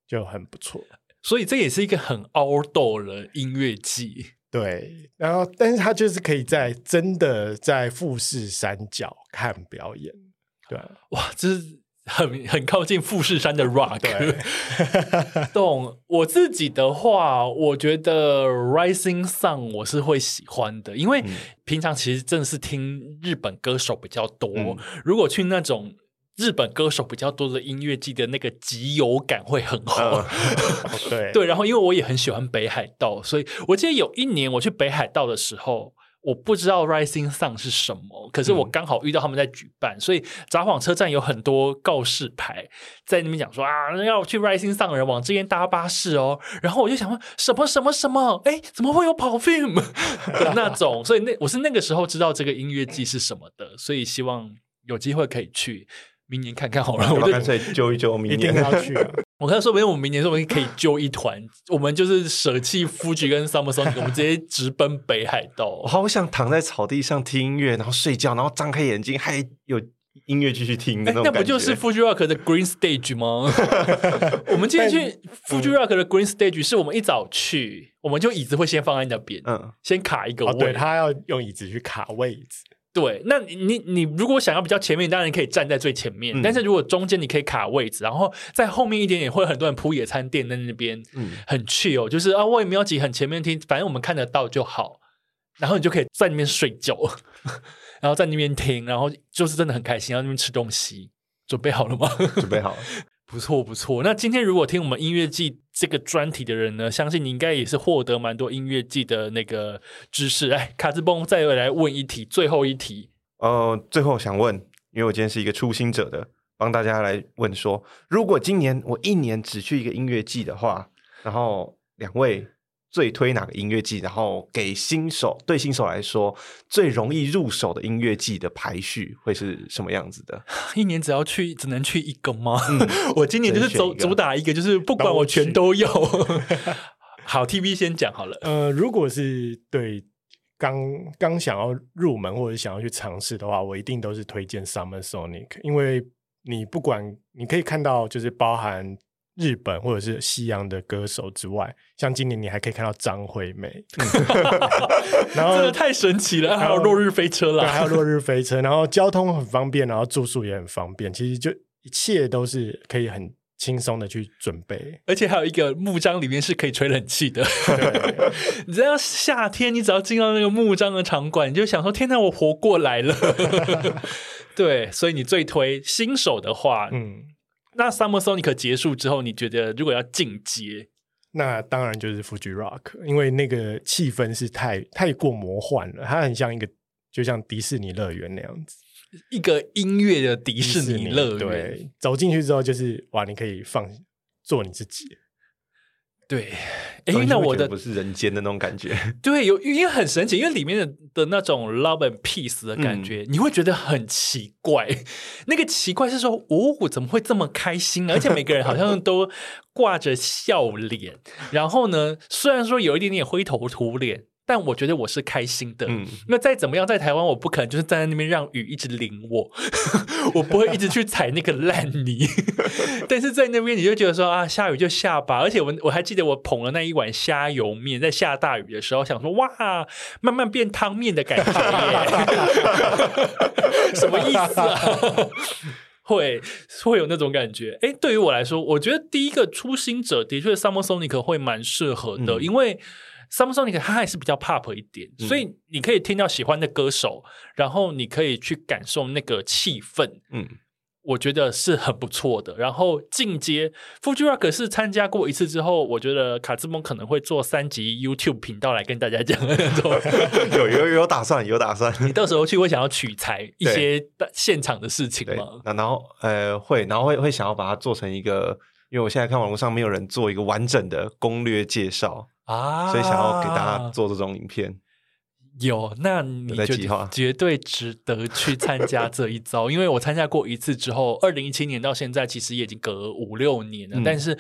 [0.06, 0.80] 就很不错。
[1.20, 4.32] 所以这也是一个很 outdoor 的音乐季。
[4.53, 10.12] 对，然后但是他就是可以在真的在富士山脚看表演，
[10.69, 10.79] 对，
[11.12, 13.99] 哇，这是很很靠近富士山的 rock。
[14.01, 15.99] 对，懂。
[16.07, 21.24] 我自己的话，我觉得 Rising Sun 我是会喜欢的，因为
[21.65, 25.95] 平常其实真的是听日本歌手比较多，嗯、如果去那种。
[26.37, 30.27] 日本歌手比较多的音乐季的那个集邮感会很好，呃、
[31.11, 31.47] 对对。
[31.47, 35.93] 然后因为我也很喜欢北海道，所以我记得有一年我去北海道的时候，
[36.23, 42.67] 我不知道 Rising Sun 是什么，可是我刚好遇到他们在举办，嗯、所以札幌车站有很多告示牌
[43.05, 46.41] 在那边讲说啊，要去 Rising Sun 的人往这边搭巴士哦。
[46.63, 48.41] 然后我就想问什么什么什么？
[48.47, 49.75] 哎，怎么会有 Perfume
[50.33, 51.05] 的那种？
[51.05, 54.49] 所以那我是那个时候知道这个音乐季是什么的，所以希望
[54.87, 55.87] 有机会可以去。
[56.33, 58.97] 明年看看好了，我干脆揪一揪，明年要去。
[59.39, 61.39] 我看说不定我们明年说不定可以揪一团，
[61.69, 65.81] 我们就是舍弃 Fuji 跟 Summer Sonic，我们直接直奔北海道。
[65.83, 69.79] 我好想躺在草地上听音乐，然后睡觉，然后张开眼睛还有
[70.25, 71.39] 音乐继续听的那种感觉。
[71.39, 73.53] 那不就是 Fuji Rock 的 Green Stage 吗？
[74.49, 82.65] 我们今天去 Fuji Rock 的 Green Stage，是我们一早去，我们就椅子会先放在那边，嗯，先卡一个位，对，他要用椅子去卡位置。
[82.93, 86.36] 对，那你你你如果想要比较前面，当然可以站在最前面。
[86.36, 95.01] 嗯、但是如果中间你可以卡位置，然后在后面一点点，会有很多人铺野餐垫在那边，嗯，很 chill，就是啊，我也没有挤很前面听，反正我们看得到就好。
[95.59, 96.97] 然后你就可以在那边睡觉，
[98.01, 101.10] 然后在那边听，然后就是真的很开心，然后那边吃东西。
[101.47, 102.09] 准备好了吗？
[102.36, 102.78] 准备好了。
[103.33, 109.81] 不错不错，那今天如果听我们音乐季这个专题的人呢，相信你应该也是获得蛮多音乐季的那个
[110.11, 110.51] 知识。
[110.51, 113.09] 哎，卡兹崩再来问一题，最后一题。
[113.39, 114.55] 呃，最后想问，
[114.91, 116.29] 因为我今天是一个初心者的，
[116.59, 120.91] 帮大家来问说，如果今年我一年只去一个音乐季的话，
[121.23, 122.47] 然后两位。
[122.93, 123.98] 最推哪个音乐季？
[124.01, 126.36] 然后给新手，对新手来说
[126.69, 130.44] 最容易入手的音乐季的排序会是什么样子的？
[130.77, 132.60] 一年只要去，只能去一个吗？
[132.69, 132.86] 嗯、
[133.16, 135.89] 我今年就是走主打一个，就是不管我全都要。
[137.24, 138.36] 好，TV 先讲好了。
[138.43, 140.05] 呃，如果是对
[140.59, 140.77] 刚
[141.19, 146.05] 刚想要入门或者想要去尝试的话，我一定都是推荐 Summer Sonic，因为
[146.43, 148.97] 你不管你可以看到，就是包含。
[149.37, 153.85] 日本或者是西洋的歌手之外，像今年你还可以看到张惠妹，
[155.35, 161.51] 然后真的太神奇了，还有落日飞车啦，还有落日飞车，然后交通很方便，然后住宿也很方便，其实就
[161.83, 167.43] 一切都是可以很轻松的去准备，而且还有一个木章里面是可以吹冷气的，
[168.67, 173.15] 你知道夏天你只要进到那个木章的场馆，你就想说天哪，我活过来了，
[174.55, 177.32] 对，所以你最推新手的话，嗯。
[177.74, 180.89] 那 Summer Sonic 结束之后，你觉得如果要进阶，
[181.32, 186.69] 那当然就是 Fuji Rock，因为那个气氛是太太过魔幻了，它很像一个，
[187.11, 188.77] 就像迪士尼乐园那样子，
[189.31, 191.39] 一个音乐的迪士尼乐园。
[191.39, 193.89] 对，走进去之后就是哇，你可以放
[194.43, 195.05] 做你自己。
[196.33, 196.49] 对，
[197.05, 198.97] 哎，那我的不是人间的那种感觉。
[199.21, 204.89] 对，有因为很神奇，因为里面的的那种 love and peace 的感觉，嗯、你会觉得很奇怪。
[205.45, 208.15] 那个奇怪是说，哦，怎么会这么开心呢？
[208.15, 209.31] 而且每个人好像 都
[209.75, 211.17] 挂着笑脸。
[211.51, 214.25] 然后呢，虽然说有一点点灰头土脸。
[214.44, 219.48] 但我觉得我是开心的，嗯，那再怎么样，在台湾我不可能就是站在那边让雨一直淋我，
[220.35, 222.27] 我不会一直去踩那个烂泥。
[223.09, 225.39] 但是在那边你就觉得说啊，下雨就下吧。
[225.39, 229.48] 而且我我还记得我捧了那一碗虾油面，在下大雨的时候，想说哇，
[230.20, 231.44] 慢慢变汤面的感觉，
[233.94, 234.81] 什么意思啊？
[236.02, 236.40] 会
[236.82, 237.78] 会有那种感觉。
[237.81, 242.81] 哎，对于我来说，我觉得第一个初心者的确 Summer Sonic 会蛮适合的，嗯、因为。
[243.33, 247.25] Summer Sonic 它还是比较 pop 一点，嗯、所以你可以听到喜欢的歌手，
[247.57, 250.47] 然后你可以去感受那个气氛，嗯，
[251.03, 252.55] 我觉得是很不错的。
[252.59, 253.73] 然后进阶
[254.03, 259.91] Fuji Rock 是参加过一次之后，我觉得卡兹蒙可能会做三集 YouTube 频道来跟大家讲那种，
[260.55, 261.91] 有有有打算，有打算。
[262.07, 264.05] 你到时候去会想要取材一些
[264.35, 265.63] 现场的事情吗？
[265.65, 268.59] 那然后呃会，然后会会想要把它做成一个，
[268.91, 272.29] 因为我现在看网络上没有人做一个完整的攻略介绍。
[272.44, 274.78] 啊，所以想要给大家做这种影片，
[275.60, 276.74] 有，那你就
[277.10, 284.36] 绝对值得去参加这一招， 因为我参加过一次之后，二零一七年到现在其实也已经隔五六年了，嗯、但是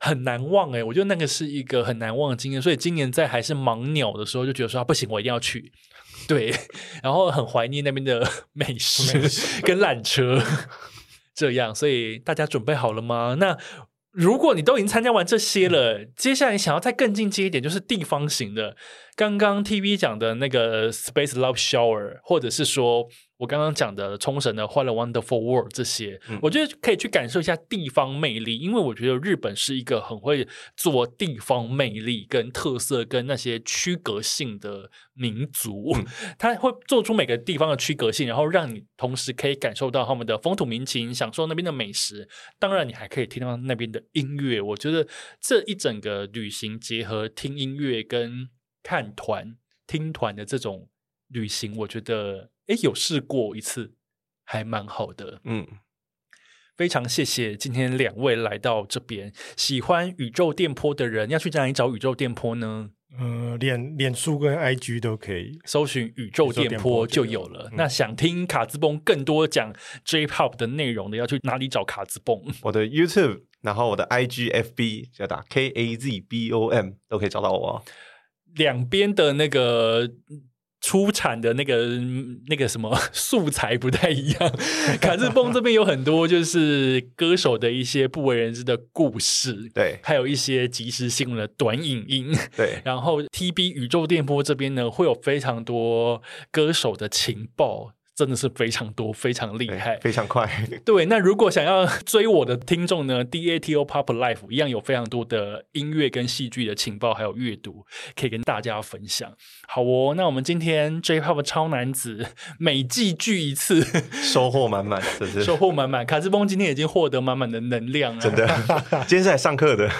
[0.00, 5.72] 很难忘哎、欸，我觉得那个是一个很难忘的经验，所以今年在还是盲鸟的时候就觉得说、啊、不行，我一定要去。
[6.26, 6.52] 对，
[7.02, 9.12] 然后很怀念那边的美食
[9.62, 10.42] 跟缆车，
[11.34, 13.36] 这样，所以大家准备好了吗？
[13.38, 13.56] 那。
[14.14, 18.76] 如果你都已经参加完这些了，嗯、接下来想要再更进阶一点，就是地方型的。
[19.16, 23.08] 刚刚 TV 讲的那个 Space Love Shower，或者是说
[23.44, 36.06] 我刚刚讲的冲绳的 What a Wonderful World 这些，嗯、我觉得可以去感受一下地方魅力，因为我觉得日本是一个很会做地方魅力跟特色跟那些区隔性的民族，嗯、
[36.38, 42.26] 他会做出每个地方的区隔性，然后让你同时可以感受到他们的风土民情，享受那边的美食，
[42.58, 44.62] 当然你还可以听到那边的音乐。
[44.62, 45.06] 我觉得
[45.38, 48.48] 这一整个旅行结合听音乐跟
[48.82, 49.56] 看团、
[49.86, 50.88] 听团的这种
[51.34, 53.94] 旅行，我觉得诶有试过一次，
[54.44, 55.40] 还蛮好的。
[55.44, 55.66] 嗯，
[56.76, 59.32] 非常谢谢今天两位来到这边。
[59.56, 62.90] 喜欢宇宙电波的人要去哪里找宇宙电波呢？
[63.18, 67.68] 呃，脸脸书跟 IG 都可以搜寻宇宙电波就有了。
[67.70, 69.72] 嗯、那想听卡兹蹦更多讲
[70.04, 72.40] J-Pop 的内容的，要去哪里找卡兹蹦？
[72.62, 77.84] 我的 YouTube，然后我的 IGFB 就打 K A Z B O M 都可以找到我。
[78.56, 80.10] 两边的那个
[80.86, 81.86] 出产的那个
[82.48, 84.54] 那个什么 素材不太一样，
[85.00, 96.20] 卡日蹦这边有很多就是歌手的一些不为人知的故事，对，还有一些即时新闻的短影音，对，然后 TB 宇宙电波这边呢会有非常多
[96.50, 97.93] 歌手的情报。
[98.14, 100.48] 真的是非常多，非常厉害，非常快。
[100.86, 107.84] 对，那如果想要追我的听众呢，DATO Pop Life 一样有非常多的音乐跟戏剧的情报，还有阅读
[108.14, 109.32] 可以跟大家分享。
[109.66, 112.26] 好哦，那我们今天 J-Pop 超男子
[112.58, 116.06] 每季聚一次，收获满满，真是收获满满。
[116.06, 118.46] 卡斯崩今天已经获得满满的能量了，真的。
[119.08, 119.90] 今天是来上课的。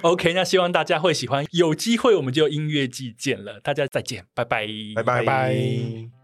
[0.00, 1.44] OK，那希望大家会喜欢。
[1.50, 6.15] 有机会我们就音乐季见了，大家再见，拜拜，拜拜拜。